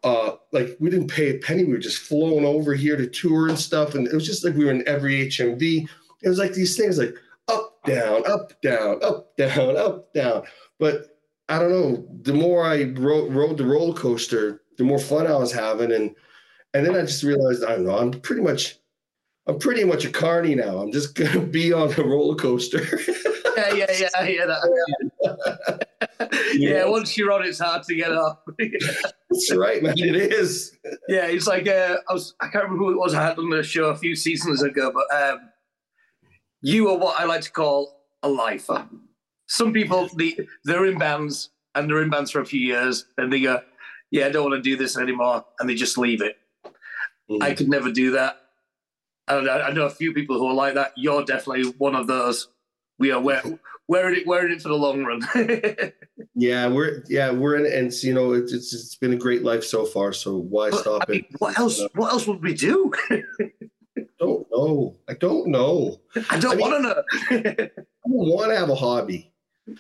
Uh, 0.03 0.33
like 0.53 0.77
we 0.81 0.89
didn't 0.89 1.09
pay 1.09 1.31
a 1.31 1.39
penny. 1.39 1.65
We 1.65 1.73
were 1.73 1.79
just 1.79 2.03
flown 2.03 2.45
over 2.45 2.75
here 2.75 2.97
to 2.97 3.07
tour 3.07 3.49
and 3.49 3.59
stuff, 3.59 3.95
and 3.95 4.07
it 4.07 4.15
was 4.15 4.27
just 4.27 4.45
like 4.45 4.55
we 4.55 4.65
were 4.65 4.71
in 4.71 4.87
every 4.89 5.27
HMV. 5.27 5.89
It 6.23 6.29
was 6.29 6.39
like 6.39 6.53
these 6.53 6.77
things, 6.77 6.99
like 6.99 7.15
up, 7.49 7.83
down, 7.85 8.27
up, 8.27 8.61
down, 8.63 9.03
up, 9.03 9.37
down, 9.37 9.77
up, 9.77 10.13
down. 10.15 10.43
But 10.79 11.19
I 11.49 11.59
don't 11.59 11.71
know. 11.71 12.07
The 12.23 12.33
more 12.33 12.65
I 12.65 12.85
rode, 12.85 13.33
rode 13.33 13.59
the 13.59 13.67
roller 13.67 13.95
coaster, 13.95 14.63
the 14.79 14.85
more 14.85 14.99
fun 14.99 15.27
I 15.27 15.37
was 15.37 15.53
having, 15.53 15.93
and 15.93 16.15
and 16.73 16.87
then 16.87 16.97
I 16.97 17.03
just 17.03 17.23
realized 17.23 17.65
I 17.65 17.77
don't 17.77 17.85
know. 17.85 17.99
I'm 17.99 18.13
pretty 18.13 18.43
much 18.43 18.79
I'm 19.47 19.59
pretty 19.59 19.85
much 19.85 20.05
a 20.05 20.11
carny 20.11 20.55
now. 20.55 20.79
I'm 20.79 20.93
just 20.93 21.15
gonna 21.15 21.41
be 21.47 21.73
on 21.73 21.91
the 21.91 22.05
roller 22.05 22.37
coaster. 22.37 22.83
yeah, 23.57 23.75
yeah, 23.75 23.87
yeah, 23.91 24.23
yeah. 24.23 24.47
That, 24.47 24.99
yeah. 25.23 25.77
yeah, 26.55 26.85
once 26.85 27.17
you're 27.17 27.33
on, 27.33 27.45
it's 27.45 27.59
hard 27.59 27.83
to 27.85 27.95
get 27.95 28.13
off. 28.13 28.39
That's 28.59 29.55
right, 29.55 29.83
man. 29.83 29.95
It 29.97 30.17
is. 30.17 30.77
Yeah, 31.09 31.27
it's 31.27 31.47
like 31.47 31.69
uh, 31.69 31.97
I 32.09 32.13
was. 32.13 32.35
I 32.41 32.49
can't 32.49 32.65
remember 32.65 32.85
who 32.85 32.93
it 32.93 32.99
was. 32.99 33.15
I 33.15 33.23
had 33.23 33.39
on 33.39 33.51
the 33.51 33.63
show 33.63 33.87
a 33.87 33.97
few 33.97 34.15
seasons 34.17 34.63
ago, 34.63 34.93
but 34.93 35.15
um, 35.15 35.51
you 36.63 36.89
are 36.91 36.97
what 36.97 37.21
I 37.21 37.25
like 37.25 37.43
to 37.43 37.51
call 37.51 38.03
a 38.23 38.29
lifer. 38.29 38.87
Some 39.47 39.73
people, 39.73 40.09
the, 40.17 40.39
they're 40.65 40.87
in 40.87 40.99
bands 40.99 41.51
and 41.75 41.89
they're 41.89 42.03
in 42.03 42.11
bands 42.11 42.31
for 42.31 42.41
a 42.41 42.47
few 42.47 42.61
years, 42.61 43.07
and 43.17 43.33
they 43.33 43.41
go, 43.41 43.61
"Yeah, 44.11 44.27
I 44.27 44.31
don't 44.31 44.51
want 44.51 44.63
to 44.63 44.69
do 44.71 44.77
this 44.77 44.97
anymore," 44.97 45.45
and 45.59 45.69
they 45.69 45.75
just 45.75 45.97
leave 45.97 46.23
it. 46.23 46.37
Mm-hmm. 47.31 47.43
I 47.43 47.55
could 47.55 47.69
never 47.69 47.91
do 47.91 48.13
that. 48.13 48.37
And 49.29 49.49
I, 49.49 49.69
I 49.69 49.73
know 49.73 49.87
a 49.87 49.91
few 49.91 50.13
people 50.13 50.39
who 50.39 50.47
are 50.49 50.55
like 50.55 50.75
that. 50.75 50.93
You're 50.97 51.25
definitely 51.25 51.71
one 51.79 51.95
of 51.95 52.07
those. 52.07 52.49
We 52.99 53.13
are 53.13 53.21
wearing, 53.91 54.13
wearing 54.15 54.21
it, 54.21 54.27
wearing 54.27 54.53
it 54.53 54.63
for 54.63 54.69
the 54.69 54.75
long 54.75 55.05
run. 55.05 55.93
yeah, 56.35 56.69
we're 56.69 57.03
yeah 57.09 57.31
we're 57.31 57.57
in, 57.57 57.67
and 57.73 57.93
you 58.03 58.15
know 58.15 58.33
it's, 58.33 58.53
it's 58.53 58.73
it's 58.73 58.95
been 58.95 59.13
a 59.13 59.17
great 59.17 59.43
life 59.43 59.65
so 59.65 59.85
far. 59.85 60.13
So 60.13 60.37
why 60.37 60.71
but, 60.71 60.81
stop 60.81 61.03
I 61.09 61.13
mean, 61.13 61.27
it? 61.29 61.41
What 61.41 61.59
else? 61.59 61.83
What 61.95 62.13
else 62.13 62.27
would 62.27 62.43
we 62.43 62.55
do? 62.55 62.93
I 63.11 63.23
don't 64.19 64.47
know. 64.51 64.97
I 65.09 65.15
don't 65.15 65.49
know. 65.49 66.01
I 66.31 66.39
don't 66.39 66.59
want 66.59 66.75
to 66.75 66.83
know. 66.83 67.03
I 67.31 67.71
don't 68.09 68.29
want 68.29 68.51
to 68.51 68.59
have 68.59 68.71
a 68.71 68.75
hobby. 68.75 69.33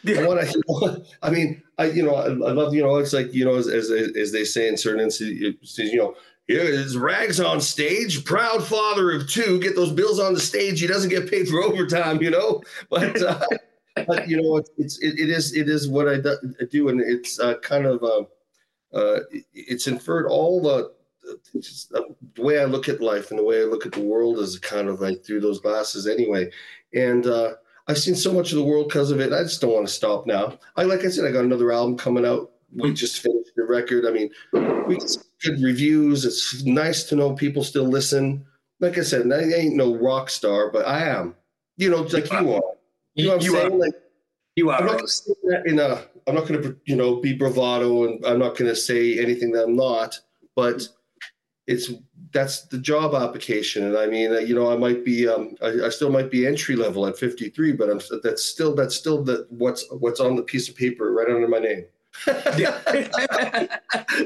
Yeah. 0.04 0.20
I 0.20 0.26
want 0.26 0.40
to. 0.40 1.04
I 1.22 1.30
mean, 1.30 1.62
I 1.78 1.86
you 1.86 2.02
know 2.02 2.14
I, 2.14 2.26
I, 2.26 2.52
love 2.52 2.74
you 2.74 2.82
know 2.82 2.96
it's 2.96 3.12
like 3.12 3.32
you 3.32 3.44
know 3.44 3.54
as 3.54 3.68
as, 3.68 3.90
as 3.90 4.32
they 4.32 4.44
say 4.44 4.68
in 4.68 4.76
certain 4.76 5.00
instances 5.00 5.92
you 5.92 5.98
know 5.98 6.14
here 6.50 6.62
is 6.62 6.96
Rags 6.96 7.38
on 7.38 7.60
stage, 7.60 8.24
proud 8.24 8.64
father 8.64 9.12
of 9.12 9.28
two. 9.28 9.60
Get 9.60 9.76
those 9.76 9.92
bills 9.92 10.18
on 10.18 10.34
the 10.34 10.40
stage. 10.40 10.80
He 10.80 10.88
doesn't 10.88 11.10
get 11.10 11.30
paid 11.30 11.48
for 11.48 11.62
overtime, 11.62 12.20
you 12.20 12.30
know. 12.30 12.60
But, 12.90 13.22
uh, 13.22 13.44
but 13.94 14.28
you 14.28 14.40
know, 14.40 14.56
it's, 14.56 14.70
it's 14.78 14.98
it, 15.00 15.18
it 15.18 15.30
is 15.30 15.54
it 15.54 15.68
is 15.68 15.88
what 15.88 16.08
I 16.08 16.16
do, 16.70 16.88
and 16.88 17.00
it's 17.00 17.38
uh, 17.40 17.58
kind 17.58 17.86
of 17.86 18.02
uh, 18.02 18.24
uh, 18.96 19.20
it's 19.52 19.86
inferred 19.86 20.26
all 20.26 20.60
the 20.60 20.92
just, 21.58 21.90
the 21.90 22.42
way 22.42 22.60
I 22.60 22.64
look 22.64 22.88
at 22.88 23.00
life 23.00 23.30
and 23.30 23.38
the 23.38 23.44
way 23.44 23.60
I 23.60 23.64
look 23.64 23.86
at 23.86 23.92
the 23.92 24.00
world 24.00 24.38
is 24.38 24.58
kind 24.58 24.88
of 24.88 25.00
like 25.00 25.24
through 25.24 25.40
those 25.40 25.60
glasses 25.60 26.06
anyway. 26.06 26.50
And 26.94 27.26
uh, 27.26 27.54
I've 27.88 27.98
seen 27.98 28.14
so 28.14 28.32
much 28.32 28.52
of 28.52 28.58
the 28.58 28.64
world 28.64 28.88
because 28.88 29.10
of 29.10 29.20
it. 29.20 29.32
I 29.32 29.42
just 29.42 29.60
don't 29.60 29.74
want 29.74 29.86
to 29.86 29.92
stop 29.92 30.26
now. 30.26 30.58
I 30.76 30.84
like 30.84 31.04
I 31.04 31.08
said, 31.08 31.24
I 31.24 31.32
got 31.32 31.44
another 31.44 31.72
album 31.72 31.96
coming 31.96 32.26
out. 32.26 32.50
We 32.72 32.92
just 32.94 33.20
finished 33.20 33.50
the 33.56 33.64
record. 33.64 34.06
I 34.06 34.10
mean, 34.10 34.30
we 34.86 34.96
good 35.42 35.60
reviews. 35.60 36.24
It's 36.24 36.62
nice 36.62 37.04
to 37.04 37.16
know 37.16 37.34
people 37.34 37.64
still 37.64 37.86
listen. 37.86 38.46
Like 38.78 38.96
I 38.96 39.02
said, 39.02 39.30
I 39.32 39.42
ain't 39.42 39.74
no 39.74 39.96
rock 39.96 40.30
star, 40.30 40.70
but 40.70 40.86
I 40.86 41.06
am. 41.06 41.34
You 41.76 41.90
know, 41.90 42.02
like 42.02 42.30
you 42.30 42.52
are. 42.52 42.62
You 43.14 43.26
know 43.26 43.30
what 43.32 43.40
I'm 43.40 43.44
you 43.44 43.52
saying? 43.52 43.72
Are. 43.72 43.76
Like 43.76 43.94
you 44.56 44.70
are. 44.70 44.78
I'm 44.78 44.86
not 44.86 44.92
going 44.92 45.06
to 45.06 45.12
say 45.12 45.32
that 45.44 45.66
in 45.66 45.78
a. 45.78 46.04
I'm 46.26 46.34
not 46.34 46.46
going 46.46 46.62
to, 46.62 46.76
you 46.84 46.96
know, 46.96 47.16
be 47.16 47.32
bravado, 47.32 48.04
and 48.04 48.24
I'm 48.26 48.38
not 48.38 48.56
going 48.56 48.68
to 48.68 48.76
say 48.76 49.18
anything 49.18 49.52
that 49.52 49.64
I'm 49.64 49.76
not. 49.76 50.18
But 50.54 50.86
it's 51.66 51.90
that's 52.32 52.62
the 52.62 52.78
job 52.78 53.14
application, 53.14 53.84
and 53.84 53.96
I 53.96 54.06
mean, 54.06 54.32
you 54.46 54.54
know, 54.54 54.70
I 54.72 54.76
might 54.76 55.04
be, 55.04 55.28
um, 55.28 55.56
I, 55.62 55.86
I 55.86 55.88
still 55.88 56.10
might 56.10 56.30
be 56.30 56.46
entry 56.46 56.76
level 56.76 57.06
at 57.06 57.18
53, 57.18 57.72
but 57.72 57.90
I'm 57.90 58.00
that's 58.22 58.44
still 58.44 58.74
that's 58.74 58.94
still 58.94 59.22
the 59.22 59.46
what's 59.50 59.86
what's 59.90 60.20
on 60.20 60.36
the 60.36 60.42
piece 60.42 60.68
of 60.68 60.76
paper 60.76 61.12
right 61.12 61.28
under 61.28 61.48
my 61.48 61.58
name. 61.58 61.84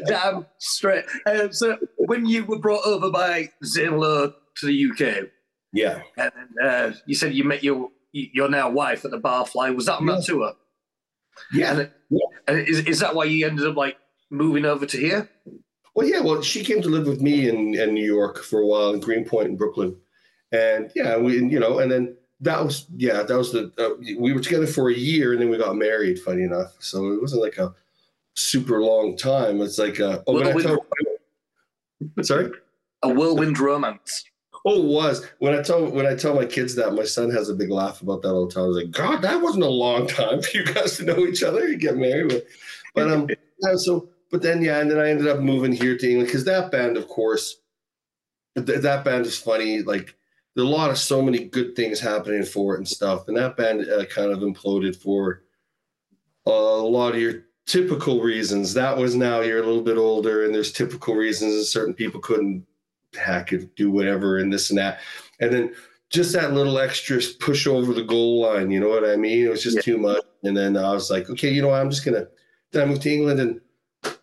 Damn 0.07 0.47
straight. 0.59 1.05
Um, 1.27 1.53
so 1.53 1.77
when 1.97 2.27
you 2.27 2.45
were 2.45 2.59
brought 2.59 2.85
over 2.87 3.11
by 3.11 3.51
Zane 3.65 4.01
to 4.01 4.33
the 4.63 4.91
UK, 4.91 5.29
yeah, 5.73 6.03
and 6.17 6.33
uh, 6.63 6.93
you 7.07 7.15
said 7.15 7.35
you 7.35 7.45
met 7.45 7.63
your 7.63 7.91
your 8.15 8.49
now 8.49 8.71
wife 8.71 9.05
at 9.05 9.11
the 9.11 9.21
Barfly. 9.21 9.75
Was 9.75 9.87
that 9.87 10.01
on 10.01 10.07
yeah. 10.07 10.15
that 10.15 10.25
tour? 10.25 10.53
Yeah. 11.53 11.71
And, 11.73 11.91
yeah. 12.11 12.19
and 12.49 12.69
is 12.69 12.81
is 12.81 13.01
that 13.01 13.15
why 13.15 13.25
you 13.25 13.47
ended 13.47 13.67
up 13.67 13.77
like 13.77 13.97
moving 14.31 14.65
over 14.65 14.87
to 14.87 14.97
here? 14.97 15.29
Well, 15.95 16.07
yeah. 16.07 16.21
Well, 16.21 16.43
she 16.43 16.65
came 16.65 16.81
to 16.83 16.89
live 16.89 17.07
with 17.07 17.21
me 17.21 17.49
in, 17.49 17.75
in 17.75 17.95
New 17.95 18.05
York 18.05 18.43
for 18.43 18.61
a 18.61 18.67
while 18.67 18.95
in 18.95 19.01
Greenpoint 19.01 19.49
in 19.49 19.57
Brooklyn, 19.57 19.97
and 20.53 20.91
yeah, 20.95 21.17
we 21.17 21.37
you 21.37 21.59
know, 21.59 21.81
and 21.81 21.91
then 21.91 22.17
that 22.41 22.65
was 22.65 22.87
yeah 22.97 23.23
that 23.23 23.37
was 23.37 23.53
the 23.53 23.73
uh, 23.79 23.95
we 24.19 24.33
were 24.33 24.41
together 24.41 24.67
for 24.67 24.91
a 24.91 24.95
year 24.95 25.33
and 25.33 25.41
then 25.41 25.49
we 25.49 25.57
got 25.57 25.77
married 25.77 26.19
funny 26.19 26.43
enough 26.43 26.75
so 26.79 27.13
it 27.13 27.21
wasn't 27.21 27.41
like 27.41 27.59
a 27.59 27.75
super 28.35 28.81
long 28.81 29.17
time 29.17 29.61
it's 29.61 29.79
like 29.79 29.99
a 29.99 30.23
oh, 30.27 30.35
whirlwind, 30.35 30.63
tell, 30.63 32.25
sorry 32.25 32.51
a 33.03 33.09
whirlwind 33.09 33.59
romance 33.59 34.25
oh 34.65 34.83
it 34.83 34.85
was 34.85 35.27
when 35.39 35.55
i 35.55 35.63
tell 35.63 35.85
when 35.91 36.07
i 36.07 36.15
tell 36.15 36.35
my 36.35 36.45
kids 36.45 36.75
that 36.75 36.95
my 36.95 37.05
son 37.05 37.31
has 37.31 37.49
a 37.49 37.55
big 37.55 37.71
laugh 37.71 38.01
about 38.03 38.23
that 38.23 38.31
all 38.31 38.47
the 38.47 38.53
time 38.53 38.65
i 38.65 38.67
was 38.67 38.77
like 38.77 38.91
god 38.91 39.23
that 39.23 39.41
wasn't 39.41 39.63
a 39.63 39.69
long 39.69 40.07
time 40.07 40.41
for 40.43 40.57
you 40.57 40.65
guys 40.65 40.97
to 40.97 41.05
know 41.05 41.27
each 41.27 41.43
other 41.43 41.69
you 41.69 41.77
get 41.77 41.97
married 41.97 42.29
but, 42.29 42.47
but 42.95 43.11
um 43.11 43.29
yeah, 43.29 43.75
so 43.77 44.09
but 44.31 44.43
then 44.43 44.63
yeah 44.63 44.81
and 44.81 44.91
then 44.91 44.99
i 44.99 45.09
ended 45.09 45.29
up 45.29 45.41
moving 45.41 45.73
here 45.73 45.97
to 45.97 46.09
england 46.09 46.29
because 46.29 46.45
that 46.45 46.71
band 46.71 46.97
of 46.97 47.09
course 47.09 47.61
th- 48.57 48.81
that 48.81 49.05
band 49.05 49.27
is 49.27 49.39
funny 49.39 49.83
like 49.83 50.15
there's 50.55 50.69
a 50.69 50.71
lot 50.71 50.91
of 50.91 50.99
so 50.99 51.21
many 51.21 51.45
good 51.45 51.75
things 51.75 52.01
happening 52.01 52.45
for 52.45 52.75
it 52.75 52.79
and 52.79 52.89
stuff. 52.89 53.29
And 53.29 53.37
that 53.37 53.57
band 53.57 53.89
uh, 53.89 54.05
kind 54.07 54.31
of 54.31 54.41
imploded 54.41 54.97
for 54.97 55.43
a 56.47 56.51
lot 56.51 57.15
of 57.15 57.21
your 57.21 57.43
typical 57.67 58.21
reasons. 58.21 58.75
That 58.75 58.97
was 58.97 59.15
now 59.17 59.41
you're 59.41 59.63
a 59.63 59.67
little 59.67 59.83
bit 59.83 59.97
older, 59.97 60.45
and 60.45 60.55
there's 60.55 60.73
typical 60.73 61.15
reasons, 61.15 61.55
and 61.55 61.65
certain 61.65 61.95
people 61.95 62.21
couldn't 62.21 62.65
hack 63.17 63.53
it, 63.53 63.77
do 63.77 63.91
whatever, 63.91 64.39
and 64.39 64.53
this 64.53 64.71
and 64.71 64.79
that. 64.79 65.01
And 65.41 65.53
then 65.53 65.75
just 66.11 66.33
that 66.33 66.53
little 66.53 66.79
extra 66.79 67.21
push 67.41 67.67
over 67.67 67.93
the 67.93 68.03
goal 68.03 68.43
line, 68.43 68.71
you 68.71 68.81
know 68.81 68.89
what 68.89 69.05
I 69.05 69.17
mean? 69.17 69.47
It 69.47 69.51
was 69.51 69.63
just 69.63 69.77
yeah. 69.77 69.83
too 69.83 69.99
much. 69.99 70.23
And 70.45 70.57
then 70.57 70.77
I 70.77 70.93
was 70.93 71.11
like, 71.11 71.29
okay, 71.31 71.51
you 71.51 71.63
know 71.63 71.69
what? 71.69 71.81
I'm 71.81 71.91
just 71.91 72.05
gonna. 72.05 72.27
Then 72.73 72.83
I 72.83 72.87
moved 72.87 73.03
to 73.03 73.13
England 73.13 73.41
and 73.41 73.61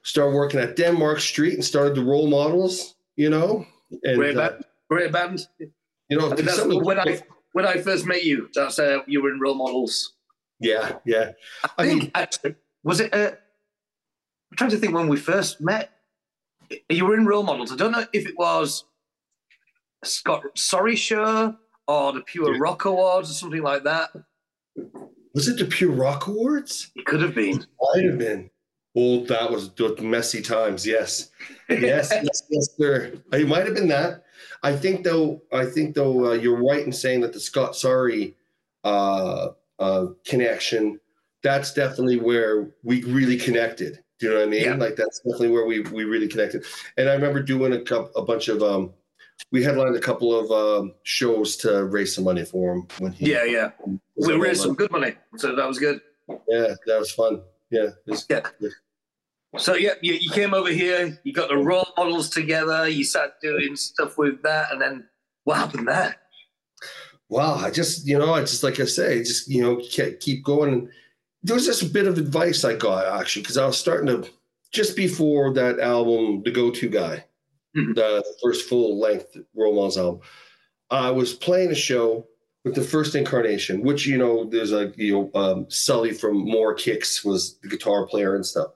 started 0.03 0.35
working 0.35 0.59
at 0.59 0.75
Denmark 0.75 1.19
Street 1.19 1.53
and 1.53 1.65
started 1.65 1.95
the 1.95 2.01
Rolemodels. 2.01 2.93
You 3.15 3.29
know, 3.29 3.65
and 4.03 4.17
great 4.17 4.35
band. 4.35 4.53
Uh, 4.53 4.63
great 4.89 5.11
band. 5.11 5.47
You 6.09 6.17
know, 6.17 6.29
when 6.81 6.99
I 6.99 7.21
when 7.53 7.65
I 7.65 7.77
first 7.77 8.05
met 8.05 8.23
you, 8.23 8.49
that's 8.53 8.79
uh, 8.79 8.99
you 9.07 9.21
were 9.21 9.31
in 9.31 9.39
Rolemodels. 9.39 10.09
Yeah, 10.59 10.97
yeah. 11.05 11.31
I, 11.63 11.69
I 11.77 11.85
think 11.87 12.01
mean, 12.01 12.11
actually, 12.15 12.55
was 12.83 12.99
it? 12.99 13.13
Uh, 13.13 13.31
I'm 14.51 14.57
trying 14.57 14.71
to 14.71 14.77
think 14.77 14.93
when 14.93 15.07
we 15.07 15.17
first 15.17 15.61
met. 15.61 15.91
You 16.89 17.05
were 17.05 17.15
in 17.15 17.25
Rolemodels. 17.25 17.71
I 17.71 17.75
don't 17.75 17.91
know 17.91 18.05
if 18.13 18.27
it 18.27 18.37
was 18.37 18.85
Scott 20.03 20.43
Sorry 20.55 20.95
Show 20.95 21.55
or 21.87 22.13
the 22.13 22.21
Pure. 22.21 22.59
Rock 22.59 22.85
Awards 22.85 23.29
or 23.29 23.33
something 23.33 23.63
like 23.63 23.83
that. 23.83 24.09
Was 25.33 25.47
it 25.47 25.57
the 25.57 25.65
Pure 25.65 25.91
Rock 25.91 26.27
Awards? 26.27 26.91
It 26.95 27.05
could 27.05 27.21
have 27.21 27.35
been. 27.35 27.59
It 27.59 27.67
might 27.93 28.05
have 28.05 28.17
been. 28.17 28.49
Oh, 28.95 29.23
that 29.25 29.49
was 29.49 29.71
the 29.73 29.95
messy 30.01 30.41
times. 30.41 30.85
Yes, 30.85 31.29
yes, 31.69 32.11
yes, 32.11 32.43
yes, 32.49 32.69
sir. 32.77 33.13
It 33.31 33.47
might 33.47 33.65
have 33.65 33.75
been 33.75 33.87
that. 33.87 34.23
I 34.63 34.75
think 34.75 35.03
though, 35.03 35.41
I 35.53 35.65
think 35.65 35.95
though, 35.95 36.31
uh, 36.31 36.33
you're 36.33 36.61
right 36.61 36.85
in 36.85 36.91
saying 36.91 37.21
that 37.21 37.31
the 37.31 37.39
Scott 37.39 37.75
Sorry 37.75 38.35
uh, 38.83 39.49
uh, 39.79 40.07
connection. 40.25 40.99
That's 41.43 41.73
definitely 41.73 42.17
where 42.17 42.71
we 42.83 43.03
really 43.03 43.37
connected. 43.37 44.03
Do 44.21 44.27
you 44.27 44.33
know 44.33 44.39
what 44.41 44.47
I 44.47 44.51
mean? 44.51 44.63
Yeah. 44.63 44.75
Like 44.75 44.95
that's 44.95 45.17
definitely 45.17 45.49
where 45.49 45.65
we 45.65 45.79
we 45.79 46.03
really 46.03 46.27
connected. 46.27 46.63
And 46.95 47.09
I 47.09 47.13
remember 47.13 47.41
doing 47.41 47.73
a 47.73 47.81
couple, 47.81 48.11
a 48.15 48.23
bunch 48.23 48.49
of 48.49 48.61
um, 48.61 48.93
we 49.51 49.63
headlined 49.63 49.95
a 49.95 49.99
couple 49.99 50.37
of 50.37 50.51
um, 50.51 50.93
shows 51.01 51.57
to 51.57 51.85
raise 51.85 52.13
some 52.13 52.25
money 52.25 52.45
for 52.45 52.75
him 52.75 52.87
when 52.99 53.13
he. 53.13 53.31
Yeah, 53.31 53.45
yeah. 53.45 53.71
We 54.15 54.35
raised 54.35 54.61
some 54.61 54.75
good 54.75 54.91
money, 54.91 55.15
so 55.37 55.55
that 55.55 55.67
was 55.67 55.79
good. 55.79 56.01
Yeah, 56.47 56.75
that 56.85 56.99
was 56.99 57.11
fun. 57.11 57.41
Yeah. 57.71 57.87
Was, 58.05 58.27
yeah. 58.29 58.41
So 59.57 59.73
yeah, 59.73 59.93
you, 60.01 60.13
you 60.13 60.29
came 60.29 60.53
over 60.53 60.69
here. 60.69 61.19
You 61.23 61.33
got 61.33 61.49
the 61.49 61.57
role 61.57 61.87
models 61.97 62.29
together. 62.29 62.87
You 62.87 63.03
started 63.03 63.33
doing 63.41 63.75
stuff 63.75 64.19
with 64.19 64.43
that, 64.43 64.71
and 64.71 64.79
then 64.79 65.07
what 65.45 65.57
happened 65.57 65.87
there? 65.87 66.15
Well, 67.27 67.55
I 67.55 67.71
just 67.71 68.05
you 68.05 68.19
know, 68.19 68.35
I 68.35 68.41
just 68.41 68.61
like 68.61 68.79
I 68.79 68.85
say, 68.85 69.17
just 69.23 69.49
you 69.49 69.63
know, 69.63 69.81
keep 70.19 70.43
going. 70.45 70.91
There 71.43 71.55
was 71.55 71.65
just 71.65 71.81
a 71.81 71.87
bit 71.87 72.07
of 72.07 72.17
advice 72.17 72.63
I 72.63 72.75
got 72.75 73.19
actually 73.19 73.43
because 73.43 73.57
I 73.57 73.65
was 73.65 73.77
starting 73.77 74.07
to 74.07 74.29
just 74.71 74.95
before 74.95 75.53
that 75.53 75.79
album, 75.79 76.43
the 76.43 76.51
go-to 76.51 76.87
guy, 76.87 77.25
mm-hmm. 77.75 77.93
the 77.93 78.23
first 78.41 78.69
full-length 78.69 79.37
role 79.55 79.83
album. 79.97 80.21
I 80.89 81.09
was 81.11 81.33
playing 81.33 81.71
a 81.71 81.75
show 81.75 82.27
with 82.63 82.75
the 82.75 82.83
first 82.83 83.15
incarnation, 83.15 83.81
which 83.81 84.05
you 84.05 84.17
know, 84.17 84.45
there's 84.45 84.71
a 84.71 84.93
you 84.95 85.13
know, 85.33 85.39
um, 85.39 85.65
Sully 85.69 86.13
from 86.13 86.37
More 86.37 86.73
Kicks 86.73 87.23
was 87.25 87.57
the 87.59 87.69
guitar 87.69 88.05
player 88.05 88.35
and 88.35 88.45
stuff 88.45 88.71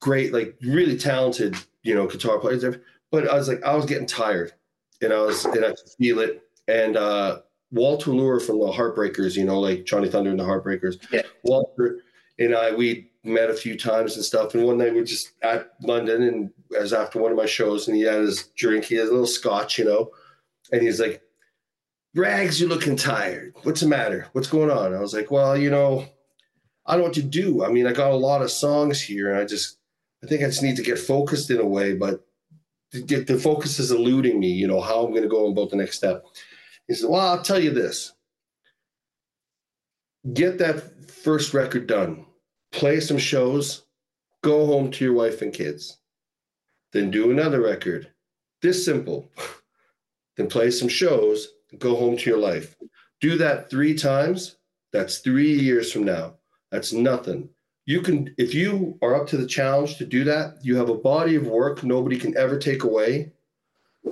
great, 0.00 0.32
like 0.32 0.56
really 0.62 0.96
talented, 0.96 1.56
you 1.82 1.94
know, 1.94 2.06
guitar 2.06 2.38
players. 2.38 2.64
But 3.10 3.28
I 3.28 3.34
was 3.34 3.48
like, 3.48 3.62
I 3.62 3.74
was 3.74 3.86
getting 3.86 4.06
tired, 4.06 4.52
and 5.00 5.12
I 5.12 5.20
was, 5.20 5.44
and 5.44 5.64
I 5.64 5.68
could 5.68 5.90
feel 5.98 6.20
it. 6.20 6.42
And 6.66 6.96
uh, 6.96 7.40
Walter 7.70 8.10
Lure 8.10 8.40
from 8.40 8.58
the 8.60 8.66
Heartbreakers, 8.66 9.36
you 9.36 9.44
know, 9.44 9.60
like 9.60 9.84
Johnny 9.84 10.08
Thunder 10.08 10.30
and 10.30 10.38
the 10.38 10.44
Heartbreakers. 10.44 10.96
Yeah. 11.12 11.22
Walter 11.42 12.00
and 12.38 12.54
I, 12.54 12.72
we 12.74 13.10
met 13.24 13.50
a 13.50 13.54
few 13.54 13.76
times 13.76 14.16
and 14.16 14.24
stuff. 14.24 14.54
And 14.54 14.64
one 14.64 14.78
night 14.78 14.94
we 14.94 15.00
are 15.00 15.04
just 15.04 15.32
at 15.42 15.72
London, 15.82 16.22
and 16.22 16.50
as 16.78 16.92
after 16.92 17.20
one 17.20 17.30
of 17.30 17.36
my 17.36 17.46
shows, 17.46 17.88
and 17.88 17.96
he 17.96 18.02
had 18.02 18.20
his 18.20 18.44
drink, 18.56 18.84
he 18.84 18.94
had 18.94 19.08
a 19.08 19.10
little 19.10 19.26
scotch, 19.26 19.78
you 19.78 19.84
know, 19.84 20.10
and 20.72 20.82
he's 20.82 21.00
like, 21.00 21.22
Rags, 22.14 22.60
you're 22.60 22.70
looking 22.70 22.96
tired. 22.96 23.54
What's 23.62 23.80
the 23.80 23.86
matter? 23.86 24.26
What's 24.32 24.48
going 24.48 24.70
on? 24.70 24.94
I 24.94 25.00
was 25.00 25.14
like, 25.14 25.30
well, 25.30 25.56
you 25.56 25.70
know, 25.70 26.06
I 26.86 26.92
don't 26.92 27.00
know 27.00 27.04
what 27.04 27.14
to 27.14 27.22
do. 27.22 27.64
I 27.64 27.68
mean, 27.68 27.86
I 27.86 27.92
got 27.92 28.12
a 28.12 28.16
lot 28.16 28.42
of 28.42 28.50
songs 28.50 29.00
here, 29.00 29.30
and 29.30 29.38
I 29.38 29.44
just 29.44 29.76
I 30.24 30.26
think 30.26 30.42
I 30.42 30.46
just 30.46 30.62
need 30.62 30.76
to 30.76 30.82
get 30.82 30.98
focused 30.98 31.50
in 31.50 31.58
a 31.58 31.66
way, 31.66 31.94
but 31.94 32.24
the, 32.92 33.22
the 33.22 33.38
focus 33.38 33.78
is 33.78 33.90
eluding 33.90 34.40
me, 34.40 34.48
you 34.48 34.66
know, 34.66 34.80
how 34.80 35.04
I'm 35.04 35.10
going 35.10 35.22
to 35.22 35.28
go 35.28 35.48
about 35.48 35.70
the 35.70 35.76
next 35.76 35.96
step. 35.98 36.24
He 36.88 36.94
said, 36.94 37.10
Well, 37.10 37.20
I'll 37.20 37.42
tell 37.42 37.58
you 37.58 37.70
this 37.70 38.12
get 40.34 40.58
that 40.58 41.10
first 41.10 41.54
record 41.54 41.86
done, 41.86 42.26
play 42.72 43.00
some 43.00 43.18
shows, 43.18 43.84
go 44.42 44.66
home 44.66 44.90
to 44.90 45.04
your 45.04 45.14
wife 45.14 45.40
and 45.42 45.52
kids, 45.52 45.98
then 46.92 47.10
do 47.10 47.30
another 47.30 47.60
record. 47.60 48.10
This 48.60 48.84
simple. 48.84 49.30
then 50.36 50.48
play 50.48 50.70
some 50.70 50.88
shows, 50.88 51.48
go 51.78 51.94
home 51.94 52.16
to 52.16 52.30
your 52.30 52.38
life. 52.38 52.76
Do 53.20 53.38
that 53.38 53.70
three 53.70 53.94
times. 53.94 54.56
That's 54.92 55.18
three 55.18 55.52
years 55.52 55.92
from 55.92 56.04
now. 56.04 56.34
That's 56.70 56.92
nothing 56.92 57.50
you 57.88 58.02
can 58.02 58.34
if 58.36 58.54
you 58.54 58.98
are 59.00 59.14
up 59.14 59.26
to 59.26 59.38
the 59.38 59.46
challenge 59.46 59.96
to 59.96 60.04
do 60.04 60.22
that 60.22 60.58
you 60.62 60.76
have 60.76 60.90
a 60.90 60.94
body 60.94 61.36
of 61.36 61.46
work 61.46 61.82
nobody 61.82 62.18
can 62.18 62.36
ever 62.36 62.58
take 62.58 62.84
away 62.84 63.32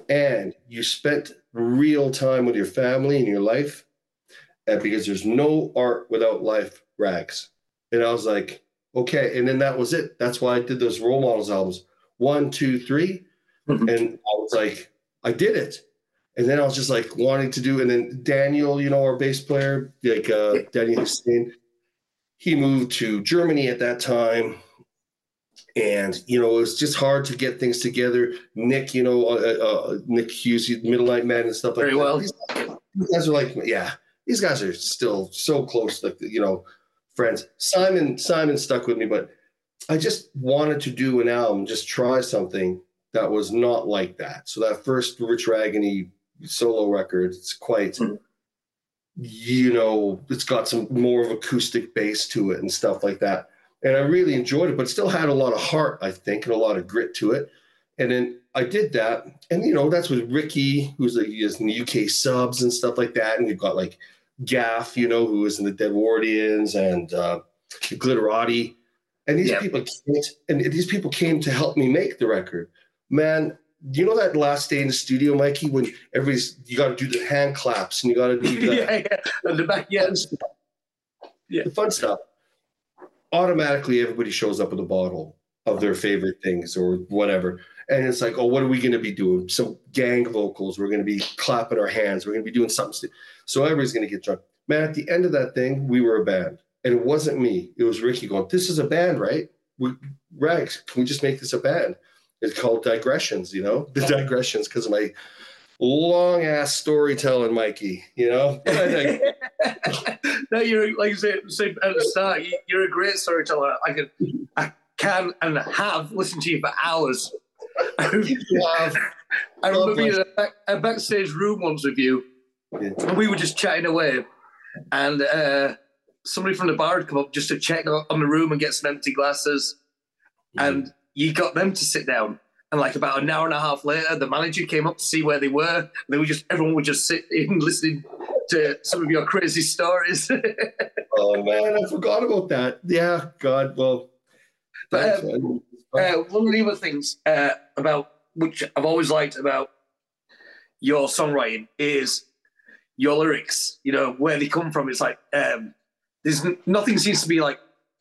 and 0.08 0.54
you 0.66 0.82
spent 0.82 1.32
real 1.56 2.10
time 2.10 2.46
with 2.46 2.56
your 2.56 2.66
family 2.66 3.18
and 3.18 3.26
your 3.26 3.40
life 3.40 3.84
and 4.66 4.82
because 4.82 5.06
there's 5.06 5.24
no 5.24 5.72
art 5.76 6.10
without 6.10 6.42
life 6.42 6.82
rags. 6.98 7.50
And 7.92 8.02
i 8.02 8.12
was 8.12 8.26
like 8.26 8.62
okay 8.94 9.38
and 9.38 9.46
then 9.46 9.58
that 9.58 9.78
was 9.78 9.92
it. 9.92 10.18
That's 10.18 10.40
why 10.40 10.56
i 10.56 10.60
did 10.60 10.80
those 10.80 11.00
Rolemodels 11.00 11.50
albums. 11.50 11.84
One 12.18 12.50
two 12.50 12.78
three, 12.78 13.26
mm-hmm. 13.68 13.88
and 13.88 14.14
i 14.14 14.34
was 14.38 14.52
like 14.54 14.90
i 15.22 15.32
did 15.32 15.56
it. 15.56 15.80
And 16.36 16.48
then 16.48 16.60
i 16.60 16.64
was 16.64 16.74
just 16.74 16.90
like 16.90 17.16
wanting 17.16 17.50
to 17.52 17.60
do 17.60 17.80
and 17.80 17.90
then 17.90 18.20
daniel 18.22 18.80
you 18.80 18.90
know 18.90 19.02
our 19.02 19.16
bass 19.16 19.40
player 19.40 19.94
like 20.02 20.28
uh 20.28 20.58
daniel 20.70 21.00
hussein 21.00 21.52
he 22.38 22.54
moved 22.54 22.92
to 22.92 23.22
Germany 23.22 23.68
at 23.68 23.78
that 23.78 24.00
time. 24.00 24.56
And, 25.76 26.22
you 26.26 26.40
know, 26.40 26.56
it 26.56 26.60
was 26.60 26.78
just 26.78 26.96
hard 26.96 27.24
to 27.26 27.36
get 27.36 27.60
things 27.60 27.80
together. 27.80 28.32
Nick, 28.54 28.94
you 28.94 29.02
know, 29.02 29.26
uh, 29.26 29.62
uh, 29.62 29.98
Nick 30.06 30.30
Hughes, 30.30 30.70
Middle 30.82 31.06
Night 31.06 31.26
Man 31.26 31.44
and 31.44 31.54
stuff 31.54 31.76
like 31.76 31.86
Very 31.86 31.92
that. 31.92 31.98
well. 31.98 32.18
These, 32.18 32.32
these 32.94 33.10
guys 33.10 33.28
are 33.28 33.32
like, 33.32 33.54
yeah, 33.64 33.92
these 34.26 34.40
guys 34.40 34.62
are 34.62 34.72
still 34.72 35.30
so 35.32 35.66
close, 35.66 36.02
like, 36.02 36.16
you 36.20 36.40
know, 36.40 36.64
friends. 37.14 37.46
Simon, 37.58 38.16
Simon 38.16 38.56
stuck 38.56 38.86
with 38.86 38.96
me, 38.96 39.04
but 39.04 39.28
I 39.90 39.98
just 39.98 40.30
wanted 40.34 40.80
to 40.80 40.90
do 40.90 41.20
an 41.20 41.28
album, 41.28 41.66
just 41.66 41.86
try 41.86 42.22
something 42.22 42.80
that 43.12 43.30
was 43.30 43.52
not 43.52 43.86
like 43.86 44.16
that. 44.16 44.48
So 44.48 44.60
that 44.60 44.84
first 44.84 45.20
Rich 45.20 45.46
Ragany 45.46 46.10
solo 46.44 46.88
record, 46.88 47.32
it's 47.32 47.52
quite, 47.52 47.92
mm-hmm 47.92 48.14
you 49.16 49.72
know, 49.72 50.20
it's 50.28 50.44
got 50.44 50.68
some 50.68 50.86
more 50.90 51.24
of 51.24 51.30
acoustic 51.30 51.94
bass 51.94 52.28
to 52.28 52.50
it 52.50 52.60
and 52.60 52.70
stuff 52.70 53.02
like 53.02 53.18
that. 53.20 53.48
And 53.86 53.96
I 53.96 54.00
really 54.00 54.34
enjoyed 54.34 54.68
it, 54.68 54.76
but 54.76 54.88
still 54.88 55.08
had 55.08 55.28
a 55.28 55.34
lot 55.34 55.52
of 55.52 55.60
heart, 55.60 56.00
I 56.02 56.10
think, 56.10 56.44
and 56.44 56.52
a 56.52 56.58
lot 56.58 56.76
of 56.76 56.88
grit 56.88 57.14
to 57.14 57.30
it. 57.30 57.52
And 57.98 58.10
then 58.10 58.40
I 58.52 58.64
did 58.64 58.92
that. 58.94 59.44
And, 59.48 59.64
you 59.64 59.72
know, 59.72 59.88
that's 59.88 60.10
with 60.10 60.28
Ricky, 60.28 60.92
who's 60.98 61.14
like, 61.14 61.28
is 61.28 61.60
in 61.60 61.68
the 61.68 61.80
UK 61.82 62.10
subs 62.10 62.64
and 62.64 62.72
stuff 62.72 62.98
like 62.98 63.14
that. 63.14 63.38
And 63.38 63.48
you've 63.48 63.58
got 63.58 63.76
like 63.76 63.96
Gaff, 64.44 64.96
you 64.96 65.06
know, 65.06 65.24
who 65.24 65.46
is 65.46 65.60
in 65.60 65.64
the 65.64 65.72
Dedwardians 65.72 66.74
and 66.74 67.14
uh, 67.14 67.42
Glitterati. 67.70 68.74
And 69.28 69.38
these 69.38 69.54
people 69.60 69.82
came, 69.82 70.22
and 70.48 70.60
these 70.72 70.86
people 70.86 71.12
came 71.12 71.38
to 71.42 71.52
help 71.52 71.76
me 71.76 71.88
make 71.88 72.18
the 72.18 72.26
record. 72.26 72.68
Man, 73.08 73.56
you 73.92 74.04
know 74.04 74.16
that 74.16 74.34
last 74.34 74.68
day 74.68 74.80
in 74.80 74.88
the 74.88 74.92
studio, 74.92 75.36
Mikey, 75.36 75.70
when 75.70 75.86
everybody's 76.12 76.58
you 76.64 76.76
got 76.76 76.88
to 76.88 76.96
do 76.96 77.06
the 77.06 77.24
hand 77.26 77.54
claps 77.54 78.02
and 78.02 78.10
you 78.10 78.16
got 78.16 78.28
to 78.28 78.40
do 78.40 78.60
the, 78.66 78.74
yeah, 78.74 78.96
yeah, 78.96 79.52
the 79.54 79.62
back, 79.62 79.86
yeah, 79.90 80.08
yeah, 81.48 81.62
the 81.62 81.70
fun 81.70 81.92
stuff. 81.92 82.18
Automatically, 83.32 84.00
everybody 84.00 84.30
shows 84.30 84.60
up 84.60 84.70
with 84.70 84.80
a 84.80 84.84
bottle 84.84 85.36
of 85.66 85.80
their 85.80 85.94
favorite 85.94 86.36
things 86.42 86.76
or 86.76 86.96
whatever, 87.08 87.60
and 87.88 88.06
it's 88.06 88.20
like, 88.20 88.38
oh, 88.38 88.46
what 88.46 88.62
are 88.62 88.68
we 88.68 88.80
going 88.80 88.92
to 88.92 88.98
be 88.98 89.12
doing? 89.12 89.48
Some 89.48 89.78
gang 89.92 90.30
vocals. 90.30 90.78
We're 90.78 90.88
going 90.88 91.00
to 91.00 91.04
be 91.04 91.20
clapping 91.36 91.78
our 91.78 91.86
hands. 91.86 92.24
We're 92.24 92.32
going 92.32 92.44
to 92.44 92.50
be 92.50 92.56
doing 92.56 92.68
something. 92.68 93.10
So 93.44 93.64
everybody's 93.64 93.92
going 93.92 94.06
to 94.06 94.10
get 94.10 94.24
drunk. 94.24 94.40
Man, 94.68 94.82
at 94.82 94.94
the 94.94 95.08
end 95.10 95.24
of 95.24 95.32
that 95.32 95.54
thing, 95.54 95.86
we 95.86 96.00
were 96.00 96.20
a 96.20 96.24
band, 96.24 96.58
and 96.84 96.94
it 96.94 97.04
wasn't 97.04 97.40
me. 97.40 97.72
It 97.76 97.84
was 97.84 98.00
Ricky 98.00 98.26
going, 98.26 98.48
"This 98.50 98.68
is 98.68 98.78
a 98.78 98.86
band, 98.86 99.20
right? 99.20 99.48
We, 99.78 99.92
Rags, 100.36 100.82
can 100.86 101.02
we 101.02 101.06
just 101.06 101.22
make 101.22 101.40
this 101.40 101.52
a 101.52 101.58
band?" 101.58 101.96
It's 102.42 102.58
called 102.58 102.84
digressions, 102.84 103.54
you 103.54 103.62
know, 103.62 103.88
the 103.94 104.06
digressions 104.06 104.68
because 104.68 104.86
of 104.86 104.92
my 104.92 105.12
long 105.80 106.42
ass 106.44 106.74
storytelling, 106.74 107.54
Mikey. 107.54 108.04
You 108.14 108.30
know. 108.30 108.62
no, 110.50 110.60
you're 110.60 110.96
like 110.96 111.12
I 111.12 111.16
said, 111.16 111.38
said 111.48 111.76
at 111.82 111.94
the 111.94 112.04
start. 112.10 112.42
You're 112.66 112.84
a 112.84 112.90
great 112.90 113.14
storyteller. 113.16 113.76
I 113.86 113.92
can, 113.92 114.10
I 114.56 114.72
can, 114.96 115.32
and 115.42 115.58
have 115.58 116.12
listened 116.12 116.42
to 116.42 116.50
you 116.50 116.60
for 116.60 116.70
hours. 116.82 117.32
I 117.98 118.06
remember 119.64 119.94
being 119.94 120.14
in 120.14 120.20
a, 120.20 120.24
back, 120.36 120.52
a, 120.66 120.78
backstage 120.78 121.32
room 121.32 121.60
once 121.60 121.84
with 121.84 121.98
you, 121.98 122.24
yeah. 122.72 122.90
and 122.98 123.16
we 123.16 123.26
were 123.26 123.36
just 123.36 123.56
chatting 123.56 123.84
away, 123.86 124.24
and 124.92 125.20
uh, 125.20 125.74
somebody 126.24 126.54
from 126.54 126.68
the 126.68 126.74
bar 126.74 126.98
had 126.98 127.08
come 127.08 127.18
up 127.18 127.32
just 127.32 127.48
to 127.48 127.58
check 127.58 127.86
on 127.86 128.20
the 128.20 128.26
room 128.26 128.52
and 128.52 128.60
get 128.60 128.72
some 128.72 128.90
empty 128.90 129.12
glasses, 129.12 129.76
mm. 130.56 130.66
and 130.66 130.92
you 131.14 131.32
got 131.32 131.54
them 131.54 131.72
to 131.72 131.84
sit 131.84 132.06
down. 132.06 132.38
And 132.72 132.80
like 132.80 132.96
about 132.96 133.22
an 133.22 133.30
hour 133.30 133.44
and 133.44 133.54
a 133.54 133.60
half 133.60 133.84
later, 133.84 134.16
the 134.16 134.26
manager 134.26 134.66
came 134.66 134.86
up 134.86 134.98
to 134.98 135.04
see 135.04 135.22
where 135.22 135.38
they 135.38 135.48
were. 135.48 135.88
They 136.08 136.18
were 136.18 136.24
just 136.24 136.44
everyone 136.50 136.74
would 136.74 136.84
just 136.84 137.06
sit 137.06 137.24
in 137.30 137.58
listening 137.60 138.04
to 138.50 138.78
some 138.82 139.04
of 139.04 139.10
your 139.10 139.24
crazy 139.24 139.60
stories. 139.60 140.30
oh 141.18 141.42
man, 141.42 141.76
I 141.76 141.88
forgot 141.88 142.24
about 142.24 142.48
that. 142.48 142.80
Yeah, 142.84 143.26
God, 143.38 143.76
well. 143.76 144.10
But 144.90 145.24
um, 145.24 145.62
uh, 145.94 146.12
one 146.28 146.46
of 146.46 146.52
the 146.52 146.62
other 146.62 146.76
things 146.76 147.18
uh, 147.26 147.50
about 147.76 148.12
which 148.34 148.62
I've 148.76 148.84
always 148.84 149.10
liked 149.10 149.36
about 149.36 149.70
your 150.80 151.08
songwriting 151.08 151.68
is 151.78 152.24
your 152.96 153.16
lyrics. 153.18 153.78
You 153.84 153.92
know 153.92 154.12
where 154.12 154.38
they 154.38 154.48
come 154.48 154.72
from. 154.72 154.88
It's 154.88 155.00
like 155.00 155.18
um, 155.32 155.74
there's 156.24 156.44
nothing 156.66 156.98
seems 156.98 157.22
to 157.22 157.28
be 157.28 157.40
like 157.40 157.60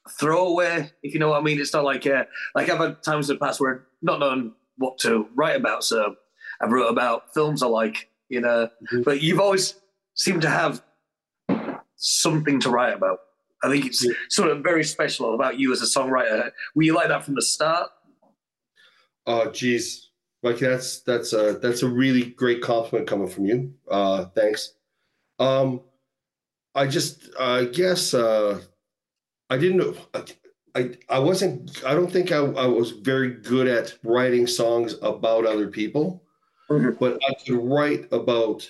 throwaway, 0.09 0.91
if 1.03 1.13
you 1.13 1.19
know 1.19 1.29
what 1.29 1.39
I 1.39 1.43
mean. 1.43 1.59
It's 1.59 1.73
not 1.73 1.83
like 1.83 2.05
uh, 2.05 2.25
like 2.53 2.69
I've 2.69 2.79
had 2.79 3.03
times 3.03 3.29
in 3.29 3.35
the 3.35 3.39
past 3.39 3.59
where 3.59 3.85
not 4.01 4.19
knowing 4.19 4.53
what 4.77 4.97
to 4.99 5.27
write 5.35 5.55
about, 5.55 5.83
so 5.83 6.15
I've 6.61 6.71
wrote 6.71 6.87
about 6.87 7.33
films 7.33 7.63
I 7.63 7.67
like, 7.67 8.09
you 8.29 8.41
know. 8.41 8.67
Mm-hmm. 8.67 9.01
But 9.03 9.21
you've 9.21 9.39
always 9.39 9.75
seemed 10.13 10.41
to 10.43 10.49
have 10.49 10.81
something 11.95 12.59
to 12.61 12.69
write 12.69 12.93
about. 12.93 13.19
I 13.63 13.69
think 13.69 13.85
it's 13.85 14.05
yeah. 14.05 14.13
sort 14.29 14.49
of 14.51 14.63
very 14.63 14.83
special 14.83 15.33
about 15.33 15.59
you 15.59 15.71
as 15.71 15.81
a 15.81 15.85
songwriter. 15.85 16.51
Were 16.75 16.83
you 16.83 16.93
like 16.93 17.07
that 17.07 17.23
from 17.23 17.35
the 17.35 17.41
start? 17.41 17.89
Oh, 19.25 19.49
geez, 19.49 20.11
like 20.43 20.59
that's 20.59 20.99
that's 21.01 21.33
a 21.33 21.57
that's 21.61 21.81
a 21.81 21.87
really 21.87 22.25
great 22.25 22.61
compliment 22.61 23.07
coming 23.07 23.27
from 23.27 23.45
you. 23.45 23.73
Uh, 23.89 24.25
thanks. 24.25 24.73
Um, 25.39 25.81
I 26.75 26.85
just 26.85 27.29
I 27.39 27.65
guess 27.65 28.13
uh, 28.13 28.61
I 29.49 29.57
didn't 29.57 29.77
know. 29.77 29.95
I, 30.75 30.91
I 31.09 31.19
wasn't. 31.19 31.83
I 31.85 31.93
don't 31.93 32.11
think 32.11 32.31
I, 32.31 32.37
I 32.37 32.65
was 32.65 32.91
very 32.91 33.35
good 33.35 33.67
at 33.67 33.93
writing 34.03 34.45
songs 34.45 34.95
about 35.01 35.45
other 35.45 35.67
people, 35.67 36.23
mm-hmm. 36.69 36.97
but 36.99 37.19
I 37.29 37.33
could 37.45 37.63
write 37.63 38.07
about 38.11 38.69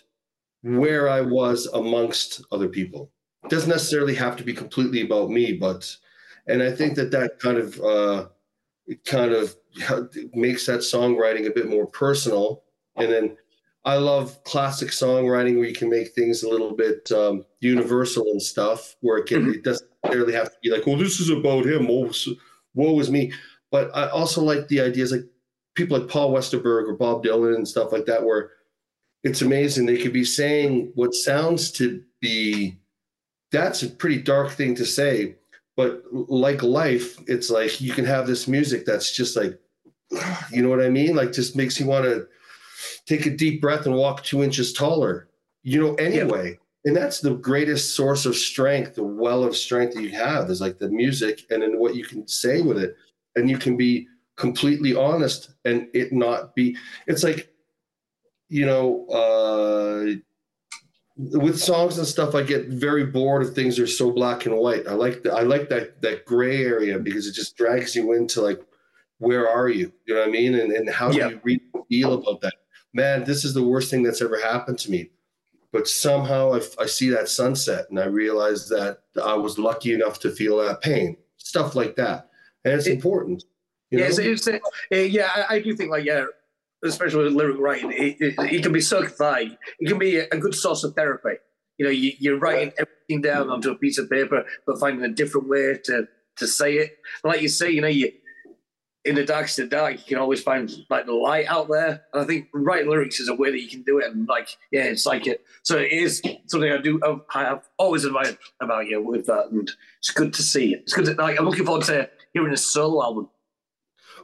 where 0.61 1.09
I 1.09 1.21
was 1.21 1.67
amongst 1.67 2.43
other 2.51 2.67
people. 2.67 3.11
It 3.43 3.49
doesn't 3.49 3.69
necessarily 3.69 4.15
have 4.15 4.35
to 4.37 4.43
be 4.43 4.53
completely 4.53 5.01
about 5.01 5.29
me, 5.29 5.53
but 5.53 5.95
and 6.47 6.61
I 6.61 6.71
think 6.71 6.95
that 6.95 7.11
that 7.11 7.39
kind 7.39 7.57
of 7.57 7.79
uh, 7.81 8.27
it 8.87 9.03
kind 9.05 9.31
of 9.31 9.55
makes 10.33 10.65
that 10.67 10.81
songwriting 10.81 11.47
a 11.47 11.53
bit 11.53 11.69
more 11.69 11.87
personal. 11.87 12.63
And 12.97 13.11
then 13.11 13.37
I 13.83 13.97
love 13.97 14.43
classic 14.43 14.89
songwriting 14.89 15.57
where 15.57 15.67
you 15.67 15.75
can 15.75 15.89
make 15.89 16.13
things 16.13 16.43
a 16.43 16.49
little 16.49 16.75
bit 16.75 17.11
um, 17.11 17.45
universal 17.59 18.31
and 18.31 18.41
stuff, 18.41 18.95
where 19.01 19.17
it, 19.17 19.25
can, 19.25 19.41
mm-hmm. 19.41 19.53
it 19.53 19.63
doesn't 19.63 19.89
necessarily 20.05 20.33
have 20.33 20.49
to 20.49 20.57
be 20.61 20.69
like, 20.69 20.85
well, 20.85 20.97
this 20.97 21.19
is 21.19 21.29
about 21.29 21.65
him. 21.65 21.87
Woe, 21.87 22.11
woe 22.73 22.99
is 22.99 23.11
me. 23.11 23.31
But 23.71 23.95
I 23.95 24.07
also 24.09 24.41
like 24.41 24.67
the 24.67 24.81
ideas 24.81 25.11
like 25.11 25.25
people 25.75 25.97
like 25.99 26.09
Paul 26.09 26.31
Westerberg 26.31 26.87
or 26.87 26.93
Bob 26.93 27.23
Dylan 27.23 27.55
and 27.55 27.67
stuff 27.67 27.91
like 27.91 28.05
that, 28.05 28.23
where 28.23 28.51
it's 29.23 29.41
amazing. 29.41 29.85
They 29.85 29.97
could 29.97 30.13
be 30.13 30.23
saying 30.23 30.91
what 30.95 31.13
sounds 31.13 31.71
to 31.73 32.03
be 32.21 32.77
that's 33.51 33.83
a 33.83 33.89
pretty 33.89 34.21
dark 34.21 34.51
thing 34.51 34.75
to 34.75 34.85
say, 34.85 35.35
but 35.77 36.03
like 36.11 36.63
life, 36.63 37.17
it's 37.27 37.49
like 37.49 37.79
you 37.81 37.93
can 37.93 38.05
have 38.05 38.27
this 38.27 38.47
music 38.47 38.85
that's 38.85 39.15
just 39.15 39.35
like, 39.35 39.59
you 40.51 40.61
know 40.61 40.69
what 40.69 40.81
I 40.81 40.89
mean? 40.89 41.15
Like 41.15 41.31
just 41.31 41.55
makes 41.55 41.79
you 41.79 41.85
want 41.85 42.05
to 42.05 42.27
take 43.05 43.25
a 43.25 43.29
deep 43.29 43.61
breath 43.61 43.85
and 43.85 43.95
walk 43.95 44.23
two 44.23 44.43
inches 44.43 44.73
taller, 44.73 45.29
you 45.63 45.81
know, 45.81 45.95
anyway. 45.95 46.51
Yeah. 46.51 46.64
And 46.85 46.95
that's 46.95 47.19
the 47.19 47.33
greatest 47.33 47.95
source 47.95 48.25
of 48.25 48.35
strength, 48.35 48.95
the 48.95 49.03
well 49.03 49.43
of 49.43 49.57
strength 49.57 49.95
that 49.95 50.03
you 50.03 50.11
have 50.11 50.49
is 50.51 50.61
like 50.61 50.77
the 50.77 50.89
music 50.89 51.41
and 51.49 51.63
then 51.63 51.79
what 51.79 51.95
you 51.95 52.05
can 52.05 52.27
say 52.27 52.61
with 52.61 52.77
it. 52.77 52.95
And 53.35 53.49
you 53.49 53.57
can 53.57 53.75
be 53.75 54.07
completely 54.35 54.95
honest 54.95 55.49
and 55.65 55.87
it 55.93 56.13
not 56.13 56.55
be, 56.55 56.77
it's 57.07 57.23
like, 57.23 57.51
you 58.49 58.65
know, 58.67 59.07
uh, 59.07 60.15
with 61.17 61.59
songs 61.59 61.97
and 61.97 62.05
stuff, 62.05 62.35
I 62.35 62.43
get 62.43 62.67
very 62.67 63.05
bored 63.05 63.43
if 63.43 63.53
things 63.53 63.77
that 63.77 63.83
are 63.83 63.87
so 63.87 64.11
black 64.11 64.45
and 64.45 64.55
white. 64.55 64.87
I 64.87 64.93
like 64.93 65.23
the, 65.23 65.33
I 65.33 65.41
like 65.41 65.69
that 65.69 66.01
that 66.01 66.25
gray 66.25 66.63
area 66.63 66.99
because 66.99 67.25
it 67.25 67.33
just 67.33 67.55
drags 67.55 67.95
you 67.95 68.11
into 68.13 68.41
like, 68.41 68.61
where 69.19 69.49
are 69.49 69.69
you? 69.69 69.93
You 70.05 70.13
know 70.13 70.19
what 70.21 70.29
I 70.29 70.31
mean? 70.31 70.55
And 70.55 70.73
and 70.73 70.89
how 70.89 71.09
do 71.09 71.17
you 71.17 71.39
really 71.43 71.61
feel 71.89 72.13
about 72.13 72.41
that? 72.41 72.55
Man, 72.93 73.23
this 73.23 73.45
is 73.45 73.53
the 73.53 73.63
worst 73.63 73.89
thing 73.89 74.03
that's 74.03 74.21
ever 74.21 74.39
happened 74.39 74.77
to 74.79 74.91
me. 74.91 75.09
But 75.75 75.89
somehow 75.89 76.53
I, 76.53 76.61
I 76.79 76.85
see 76.85 77.09
that 77.09 77.27
sunset 77.27 77.87
and 77.89 77.99
I 77.99 78.05
realize 78.05 78.69
that 78.69 78.99
I 79.21 79.33
was 79.33 79.59
lucky 79.59 79.93
enough 79.93 80.19
to 80.21 80.31
feel 80.31 80.55
that 80.59 80.81
pain. 80.81 81.17
Stuff 81.35 81.75
like 81.75 81.97
that, 81.97 82.29
and 82.63 82.73
it's 82.73 82.87
it, 82.87 82.93
important. 82.93 83.43
yeah, 83.91 84.05
it's, 84.05 84.17
it's, 84.17 84.47
uh, 84.47 84.59
yeah, 84.89 85.29
I, 85.35 85.55
I 85.55 85.59
do 85.59 85.75
think 85.75 85.91
like 85.91 86.05
yeah 86.05 86.27
especially 86.85 87.25
with 87.25 87.33
lyric 87.33 87.59
writing, 87.59 87.91
it, 87.91 88.15
it, 88.21 88.35
it, 88.53 88.63
can 88.63 88.71
be 88.71 88.79
so 88.79 89.03
cathartic. 89.03 89.57
It 89.79 89.89
can 89.89 89.97
be 89.97 90.17
a 90.17 90.37
good 90.37 90.55
source 90.55 90.85
of 90.85 90.95
therapy. 90.95 91.41
You 91.77 91.85
know, 91.85 91.91
you, 91.91 92.33
are 92.33 92.37
writing 92.37 92.71
everything 92.77 93.21
down 93.21 93.49
onto 93.49 93.71
a 93.71 93.75
piece 93.75 93.97
of 93.97 94.09
paper, 94.09 94.45
but 94.65 94.79
finding 94.79 95.03
a 95.03 95.13
different 95.13 95.49
way 95.49 95.77
to 95.85 96.07
to 96.37 96.47
say 96.47 96.75
it. 96.75 96.97
And 97.23 97.33
like 97.33 97.41
you 97.41 97.49
say, 97.49 97.69
you 97.69 97.81
know, 97.81 97.87
you 97.89 98.13
in 99.05 99.15
the 99.15 99.25
darkest 99.25 99.59
of 99.59 99.69
dark, 99.69 99.93
you 99.93 100.05
can 100.05 100.17
always 100.17 100.41
find 100.41 100.71
like 100.89 101.05
the 101.05 101.13
light 101.13 101.45
out 101.47 101.69
there. 101.69 102.03
And 102.13 102.23
I 102.23 102.25
think 102.25 102.47
writing 102.53 102.89
lyrics 102.89 103.19
is 103.19 103.29
a 103.29 103.35
way 103.35 103.51
that 103.51 103.61
you 103.61 103.69
can 103.69 103.83
do 103.83 103.99
it. 103.99 104.05
And 104.05 104.27
like, 104.27 104.49
yeah, 104.71 104.83
it's 104.83 105.05
like 105.05 105.27
it. 105.27 105.45
So 105.63 105.77
it 105.77 105.91
is 105.91 106.21
something 106.47 106.71
I 106.71 106.77
do. 106.77 106.99
I 107.33 107.43
have 107.43 107.69
always 107.77 108.03
admired 108.03 108.37
about 108.61 108.87
you 108.87 109.01
with 109.01 109.27
that, 109.27 109.47
and 109.51 109.71
it's 109.99 110.11
good 110.11 110.33
to 110.33 110.43
see. 110.43 110.73
It's 110.73 110.93
good. 110.93 111.05
To, 111.05 111.13
like, 111.13 111.39
I'm 111.39 111.45
looking 111.45 111.65
forward 111.65 111.85
to 111.85 112.09
hearing 112.33 112.53
a 112.53 112.57
solo 112.57 113.03
album 113.03 113.29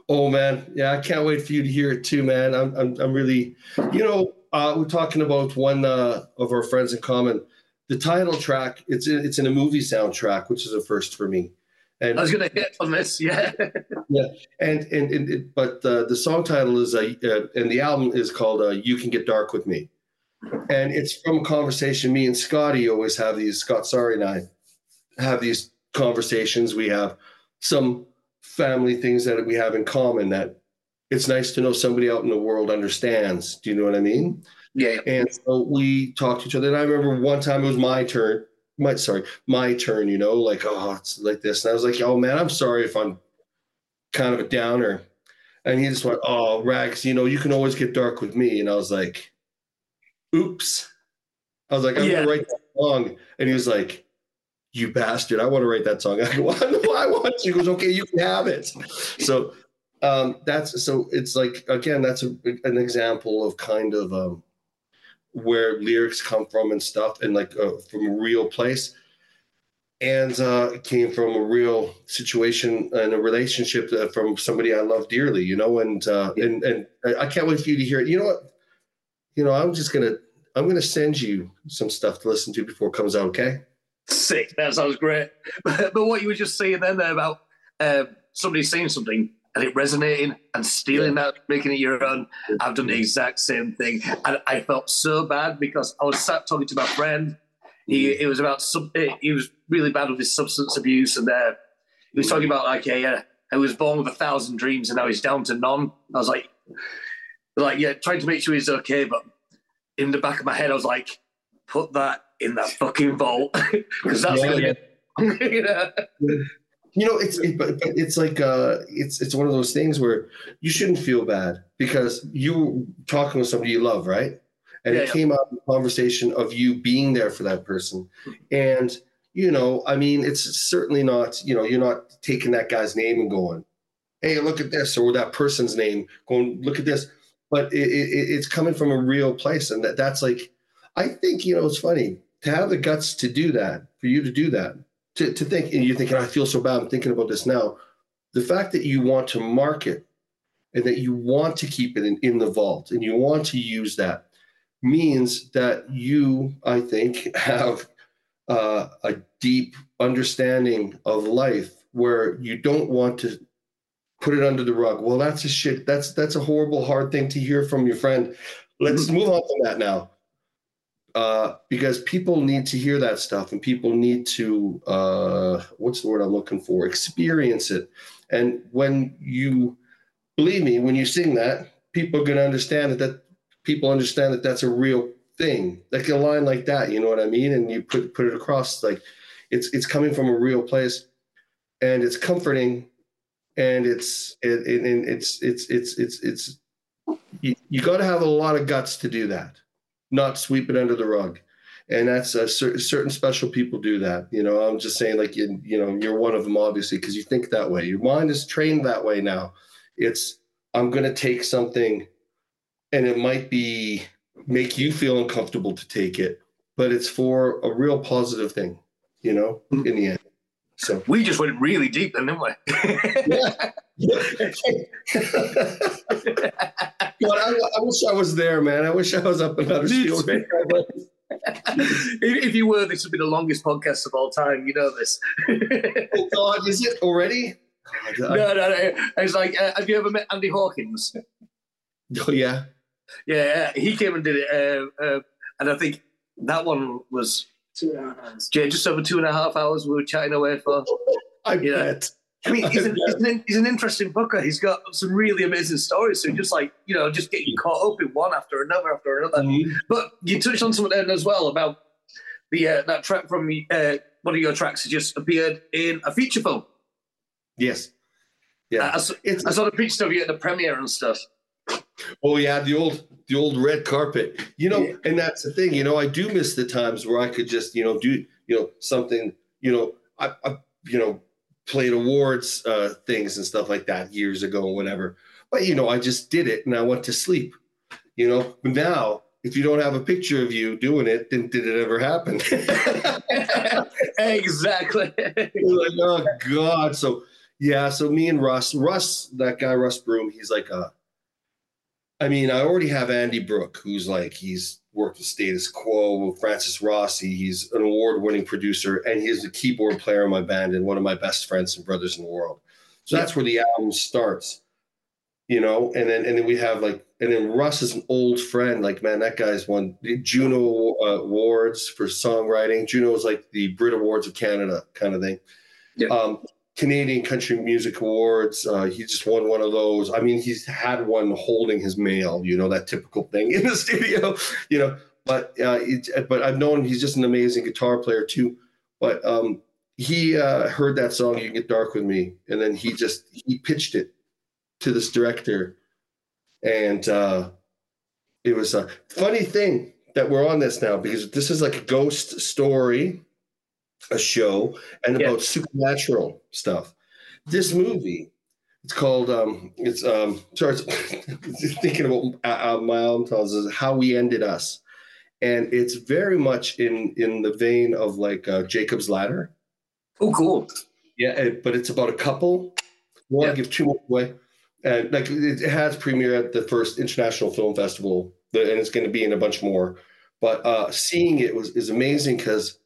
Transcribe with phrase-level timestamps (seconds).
[0.08, 2.54] Oh man, yeah, I can't wait for you to hear it too, man.
[2.54, 3.56] I'm, I'm, I'm really,
[3.92, 7.42] you know, uh, we're talking about one uh, of our friends in common.
[7.88, 11.52] The title track, it's it's in a movie soundtrack, which is a first for me.
[12.02, 13.52] And I was gonna hit on this, yeah,
[14.08, 14.26] yeah.
[14.60, 18.10] And and, and it, but uh, the song title is a uh, and the album
[18.12, 19.88] is called uh, "You Can Get Dark with Me,"
[20.68, 23.58] and it's from a conversation me and Scotty always have these.
[23.58, 24.42] Scott, sorry, and I
[25.18, 26.74] have these conversations.
[26.74, 27.16] We have
[27.60, 28.06] some
[28.42, 30.58] family things that we have in common that
[31.10, 33.56] it's nice to know somebody out in the world understands.
[33.56, 34.42] Do you know what I mean?
[34.74, 34.96] Yeah.
[35.06, 36.68] And so we talked to each other.
[36.68, 38.44] And I remember one time it was my turn.
[38.78, 41.64] My sorry, my turn, you know, like, oh, it's like this.
[41.64, 43.18] And I was like, oh man, I'm sorry if I'm
[44.12, 45.02] kind of a downer.
[45.64, 48.60] And he just went, Oh, Rags, you know, you can always get dark with me.
[48.60, 49.32] And I was like,
[50.34, 50.88] Oops.
[51.70, 52.16] I was like, I'm yeah.
[52.16, 53.16] gonna write that song.
[53.38, 54.04] And he was like,
[54.72, 56.20] you bastard, I want to write that song.
[56.22, 57.52] I go, I want you.
[57.52, 58.66] He goes, okay, you can have it.
[59.18, 59.54] So
[60.02, 64.42] um, that's so it's like again, that's a, an example of kind of um,
[65.32, 68.94] where lyrics come from and stuff, and like uh, from a real place,
[70.00, 74.80] and uh, it came from a real situation and a relationship that, from somebody I
[74.80, 76.86] love dearly, you know, and uh, and and
[77.18, 78.08] I can't wait for you to hear it.
[78.08, 78.54] You know what?
[79.36, 80.16] You know, I'm just gonna
[80.56, 83.28] I'm gonna send you some stuff to listen to before it comes out.
[83.28, 83.62] Okay.
[84.08, 84.54] Sick.
[84.56, 85.30] That sounds great.
[85.64, 87.42] But, but what you were just saying then there about
[87.80, 91.24] uh, somebody saying something and it resonating and stealing yeah.
[91.24, 92.26] that, making it your own.
[92.60, 94.00] I've done the exact same thing.
[94.24, 97.36] And I felt so bad because I was sat talking to my friend.
[97.86, 98.20] He mm.
[98.20, 101.52] it was about some, he was really bad with his substance abuse and uh,
[102.12, 104.96] he was talking about like yeah, yeah, I was born with a thousand dreams and
[104.96, 105.92] now he's down to none.
[106.14, 106.48] I was like,
[107.56, 109.22] like yeah, trying to make sure he's okay, but
[109.98, 111.18] in the back of my head I was like,
[111.66, 113.52] put that in that fucking vault
[114.02, 114.74] because that's yeah,
[115.18, 115.90] gonna you know?
[116.92, 117.56] You know it's it,
[117.96, 120.28] it's like uh it's it's one of those things where
[120.60, 124.40] you shouldn't feel bad because you talking with somebody you love right?
[124.84, 125.12] And yeah, it yeah.
[125.12, 128.08] came out in the conversation of you being there for that person.
[128.50, 128.96] And
[129.34, 133.18] you know i mean it's certainly not you know you're not taking that guy's name
[133.18, 133.64] and going
[134.20, 137.06] hey look at this or that person's name going look at this.
[137.50, 140.52] But it, it, it's coming from a real place and that that's like
[140.96, 144.22] i think you know it's funny to have the guts to do that, for you
[144.22, 144.76] to do that,
[145.16, 147.76] to, to think, and you're thinking, I feel so bad, I'm thinking about this now.
[148.32, 150.06] The fact that you want to market
[150.74, 153.58] and that you want to keep it in, in the vault and you want to
[153.58, 154.26] use that
[154.82, 157.86] means that you, I think, have
[158.48, 163.38] uh, a deep understanding of life where you don't want to
[164.22, 165.02] put it under the rug.
[165.02, 165.86] Well, that's a shit.
[165.86, 168.34] That's that's a horrible, hard thing to hear from your friend.
[168.80, 169.16] Let's mm-hmm.
[169.16, 170.10] move on from that now
[171.14, 176.08] uh, because people need to hear that stuff and people need to uh, what's the
[176.08, 176.86] word I'm looking for?
[176.86, 177.90] Experience it.
[178.30, 179.76] And when you
[180.36, 183.22] believe me, when you sing that, people are going to understand that, that
[183.64, 185.82] people understand that that's a real thing.
[185.92, 187.52] Like a line like that, you know what I mean?
[187.52, 189.02] And you put put it across like
[189.50, 191.06] it's it's coming from a real place,
[191.82, 192.88] and it's comforting
[193.56, 196.58] and it's it, it, it's it's it's it's it's
[197.40, 199.56] you, you got to have a lot of guts to do that,
[200.12, 201.40] not sweep it under the rug.
[201.88, 204.28] And that's a cer- certain special people do that.
[204.30, 207.16] You know, I'm just saying, like you, you know, you're one of them, obviously, because
[207.16, 207.84] you think that way.
[207.84, 209.54] Your mind is trained that way now.
[209.96, 210.38] It's
[210.74, 212.06] I'm going to take something,
[212.92, 214.04] and it might be
[214.46, 216.40] make you feel uncomfortable to take it,
[216.76, 218.78] but it's for a real positive thing.
[219.20, 219.86] You know, mm-hmm.
[219.86, 220.18] in the end.
[220.82, 222.48] So we just went really deep, then, didn't we?
[223.28, 223.54] yeah.
[227.22, 228.84] God, I, I, wish I was there, man.
[228.84, 230.28] I wish I was up in Huddersfield.
[230.28, 230.44] if,
[232.20, 234.66] if you were, this would be the longest podcast of all time.
[234.66, 235.20] You know this.
[236.16, 237.54] oh God, is it already?
[238.18, 238.92] God, no, no, no.
[239.18, 241.14] It's like, uh, have you ever met Andy Hawkins?
[242.26, 242.64] Oh yeah,
[243.26, 243.72] yeah.
[243.74, 245.20] He came and did it, uh, uh,
[245.60, 246.02] and I think
[246.38, 248.50] that one was two and a half hours.
[248.54, 249.86] Yeah, just over two and a half hours.
[249.86, 250.84] We were chatting away for.
[251.44, 252.10] I bet.
[252.44, 254.40] I mean, he's an, he's, an, he's an interesting booker.
[254.40, 256.22] He's got some really amazing stories.
[256.22, 259.42] So just like, you know, just getting caught up in one after another after another.
[259.42, 259.72] Mm-hmm.
[259.88, 261.78] But you touched on something as well about
[262.50, 266.12] the uh, that track from uh, one of your tracks that just appeared in a
[266.12, 266.64] feature film.
[267.58, 267.90] Yes.
[268.70, 268.90] Yeah.
[268.94, 271.18] I, I, I saw the picture of you at the premiere and stuff.
[272.22, 274.40] Oh yeah, the old the old red carpet.
[274.56, 274.94] You know, yeah.
[275.04, 275.74] and that's the thing.
[275.74, 278.56] You know, I do miss the times where I could just you know do you
[278.56, 279.32] know something.
[279.60, 281.20] You know, I, I you know
[281.66, 285.16] played awards uh, things and stuff like that years ago or whatever.
[285.50, 287.54] But you know, I just did it and I went to sleep.
[288.16, 291.48] You know, but now if you don't have a picture of you doing it, then
[291.48, 292.36] did it ever happen?
[294.18, 295.12] exactly.
[295.16, 295.52] like,
[295.98, 296.96] oh God.
[296.96, 297.24] So
[297.58, 300.92] yeah, so me and Russ, Russ, that guy Russ Broom, he's like a
[302.22, 306.38] I mean, I already have Andy Brook, who's like he's worked with Status Quo, with
[306.38, 307.34] Francis Rossi.
[307.34, 311.02] He's an award-winning producer, and he's a keyboard player in my band and one of
[311.02, 312.60] my best friends and brothers in the world.
[313.04, 314.60] So that's where the album starts,
[315.48, 315.92] you know.
[315.96, 318.84] And then and then we have like, and then Russ is an old friend.
[318.84, 322.86] Like, man, that guy's won Juno uh, awards for songwriting.
[322.86, 325.40] Juno is like the Brit Awards of Canada kind of thing.
[325.96, 326.08] Yeah.
[326.08, 326.44] Um,
[326.76, 328.66] Canadian Country Music Awards.
[328.66, 330.10] Uh, he just won one of those.
[330.12, 333.76] I mean, he's had one holding his mail, you know, that typical thing in the
[333.76, 334.36] studio,
[334.70, 334.96] you know.
[335.24, 336.84] But uh, it, but I've known him.
[336.84, 338.56] He's just an amazing guitar player too.
[339.00, 339.60] But um,
[339.96, 343.58] he uh, heard that song "You Get Dark with Me," and then he just he
[343.58, 344.14] pitched it
[344.80, 345.76] to this director,
[346.64, 347.50] and uh,
[348.42, 351.82] it was a funny thing that we're on this now because this is like a
[351.82, 353.22] ghost story
[354.12, 355.28] a show and yeah.
[355.28, 356.94] about supernatural stuff.
[357.46, 358.30] This movie,
[358.84, 360.76] it's called um, it's um, sorry,
[361.82, 364.80] thinking about uh, uh, my own tells is how we ended us,
[365.40, 369.52] and it's very much in in the vein of like uh, Jacob's Ladder.
[370.20, 370.68] Oh, cool.
[371.18, 372.74] Yeah, but it's about a couple.
[373.28, 373.54] Won't yeah.
[373.54, 374.34] give too much away.
[374.84, 379.12] And like it has premiered at the first International Film Festival, and it's going to
[379.12, 379.96] be in a bunch more.
[380.40, 382.78] But uh, seeing it was is amazing because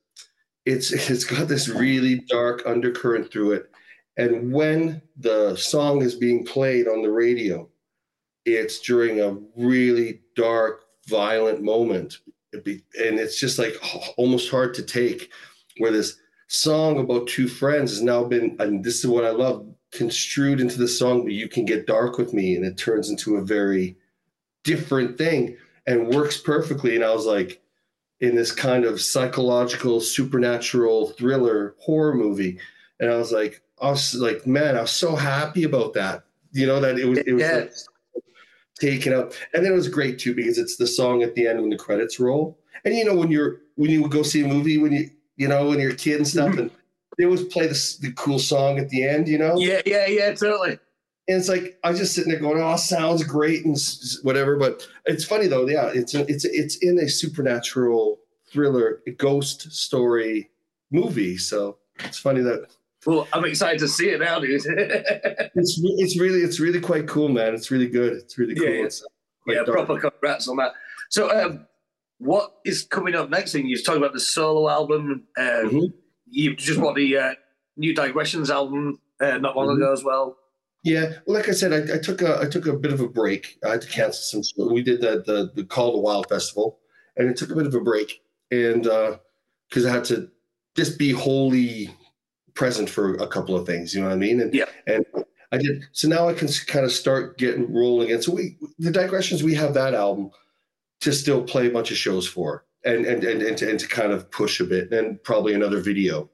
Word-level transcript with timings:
it's 0.67 0.93
it's 0.93 1.25
got 1.25 1.49
this 1.49 1.69
really 1.69 2.17
dark 2.29 2.63
undercurrent 2.67 3.33
through 3.33 3.53
it. 3.53 3.71
And 4.19 4.53
when 4.53 5.03
the 5.19 5.57
song 5.57 6.03
is 6.03 6.15
being 6.15 6.45
played 6.45 6.89
on 6.89 7.03
the 7.03 7.11
radio 7.11 7.69
it's 8.47 8.79
during 8.79 9.21
a 9.21 9.37
really 9.57 10.21
dark 10.37 10.85
violent 11.09 11.63
moment. 11.63 12.19
Be, 12.65 12.83
and 12.99 13.19
it's 13.19 13.39
just 13.39 13.59
like 13.59 13.75
almost 14.17 14.51
hard 14.51 14.73
to 14.75 14.83
take 14.83 15.31
where 15.79 15.91
this 15.91 16.17
song 16.49 16.99
about 16.99 17.27
two 17.27 17.49
friends 17.49 17.91
has 17.91 18.01
now 18.01 18.25
been 18.25 18.57
and 18.61 18.83
this 18.83 19.01
is 19.01 19.07
what 19.09 19.25
i 19.25 19.31
love 19.31 19.67
construed 19.91 20.61
into 20.61 20.79
the 20.79 20.87
song 20.87 21.25
but 21.25 21.33
you 21.33 21.49
can 21.49 21.65
get 21.65 21.87
dark 21.87 22.17
with 22.17 22.33
me. 22.33 22.57
And 22.57 22.65
it 22.65 22.79
turns 22.79 23.11
into 23.11 23.37
a 23.37 23.45
very 23.45 23.97
different 24.65 25.19
thing 25.19 25.57
and 25.87 26.09
works 26.09 26.39
perfectly. 26.39 26.95
And 26.95 27.05
i 27.05 27.13
was 27.13 27.27
like 27.27 27.61
in 28.21 28.35
this 28.35 28.53
kind 28.53 28.85
of 28.85 29.01
psychological 29.01 30.01
supernatural 30.01 31.11
thriller 31.11 31.75
horror 31.79 32.15
movie. 32.15 32.59
And 33.01 33.11
i 33.11 33.17
was 33.17 33.33
like 33.33 33.63
i 33.81 33.91
was 33.91 34.15
like 34.15 34.47
man 34.47 34.77
i 34.77 34.81
was 34.83 34.91
so 34.91 35.17
happy 35.17 35.65
about 35.65 35.95
that. 35.95 36.25
You 36.53 36.67
know 36.67 36.81
that 36.81 36.99
it 36.99 37.07
was 37.07 37.19
it 37.19 37.33
was 37.33 37.43
yeah. 37.43 37.57
like 37.57 37.73
taken 38.81 39.13
up. 39.13 39.33
And 39.55 39.65
then 39.65 39.73
it 39.73 39.77
was 39.77 39.89
great 39.89 40.19
too 40.19 40.35
because 40.35 40.59
it's 40.59 40.77
the 40.77 40.87
song 40.87 41.23
at 41.23 41.35
the 41.35 41.47
end 41.47 41.61
when 41.61 41.71
the 41.71 41.77
credits 41.77 42.21
roll. 42.21 42.59
And 42.85 42.95
you 42.95 43.05
know 43.05 43.15
when 43.15 43.31
you're 43.31 43.61
when 43.75 43.91
you 43.91 44.09
go 44.09 44.23
see 44.23 44.45
a 44.45 44.49
movie 44.49 44.79
when 44.79 44.93
you 44.93 45.11
you 45.37 45.49
know 45.49 45.69
when 45.69 45.79
you're 45.79 45.93
a 45.93 45.97
kid 45.97 46.17
and 46.17 46.29
stuff 46.29 46.51
mm-hmm. 46.51 46.61
and 46.61 46.71
they 47.19 47.25
always 47.25 47.45
play 47.45 47.67
the, 47.67 47.97
the 48.01 48.13
cool 48.13 48.39
song 48.39 48.79
at 48.79 48.89
the 48.91 49.07
end 49.07 49.29
you 49.29 49.39
know? 49.39 49.57
Yeah 49.59 49.83
yeah 49.87 50.07
yeah 50.07 50.35
totally 50.35 50.79
and 51.29 51.39
it's 51.39 51.49
like 51.49 51.79
I 51.83 51.91
was 51.91 51.99
just 51.99 52.15
sitting 52.15 52.31
there 52.31 52.41
going, 52.41 52.61
"Oh, 52.63 52.77
sounds 52.77 53.25
great," 53.25 53.65
and 53.65 53.77
whatever. 54.23 54.57
But 54.57 54.87
it's 55.07 55.25
funny 55.25 55.49
though. 55.49 55.69
Yeah, 55.69 55.91
it's 55.93 56.15
a, 56.15 56.21
it's 56.31 56.45
it's 56.45 56.77
in 56.77 56.99
a 56.99 57.09
supernatural 57.09 58.21
thriller, 58.51 59.03
ghost 59.19 59.73
story 59.73 60.51
movie. 60.91 61.37
So 61.37 61.79
it's 62.01 62.19
funny 62.19 62.43
that. 62.43 62.67
Well, 63.05 63.29
I'm 63.33 63.45
excited 63.45 63.79
to 63.81 63.89
see 63.89 64.11
it 64.11 64.21
now, 64.21 64.41
dude. 64.41 64.63
it's 64.67 65.81
it's 65.83 66.19
really 66.19 66.41
it's 66.41 66.61
really 66.61 66.81
quite 66.81 67.09
cool, 67.09 67.29
man. 67.29 67.55
It's 67.55 67.71
really 67.71 67.89
good. 67.89 68.13
It's 68.15 68.39
really 68.39 68.55
cool. 68.55 68.69
Yeah, 68.69 68.85
it's 68.85 69.05
yeah 69.47 69.63
proper 69.65 69.99
congrats 69.99 70.49
on 70.49 70.57
that. 70.57 70.73
So, 71.11 71.31
um, 71.31 71.67
what 72.19 72.55
is 72.65 72.85
coming 72.85 73.15
up 73.15 73.31
next? 73.31 73.53
Thing 73.53 73.69
you're 73.69 73.81
talking 73.81 74.03
about 74.03 74.13
the 74.13 74.21
solo 74.21 74.69
album. 74.69 75.25
Um, 75.37 75.45
mm-hmm. 75.45 75.85
You 76.29 76.57
just 76.57 76.81
bought 76.81 76.97
the 76.97 77.17
uh, 77.17 77.35
new 77.77 77.95
Digressions 77.95 78.51
album 78.51 79.01
uh, 79.21 79.39
not 79.39 79.57
long 79.57 79.69
mm-hmm. 79.69 79.83
ago 79.83 79.93
as 79.93 80.03
well. 80.03 80.37
Yeah, 80.87 81.15
well, 81.27 81.37
like 81.37 81.49
I 81.49 81.53
said, 81.53 81.73
I, 81.73 81.97
I, 81.97 81.99
took 81.99 82.23
a 82.23 82.39
I 82.41 82.47
took 82.47 82.69
a 82.69 82.73
bit 82.73 82.93
of 82.93 83.01
a 83.01 83.09
break. 83.09 83.59
I 83.67 83.71
had 83.71 83.81
to 83.81 83.89
cancel 83.89 84.45
some. 84.45 84.73
We 84.73 84.85
did 84.85 85.01
the 85.01 85.25
the, 85.27 85.51
the 85.53 85.65
Call 85.65 85.91
the 85.91 85.99
Wild 85.99 86.29
festival, 86.29 86.79
and 87.17 87.29
it 87.29 87.37
took 87.37 87.51
a 87.51 87.57
bit 87.57 87.67
of 87.67 87.75
a 87.75 87.81
break, 87.81 88.23
and 88.53 88.85
because 88.85 89.85
uh, 89.85 89.89
I 89.89 89.91
had 89.91 90.05
to 90.05 90.31
just 90.77 90.97
be 90.97 91.11
wholly 91.11 91.91
present 92.55 92.89
for 92.89 93.17
a 93.17 93.27
couple 93.27 93.57
of 93.57 93.67
things. 93.67 93.95
You 93.95 94.01
know 94.03 94.07
what 94.07 94.15
I 94.15 94.17
mean? 94.17 94.41
And 94.41 94.55
yeah, 94.55 94.67
and 94.87 95.05
I 95.51 95.59
did. 95.59 95.83
So 95.91 96.07
now 96.07 96.29
I 96.29 96.35
can 96.35 96.47
kind 96.69 96.85
of 96.85 96.93
start 96.93 97.37
getting 97.37 97.75
rolling. 97.75 98.13
And 98.13 98.23
so 98.23 98.33
we 98.33 98.57
the 98.79 98.93
digressions 98.93 99.43
we 99.43 99.55
have 99.55 99.75
that 99.75 99.93
album 99.93 100.31
to 101.01 101.13
still 101.13 101.43
play 101.43 101.67
a 101.67 101.71
bunch 101.73 101.91
of 101.91 101.97
shows 101.97 102.29
for, 102.29 102.65
and 102.85 103.05
and 103.05 103.25
and 103.25 103.43
and 103.43 103.59
to, 103.59 103.69
and 103.69 103.81
to 103.81 103.89
kind 103.89 104.13
of 104.13 104.31
push 104.31 104.61
a 104.61 104.65
bit, 104.65 104.93
and 104.93 105.21
probably 105.25 105.53
another 105.53 105.81
video, 105.81 106.31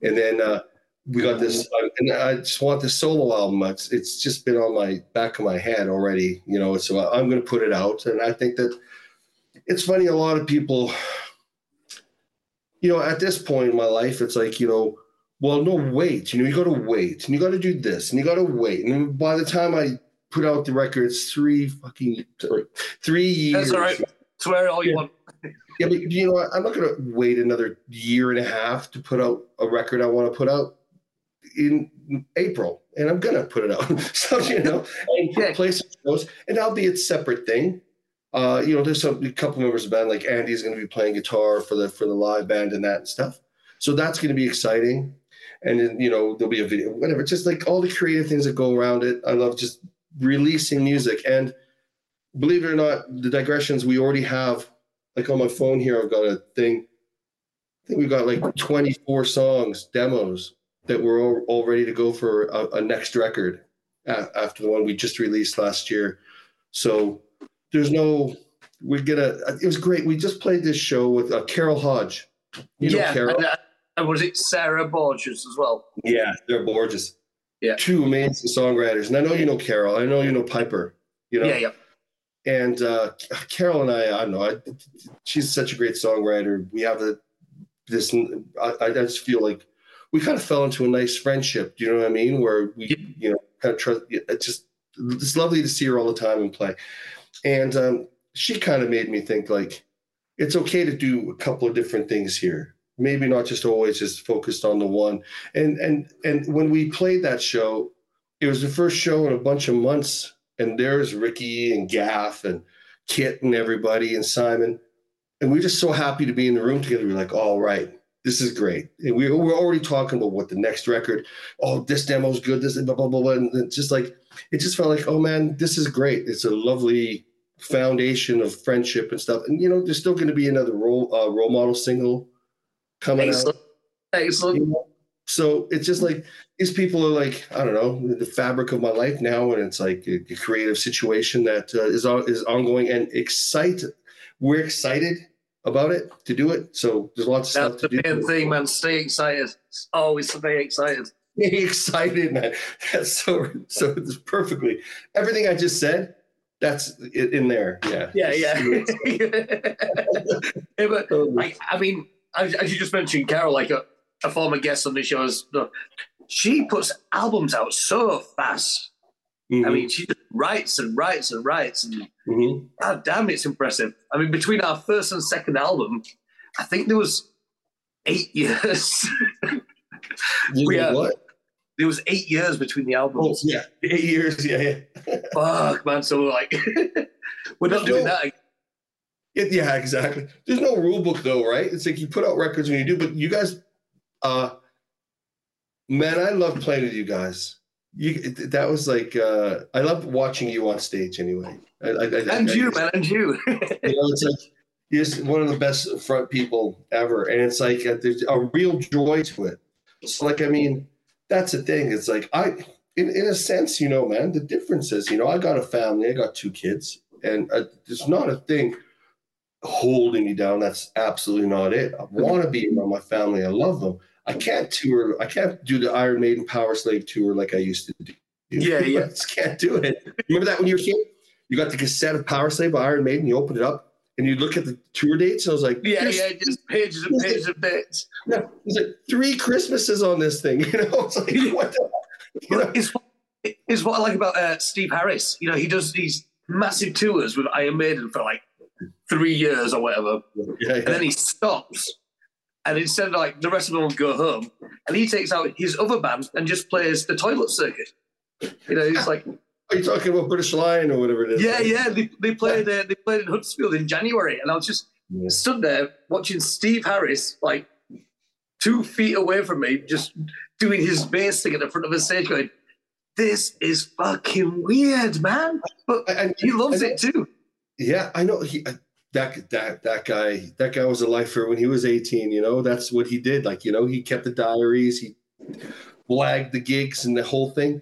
and 0.00 0.16
then. 0.16 0.40
uh 0.40 0.60
we 1.06 1.22
got 1.22 1.40
this, 1.40 1.66
uh, 1.66 1.88
and 1.98 2.12
I 2.12 2.36
just 2.36 2.60
want 2.60 2.82
this 2.82 2.94
solo 2.94 3.34
album. 3.34 3.62
It's, 3.64 3.90
it's 3.90 4.20
just 4.20 4.44
been 4.44 4.56
on 4.56 4.74
my 4.74 5.02
back 5.14 5.38
of 5.38 5.44
my 5.44 5.58
head 5.58 5.88
already, 5.88 6.42
you 6.46 6.58
know. 6.58 6.76
So 6.76 7.10
I'm 7.10 7.28
going 7.28 7.40
to 7.40 7.48
put 7.48 7.62
it 7.62 7.72
out, 7.72 8.06
and 8.06 8.20
I 8.20 8.32
think 8.32 8.56
that 8.56 8.78
it's 9.66 9.84
funny. 9.84 10.06
A 10.06 10.14
lot 10.14 10.38
of 10.38 10.46
people, 10.46 10.92
you 12.80 12.90
know, 12.90 13.02
at 13.02 13.18
this 13.18 13.40
point 13.40 13.70
in 13.70 13.76
my 13.76 13.86
life, 13.86 14.20
it's 14.20 14.36
like 14.36 14.60
you 14.60 14.68
know, 14.68 14.98
well, 15.40 15.62
no, 15.62 15.74
wait. 15.74 16.32
You 16.32 16.42
know, 16.42 16.48
you 16.48 16.54
got 16.54 16.64
to 16.64 16.80
wait, 16.80 17.24
and 17.24 17.34
you 17.34 17.40
got 17.40 17.50
to 17.50 17.58
do 17.58 17.78
this, 17.78 18.10
and 18.10 18.18
you 18.18 18.24
got 18.24 18.34
to 18.34 18.44
wait. 18.44 18.84
And 18.84 19.18
by 19.18 19.36
the 19.36 19.44
time 19.44 19.74
I 19.74 19.98
put 20.30 20.44
out 20.44 20.64
the 20.64 20.72
records, 20.72 21.32
three 21.32 21.68
fucking 21.68 22.24
three 23.02 23.26
years. 23.26 23.70
That's 23.70 23.72
all 23.72 23.80
right. 23.80 24.00
Swear 24.38 24.68
all 24.68 24.84
you 24.84 24.90
yeah. 24.90 24.96
want. 24.96 25.12
yeah, 25.80 25.88
but 25.88 26.12
you 26.12 26.26
know. 26.26 26.46
I'm 26.52 26.62
not 26.62 26.74
going 26.74 26.94
to 26.94 27.14
wait 27.14 27.38
another 27.38 27.78
year 27.88 28.30
and 28.30 28.38
a 28.38 28.44
half 28.44 28.90
to 28.92 29.00
put 29.00 29.20
out 29.20 29.42
a 29.58 29.68
record 29.68 30.02
I 30.02 30.06
want 30.06 30.30
to 30.30 30.36
put 30.36 30.48
out 30.48 30.76
in 31.56 31.90
April, 32.36 32.82
and 32.96 33.08
I'm 33.08 33.20
gonna 33.20 33.44
put 33.44 33.64
it 33.64 33.70
out. 33.70 34.00
so 34.14 34.38
you 34.40 34.62
know, 34.62 34.84
and 35.18 35.54
play 35.54 35.72
some 35.72 35.88
shows, 36.04 36.28
and 36.48 36.56
that'll 36.56 36.74
be 36.74 36.86
a 36.86 36.96
separate 36.96 37.46
thing. 37.46 37.80
Uh, 38.32 38.62
you 38.64 38.76
know, 38.76 38.82
there's 38.82 39.02
some 39.02 39.24
a 39.24 39.32
couple 39.32 39.60
members 39.60 39.84
of 39.84 39.90
the 39.90 39.96
band 39.96 40.08
like 40.08 40.24
Andy's 40.24 40.62
to 40.62 40.76
be 40.76 40.86
playing 40.86 41.14
guitar 41.14 41.60
for 41.60 41.74
the 41.74 41.88
for 41.88 42.06
the 42.06 42.14
live 42.14 42.46
band 42.46 42.72
and 42.72 42.84
that 42.84 42.98
and 42.98 43.08
stuff. 43.08 43.40
So 43.78 43.94
that's 43.94 44.18
to 44.20 44.34
be 44.34 44.46
exciting. 44.46 45.14
And 45.62 45.78
then 45.78 46.00
you 46.00 46.10
know 46.10 46.36
there'll 46.36 46.50
be 46.50 46.60
a 46.60 46.68
video, 46.68 46.90
whatever. 46.90 47.22
Just 47.22 47.46
like 47.46 47.66
all 47.66 47.80
the 47.80 47.90
creative 47.90 48.28
things 48.28 48.44
that 48.44 48.54
go 48.54 48.74
around 48.74 49.04
it. 49.04 49.20
I 49.26 49.32
love 49.32 49.58
just 49.58 49.80
releasing 50.18 50.84
music. 50.84 51.22
And 51.26 51.54
believe 52.38 52.64
it 52.64 52.70
or 52.70 52.76
not, 52.76 53.04
the 53.22 53.30
digressions 53.30 53.84
we 53.84 53.98
already 53.98 54.22
have. 54.22 54.70
Like 55.16 55.28
on 55.28 55.38
my 55.38 55.48
phone 55.48 55.80
here, 55.80 56.00
I've 56.00 56.10
got 56.10 56.24
a 56.24 56.36
thing. 56.54 56.86
I 57.84 57.86
think 57.88 57.98
we've 57.98 58.08
got 58.08 58.26
like 58.26 58.54
24 58.54 59.24
songs, 59.24 59.88
demos 59.92 60.54
that 60.86 61.02
we're 61.02 61.20
all, 61.20 61.44
all 61.48 61.66
ready 61.66 61.84
to 61.84 61.92
go 61.92 62.12
for 62.12 62.44
a, 62.46 62.68
a 62.76 62.80
next 62.80 63.14
record 63.16 63.64
after 64.06 64.62
the 64.62 64.68
one 64.68 64.84
we 64.84 64.94
just 64.94 65.18
released 65.18 65.58
last 65.58 65.90
year. 65.90 66.18
So 66.72 67.22
there's 67.72 67.90
no, 67.90 68.34
we're 68.80 69.02
gonna. 69.02 69.36
It 69.62 69.66
was 69.66 69.76
great. 69.76 70.06
We 70.06 70.16
just 70.16 70.40
played 70.40 70.64
this 70.64 70.76
show 70.76 71.08
with 71.08 71.32
uh, 71.32 71.44
Carol 71.44 71.78
Hodge. 71.78 72.28
You 72.78 72.90
yeah, 72.90 73.12
Carol? 73.12 73.36
And, 73.36 73.44
uh, 73.44 73.56
and 73.96 74.08
was 74.08 74.22
it 74.22 74.36
Sarah 74.36 74.88
Borges 74.88 75.46
as 75.46 75.56
well? 75.58 75.86
Yeah, 76.02 76.32
they're 76.48 76.64
Borges. 76.64 77.16
Yeah, 77.60 77.76
two 77.76 78.04
amazing 78.04 78.50
songwriters. 78.50 79.08
And 79.08 79.16
I 79.16 79.20
know 79.20 79.34
you 79.34 79.44
know 79.44 79.56
Carol. 79.56 79.96
I 79.96 80.06
know 80.06 80.22
you 80.22 80.32
know 80.32 80.42
Piper. 80.42 80.94
You 81.30 81.40
know. 81.40 81.46
Yeah, 81.46 81.56
yeah. 81.56 81.70
And 82.46 82.80
uh, 82.80 83.12
Carol 83.48 83.82
and 83.82 83.90
I, 83.90 84.18
I 84.18 84.22
don't 84.22 84.30
know. 84.30 84.42
I, 84.42 84.56
she's 85.24 85.52
such 85.52 85.74
a 85.74 85.76
great 85.76 85.94
songwriter. 85.94 86.66
We 86.72 86.80
have 86.80 87.02
a, 87.02 87.18
this. 87.86 88.14
I, 88.60 88.74
I 88.80 88.90
just 88.90 89.20
feel 89.20 89.42
like 89.42 89.66
we 90.12 90.20
kind 90.20 90.36
of 90.36 90.42
fell 90.42 90.64
into 90.64 90.84
a 90.84 90.88
nice 90.88 91.16
friendship. 91.16 91.76
Do 91.76 91.84
you 91.84 91.92
know 91.92 91.98
what 91.98 92.06
I 92.06 92.10
mean? 92.10 92.40
Where 92.40 92.70
we, 92.76 93.14
you 93.18 93.30
know, 93.30 93.38
kind 93.60 93.74
of 93.74 93.80
trust. 93.80 94.02
It's 94.08 94.46
just 94.46 94.66
it's 94.98 95.36
lovely 95.36 95.62
to 95.62 95.68
see 95.68 95.86
her 95.86 95.98
all 95.98 96.12
the 96.12 96.20
time 96.20 96.40
and 96.40 96.52
play. 96.52 96.74
And 97.44 97.76
um, 97.76 98.08
she 98.34 98.58
kind 98.58 98.82
of 98.82 98.90
made 98.90 99.08
me 99.08 99.20
think 99.20 99.48
like 99.48 99.84
it's 100.38 100.56
okay 100.56 100.84
to 100.84 100.96
do 100.96 101.30
a 101.30 101.36
couple 101.36 101.68
of 101.68 101.74
different 101.74 102.08
things 102.08 102.36
here. 102.36 102.74
Maybe 102.98 103.28
not 103.28 103.46
just 103.46 103.64
always 103.64 103.98
just 103.98 104.26
focused 104.26 104.64
on 104.64 104.78
the 104.78 104.86
one. 104.86 105.22
And 105.54 105.78
and 105.78 106.12
and 106.24 106.52
when 106.52 106.70
we 106.70 106.90
played 106.90 107.22
that 107.24 107.40
show, 107.40 107.92
it 108.40 108.46
was 108.46 108.62
the 108.62 108.68
first 108.68 108.96
show 108.96 109.26
in 109.26 109.32
a 109.32 109.38
bunch 109.38 109.68
of 109.68 109.74
months. 109.74 110.34
And 110.58 110.78
there's 110.78 111.14
Ricky 111.14 111.72
and 111.74 111.88
Gaff 111.88 112.44
and 112.44 112.62
Kit 113.08 113.42
and 113.42 113.54
everybody 113.54 114.14
and 114.14 114.24
Simon. 114.24 114.78
And 115.40 115.50
we 115.50 115.58
are 115.58 115.62
just 115.62 115.80
so 115.80 115.92
happy 115.92 116.26
to 116.26 116.34
be 116.34 116.48
in 116.48 116.54
the 116.54 116.62
room 116.62 116.82
together. 116.82 117.06
We're 117.06 117.14
like, 117.14 117.32
all 117.32 117.60
right, 117.60 117.98
this 118.24 118.40
is 118.40 118.56
great. 118.56 118.90
And 119.00 119.16
we, 119.16 119.30
we're 119.30 119.56
already 119.56 119.80
talking 119.80 120.18
about 120.18 120.32
what 120.32 120.48
the 120.48 120.56
next 120.56 120.86
record, 120.86 121.26
oh, 121.60 121.84
this 121.84 122.06
demo's 122.06 122.40
good, 122.40 122.60
this 122.60 122.80
blah, 122.80 122.94
blah, 122.94 123.08
blah, 123.08 123.20
blah. 123.22 123.32
And 123.32 123.50
it's 123.54 123.76
just 123.76 123.90
like, 123.90 124.14
it 124.52 124.58
just 124.58 124.76
felt 124.76 124.90
like, 124.90 125.08
oh 125.08 125.18
man, 125.18 125.56
this 125.56 125.78
is 125.78 125.88
great. 125.88 126.28
It's 126.28 126.44
a 126.44 126.50
lovely 126.50 127.24
foundation 127.58 128.40
of 128.40 128.54
friendship 128.62 129.10
and 129.10 129.20
stuff. 129.20 129.42
And, 129.46 129.60
you 129.60 129.68
know, 129.68 129.82
there's 129.82 129.98
still 129.98 130.14
going 130.14 130.28
to 130.28 130.34
be 130.34 130.48
another 130.48 130.74
role, 130.74 131.14
uh, 131.14 131.28
role 131.30 131.50
model 131.50 131.74
single 131.74 132.28
coming 133.00 133.28
Excellent. 133.28 133.56
out. 133.56 134.20
Excellent. 134.20 134.58
You 134.58 134.66
know? 134.66 134.86
So 135.26 135.68
it's 135.70 135.86
just 135.86 136.02
like 136.02 136.24
these 136.58 136.72
people 136.72 137.06
are 137.06 137.08
like 137.08 137.46
I 137.52 137.64
don't 137.64 137.74
know 137.74 138.14
the 138.16 138.26
fabric 138.26 138.72
of 138.72 138.80
my 138.80 138.90
life 138.90 139.20
now, 139.20 139.52
and 139.52 139.62
it's 139.62 139.78
like 139.78 140.02
a, 140.08 140.16
a 140.28 140.34
creative 140.34 140.76
situation 140.76 141.44
that 141.44 141.72
uh, 141.72 141.84
is 141.84 142.04
on, 142.04 142.28
is 142.28 142.42
ongoing 142.44 142.88
and 142.90 143.08
excited. 143.12 143.92
We're 144.40 144.64
excited 144.64 145.18
about 145.64 145.90
it 145.90 146.10
to 146.24 146.34
do 146.34 146.50
it. 146.50 146.76
So 146.76 147.10
there's 147.14 147.28
lots 147.28 147.54
of 147.54 147.62
That's 147.62 147.78
stuff 147.78 147.90
to 147.90 147.96
do. 147.96 148.02
That's 148.02 148.08
the 148.08 148.14
main 148.16 148.26
thing, 148.26 148.48
man. 148.48 148.66
Stay 148.66 148.98
excited. 148.98 149.50
Always 149.92 150.32
stay 150.32 150.62
excited. 150.62 151.08
Stay 151.38 151.64
excited, 151.64 152.32
man. 152.32 152.54
That's 152.92 153.12
so 153.12 153.50
so 153.68 153.94
it's 153.96 154.16
perfectly 154.16 154.80
everything 155.14 155.48
I 155.48 155.54
just 155.54 155.78
said. 155.80 156.14
That's 156.60 156.98
in 156.98 157.48
there. 157.48 157.78
Yeah. 157.88 158.10
Yeah, 158.14 158.32
yeah. 158.32 158.84
yeah 159.06 160.86
but 160.86 161.10
oh, 161.10 161.24
like, 161.32 161.58
I 161.70 161.78
mean, 161.78 162.06
as, 162.36 162.52
you 162.52 162.78
just 162.78 162.92
mentioned, 162.92 163.28
Carol, 163.28 163.54
like 163.54 163.70
a, 163.70 163.84
a 164.22 164.30
former 164.30 164.58
guest 164.58 164.86
on 164.86 164.92
the 164.92 165.02
show, 165.02 165.22
is, 165.22 165.46
she 166.28 166.66
puts 166.66 166.92
albums 167.12 167.54
out 167.54 167.72
so 167.72 168.18
fast. 168.18 168.89
Mm-hmm. 169.50 169.66
I 169.66 169.70
mean, 169.70 169.88
she 169.88 170.06
just 170.06 170.20
writes 170.32 170.78
and 170.78 170.96
writes 170.96 171.32
and 171.32 171.44
writes, 171.44 171.84
and 171.84 172.08
mm-hmm. 172.28 172.66
God 172.80 173.04
damn, 173.04 173.30
it's 173.30 173.44
impressive. 173.44 173.92
I 174.12 174.18
mean, 174.18 174.30
between 174.30 174.60
our 174.60 174.76
first 174.76 175.10
and 175.12 175.22
second 175.22 175.56
album, 175.56 176.02
I 176.58 176.64
think 176.64 176.86
there 176.86 176.96
was 176.96 177.32
eight 178.06 178.30
years. 178.34 179.08
we, 180.54 180.78
uh, 180.78 180.94
what? 180.94 181.14
There 181.78 181.86
was 181.86 182.00
eight 182.06 182.30
years 182.30 182.58
between 182.58 182.86
the 182.86 182.94
albums. 182.94 183.42
Oh, 183.44 183.48
yeah, 183.48 183.62
eight 183.82 184.04
years. 184.04 184.44
Yeah, 184.44 184.82
yeah. 185.06 185.16
Fuck, 185.34 185.84
man. 185.84 186.02
So 186.02 186.20
we're 186.22 186.30
like, 186.30 186.54
we're 187.58 187.68
not 187.68 187.86
doing 187.86 188.04
no, 188.04 188.10
that. 188.22 188.34
Yeah, 189.34 189.74
exactly. 189.76 190.26
There's 190.46 190.60
no 190.60 190.76
rule 190.76 191.02
book 191.02 191.22
though, 191.22 191.48
right? 191.48 191.66
It's 191.66 191.86
like 191.86 191.98
you 191.98 192.06
put 192.06 192.24
out 192.24 192.36
records 192.36 192.68
when 192.68 192.80
you 192.80 192.84
do, 192.84 192.98
but 192.98 193.14
you 193.14 193.28
guys, 193.28 193.60
uh, 194.22 194.50
man, 195.88 196.18
I 196.18 196.30
love 196.30 196.60
playing 196.60 196.84
with 196.84 196.92
you 196.92 197.04
guys 197.04 197.59
you 197.94 198.30
that 198.30 198.68
was 198.68 198.86
like 198.86 199.16
uh 199.16 199.60
I 199.74 199.80
love 199.80 200.06
watching 200.06 200.48
you 200.48 200.68
on 200.70 200.78
stage 200.78 201.18
anyway. 201.18 201.58
I, 201.82 201.88
I, 201.88 202.04
and 202.04 202.50
I, 202.50 202.54
you, 202.54 202.70
man, 202.70 202.90
and 202.94 203.06
you. 203.06 203.38
you 203.46 203.54
know, 203.54 203.72
it's 203.82 204.22
like 204.22 204.52
you're 204.90 205.04
just 205.04 205.24
one 205.24 205.40
of 205.40 205.48
the 205.48 205.58
best 205.58 206.00
front 206.00 206.30
people 206.30 206.84
ever, 206.92 207.24
and 207.24 207.40
it's 207.40 207.60
like 207.60 207.86
uh, 207.86 207.96
there's 208.00 208.24
a 208.28 208.38
real 208.52 208.78
joy 208.78 209.22
to 209.22 209.46
it. 209.46 209.58
So, 210.04 210.26
like, 210.26 210.40
I 210.40 210.46
mean, 210.46 210.88
that's 211.28 211.52
the 211.52 211.62
thing. 211.62 211.92
It's 211.92 212.08
like 212.08 212.28
I, 212.32 212.56
in 212.96 213.08
in 213.08 213.26
a 213.26 213.34
sense, 213.34 213.80
you 213.80 213.88
know, 213.88 214.06
man, 214.06 214.32
the 214.32 214.40
difference 214.40 214.92
is, 214.92 215.10
you 215.10 215.16
know, 215.16 215.28
I 215.28 215.38
got 215.38 215.58
a 215.58 215.62
family, 215.62 216.08
I 216.08 216.12
got 216.12 216.34
two 216.34 216.50
kids, 216.50 217.00
and 217.22 217.50
uh, 217.50 217.64
there's 217.86 218.08
not 218.08 218.28
a 218.28 218.36
thing 218.36 218.74
holding 219.62 220.24
me 220.24 220.34
down. 220.34 220.60
That's 220.60 220.90
absolutely 220.96 221.48
not 221.48 221.72
it. 221.72 221.94
I 221.98 222.04
want 222.10 222.42
to 222.42 222.50
be 222.50 222.68
around 222.68 222.90
my 222.90 223.00
family. 223.00 223.44
I 223.44 223.48
love 223.48 223.80
them 223.80 223.98
I 224.30 224.38
can't 224.38 224.70
tour. 224.70 225.20
I 225.20 225.26
can't 225.26 225.62
do 225.64 225.78
the 225.78 225.92
Iron 225.92 226.20
Maiden 226.20 226.46
Powerslave 226.46 227.06
tour 227.06 227.34
like 227.34 227.54
I 227.54 227.58
used 227.58 227.86
to 227.86 227.94
do. 228.04 228.14
Yeah, 228.50 228.78
yeah. 228.80 229.00
I 229.00 229.08
just 229.08 229.34
can't 229.34 229.58
do 229.58 229.76
it. 229.76 230.06
Remember 230.28 230.46
that 230.46 230.58
when 230.58 230.68
you 230.68 230.74
were 230.74 230.80
here? 230.80 230.96
You 231.48 231.56
got 231.56 231.70
the 231.70 231.76
cassette 231.76 232.14
of 232.14 232.24
Powerslave 232.26 232.72
by 232.72 232.84
Iron 232.84 233.04
Maiden. 233.04 233.26
You 233.26 233.36
opened 233.36 233.58
it 233.58 233.64
up 233.64 233.94
and 234.18 234.26
you 234.26 234.36
look 234.36 234.56
at 234.56 234.64
the 234.64 234.78
tour 234.92 235.16
dates. 235.16 235.46
And 235.46 235.52
I 235.52 235.54
was 235.54 235.62
like, 235.62 235.80
yeah, 235.82 236.04
yeah, 236.08 236.32
just 236.32 236.66
pages 236.68 237.04
and 237.04 237.20
pages 237.20 237.48
of 237.48 237.60
dates. 237.60 238.06
Yeah, 238.26 238.42
there's 238.64 238.86
like 238.86 238.96
three 239.08 239.36
Christmases 239.36 240.02
on 240.02 240.20
this 240.20 240.40
thing. 240.40 240.60
You 240.70 240.72
know, 240.72 241.06
it's 241.06 241.16
like 241.16 241.54
what 241.54 241.72
the, 241.72 241.90
you 242.48 242.58
know? 242.58 242.72
It's, 242.74 242.92
it's 243.42 243.82
what 243.82 243.98
I 243.98 244.02
like 244.02 244.14
about 244.14 244.36
uh, 244.36 244.58
Steve 244.58 244.90
Harris. 244.92 245.36
You 245.40 245.50
know, 245.50 245.56
he 245.56 245.66
does 245.66 245.92
these 245.92 246.26
massive 246.48 246.94
tours 246.94 247.36
with 247.36 247.46
Iron 247.52 247.76
Maiden 247.76 248.10
for 248.10 248.22
like 248.22 248.42
three 249.08 249.34
years 249.34 249.74
or 249.74 249.82
whatever, 249.82 250.20
yeah, 250.34 250.44
yeah. 250.60 250.74
and 250.74 250.86
then 250.86 251.02
he 251.02 251.10
stops 251.10 251.92
and 252.64 252.78
instead 252.78 253.08
of 253.08 253.14
like 253.14 253.40
the 253.40 253.50
rest 253.50 253.68
of 253.68 253.74
them 253.74 253.82
will 253.82 253.90
go 253.90 254.16
home, 254.16 254.50
and 254.86 254.96
he 254.96 255.08
takes 255.08 255.32
out 255.32 255.52
his 255.56 255.78
other 255.78 256.00
band 256.00 256.28
and 256.34 256.46
just 256.46 256.68
plays 256.68 257.06
the 257.06 257.16
toilet 257.16 257.50
circuit. 257.50 257.90
You 258.40 258.76
know, 258.76 258.82
it's 258.82 259.06
like. 259.06 259.26
Are 259.26 259.76
you 259.76 259.84
talking 259.84 260.12
about 260.12 260.28
British 260.28 260.52
Lion 260.52 260.90
or 260.90 260.98
whatever 260.98 261.24
it 261.24 261.32
is? 261.32 261.42
Yeah, 261.42 261.60
yeah. 261.60 261.88
They, 261.88 262.10
they 262.18 262.34
played 262.34 262.68
uh, 262.68 262.84
they 262.88 262.96
played 262.96 263.20
in 263.20 263.28
Huddersfield 263.28 263.74
in 263.74 263.86
January, 263.86 264.40
and 264.40 264.50
I 264.50 264.56
was 264.56 264.66
just 264.66 264.88
yeah. 265.10 265.28
stood 265.28 265.62
there 265.62 265.90
watching 266.08 266.40
Steve 266.40 266.84
Harris 266.84 267.36
like 267.40 267.68
two 268.60 268.82
feet 268.82 269.16
away 269.16 269.44
from 269.44 269.60
me, 269.60 269.78
just 269.78 270.12
doing 270.58 270.80
his 270.80 271.04
bass 271.06 271.42
thing 271.42 271.54
at 271.54 271.60
the 271.60 271.70
front 271.70 271.84
of 271.84 271.92
the 271.92 272.00
stage, 272.00 272.28
going, 272.28 272.50
"This 273.16 273.56
is 273.60 273.84
fucking 273.96 274.62
weird, 274.62 275.20
man." 275.22 275.60
But 275.86 276.10
and, 276.10 276.34
he 276.38 276.50
loves 276.50 276.82
and, 276.82 276.92
it 276.92 276.98
too. 276.98 277.28
Yeah, 277.78 278.10
I 278.14 278.24
know. 278.24 278.40
He, 278.40 278.64
that 279.12 279.50
that 279.50 279.82
that 279.82 280.04
guy 280.04 280.52
that 280.58 280.72
guy 280.72 280.84
was 280.84 281.02
a 281.02 281.08
lifer 281.08 281.48
when 281.48 281.58
he 281.58 281.66
was 281.66 281.84
18 281.84 282.30
you 282.30 282.40
know 282.40 282.62
that's 282.62 282.92
what 282.92 283.06
he 283.06 283.18
did 283.18 283.44
like 283.44 283.64
you 283.64 283.72
know 283.72 283.86
he 283.86 284.02
kept 284.02 284.24
the 284.24 284.30
diaries 284.30 285.00
he 285.00 285.16
blagged 286.08 286.52
the 286.52 286.60
gigs 286.60 287.04
and 287.04 287.16
the 287.16 287.22
whole 287.22 287.50
thing 287.50 287.80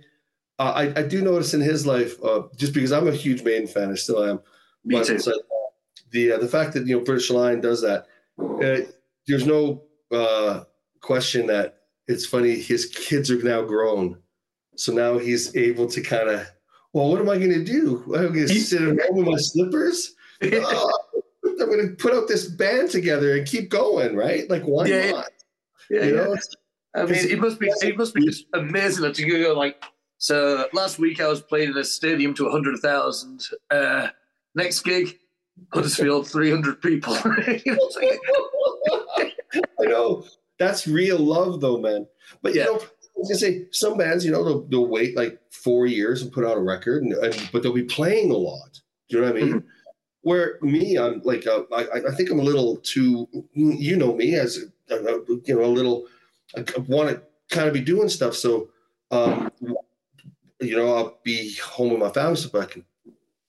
uh, 0.59 0.73
I, 0.75 1.01
I 1.01 1.03
do 1.03 1.23
notice 1.23 1.55
in 1.55 1.61
his 1.61 1.87
life 1.87 2.23
uh, 2.25 2.43
just 2.57 2.73
because 2.75 2.93
i'm 2.93 3.09
a 3.09 3.13
huge 3.13 3.43
maiden 3.43 3.67
fan 3.67 3.91
i 3.91 3.95
still 3.95 4.25
am 4.25 4.41
Me 4.85 4.97
but 4.97 5.07
too. 5.07 5.19
the 6.11 6.33
uh, 6.33 6.39
the 6.39 6.49
fact 6.49 6.73
that 6.75 6.87
you 6.87 6.97
know 6.97 7.05
british 7.05 7.31
lion 7.31 7.61
does 7.61 7.83
that 7.83 8.07
uh, 8.39 8.81
there's 9.27 9.47
no 9.47 9.83
uh, 10.11 10.65
question 11.01 11.47
that 11.47 11.79
it's 12.07 12.27
funny. 12.27 12.55
His 12.57 12.87
kids 12.87 13.31
are 13.31 13.43
now 13.43 13.63
grown, 13.63 14.19
so 14.77 14.93
now 14.93 15.19
he's 15.19 15.55
able 15.55 15.87
to 15.89 16.01
kind 16.01 16.29
of. 16.31 16.47
Well, 16.95 17.11
what 17.11 17.21
am 17.21 17.29
I 17.29 17.37
going 17.37 17.53
to 17.53 17.65
do? 17.65 18.03
I'm 18.07 18.33
going 18.33 18.49
to 18.49 18.49
sit 18.49 18.81
at 18.81 19.09
home 19.09 19.19
with 19.19 19.27
my 19.27 19.37
slippers. 19.37 20.15
oh, 20.43 20.99
I'm 21.61 21.69
going 21.69 21.89
to 21.89 21.95
put 21.95 22.15
out 22.15 22.29
this 22.29 22.49
band 22.49 22.91
together 22.91 23.37
and 23.37 23.47
keep 23.47 23.71
going, 23.71 24.17
right? 24.17 24.49
Like, 24.49 24.63
why 24.63 24.87
yeah, 24.87 25.11
not? 25.11 25.31
Yeah, 25.91 26.05
you 26.05 26.17
know? 26.17 26.37
I 26.95 27.05
mean, 27.05 27.15
it 27.15 27.39
must 27.39 27.61
be 27.61 27.69
it 27.83 27.97
must 27.97 28.15
be 28.15 28.25
just 28.25 28.47
amazing 28.55 29.03
that 29.03 29.19
you 29.19 29.45
go 29.45 29.55
like. 29.55 29.83
So 30.21 30.67
last 30.73 30.99
week 30.99 31.21
I 31.21 31.29
was 31.29 31.41
playing 31.41 31.71
in 31.71 31.77
a 31.77 31.85
stadium 31.85 32.35
to 32.35 32.51
hundred 32.51 32.79
thousand. 32.81 33.47
Uh, 33.71 34.09
next 34.55 34.81
gig, 34.81 35.19
Huddersfield, 35.73 36.27
three 36.29 36.51
hundred 36.51 36.83
people. 36.83 37.15
I 39.81 39.85
know 39.85 40.25
that's 40.59 40.87
real 40.87 41.19
love, 41.19 41.61
though, 41.61 41.79
man. 41.79 42.07
But 42.43 42.55
you 42.55 42.61
yeah. 42.61 42.67
know, 42.67 42.75
I 42.75 43.17
was 43.17 43.29
gonna 43.29 43.39
say 43.39 43.67
some 43.71 43.97
bands, 43.97 44.25
you 44.25 44.33
know, 44.33 44.45
they'll, 44.45 44.63
they'll, 44.67 44.87
wait 44.87 45.17
like 45.17 45.41
four 45.51 45.87
years 45.87 46.23
and 46.23 46.33
put 46.33 46.45
out 46.45 46.57
a 46.57 46.61
record, 46.61 47.05
and, 47.05 47.13
and, 47.13 47.49
but 47.53 47.63
they'll 47.63 47.73
be 47.73 47.85
playing 47.85 48.31
a 48.31 48.37
lot. 48.37 48.81
Do 49.09 49.17
you 49.17 49.23
know 49.23 49.33
what 49.33 49.37
I 49.37 49.45
mean? 49.45 49.55
Mm-hmm. 49.55 49.69
Where 50.29 50.59
me, 50.61 50.97
I'm 50.97 51.21
like, 51.25 51.47
uh, 51.47 51.63
I, 51.75 52.01
I 52.09 52.15
think 52.15 52.31
I'm 52.31 52.41
a 52.41 52.45
little 52.45 52.77
too. 52.79 53.29
You 53.55 53.97
know 53.97 54.15
me 54.15 54.35
as 54.35 54.59
a, 54.91 54.95
a, 54.95 55.21
you 55.45 55.55
know 55.57 55.65
a 55.65 55.67
little. 55.67 56.07
I 56.57 56.65
want 56.87 57.11
to 57.11 57.23
kind 57.55 57.69
of 57.69 57.75
be 57.75 57.81
doing 57.81 58.09
stuff, 58.09 58.35
so 58.35 58.69
um, 59.11 59.51
you 60.61 60.77
know, 60.77 60.95
I'll 60.95 61.19
be 61.23 61.55
home 61.57 61.91
with 61.91 62.01
my 62.01 62.11
family, 62.11 62.37
so 62.37 62.61
I 62.61 62.67
can 62.67 62.85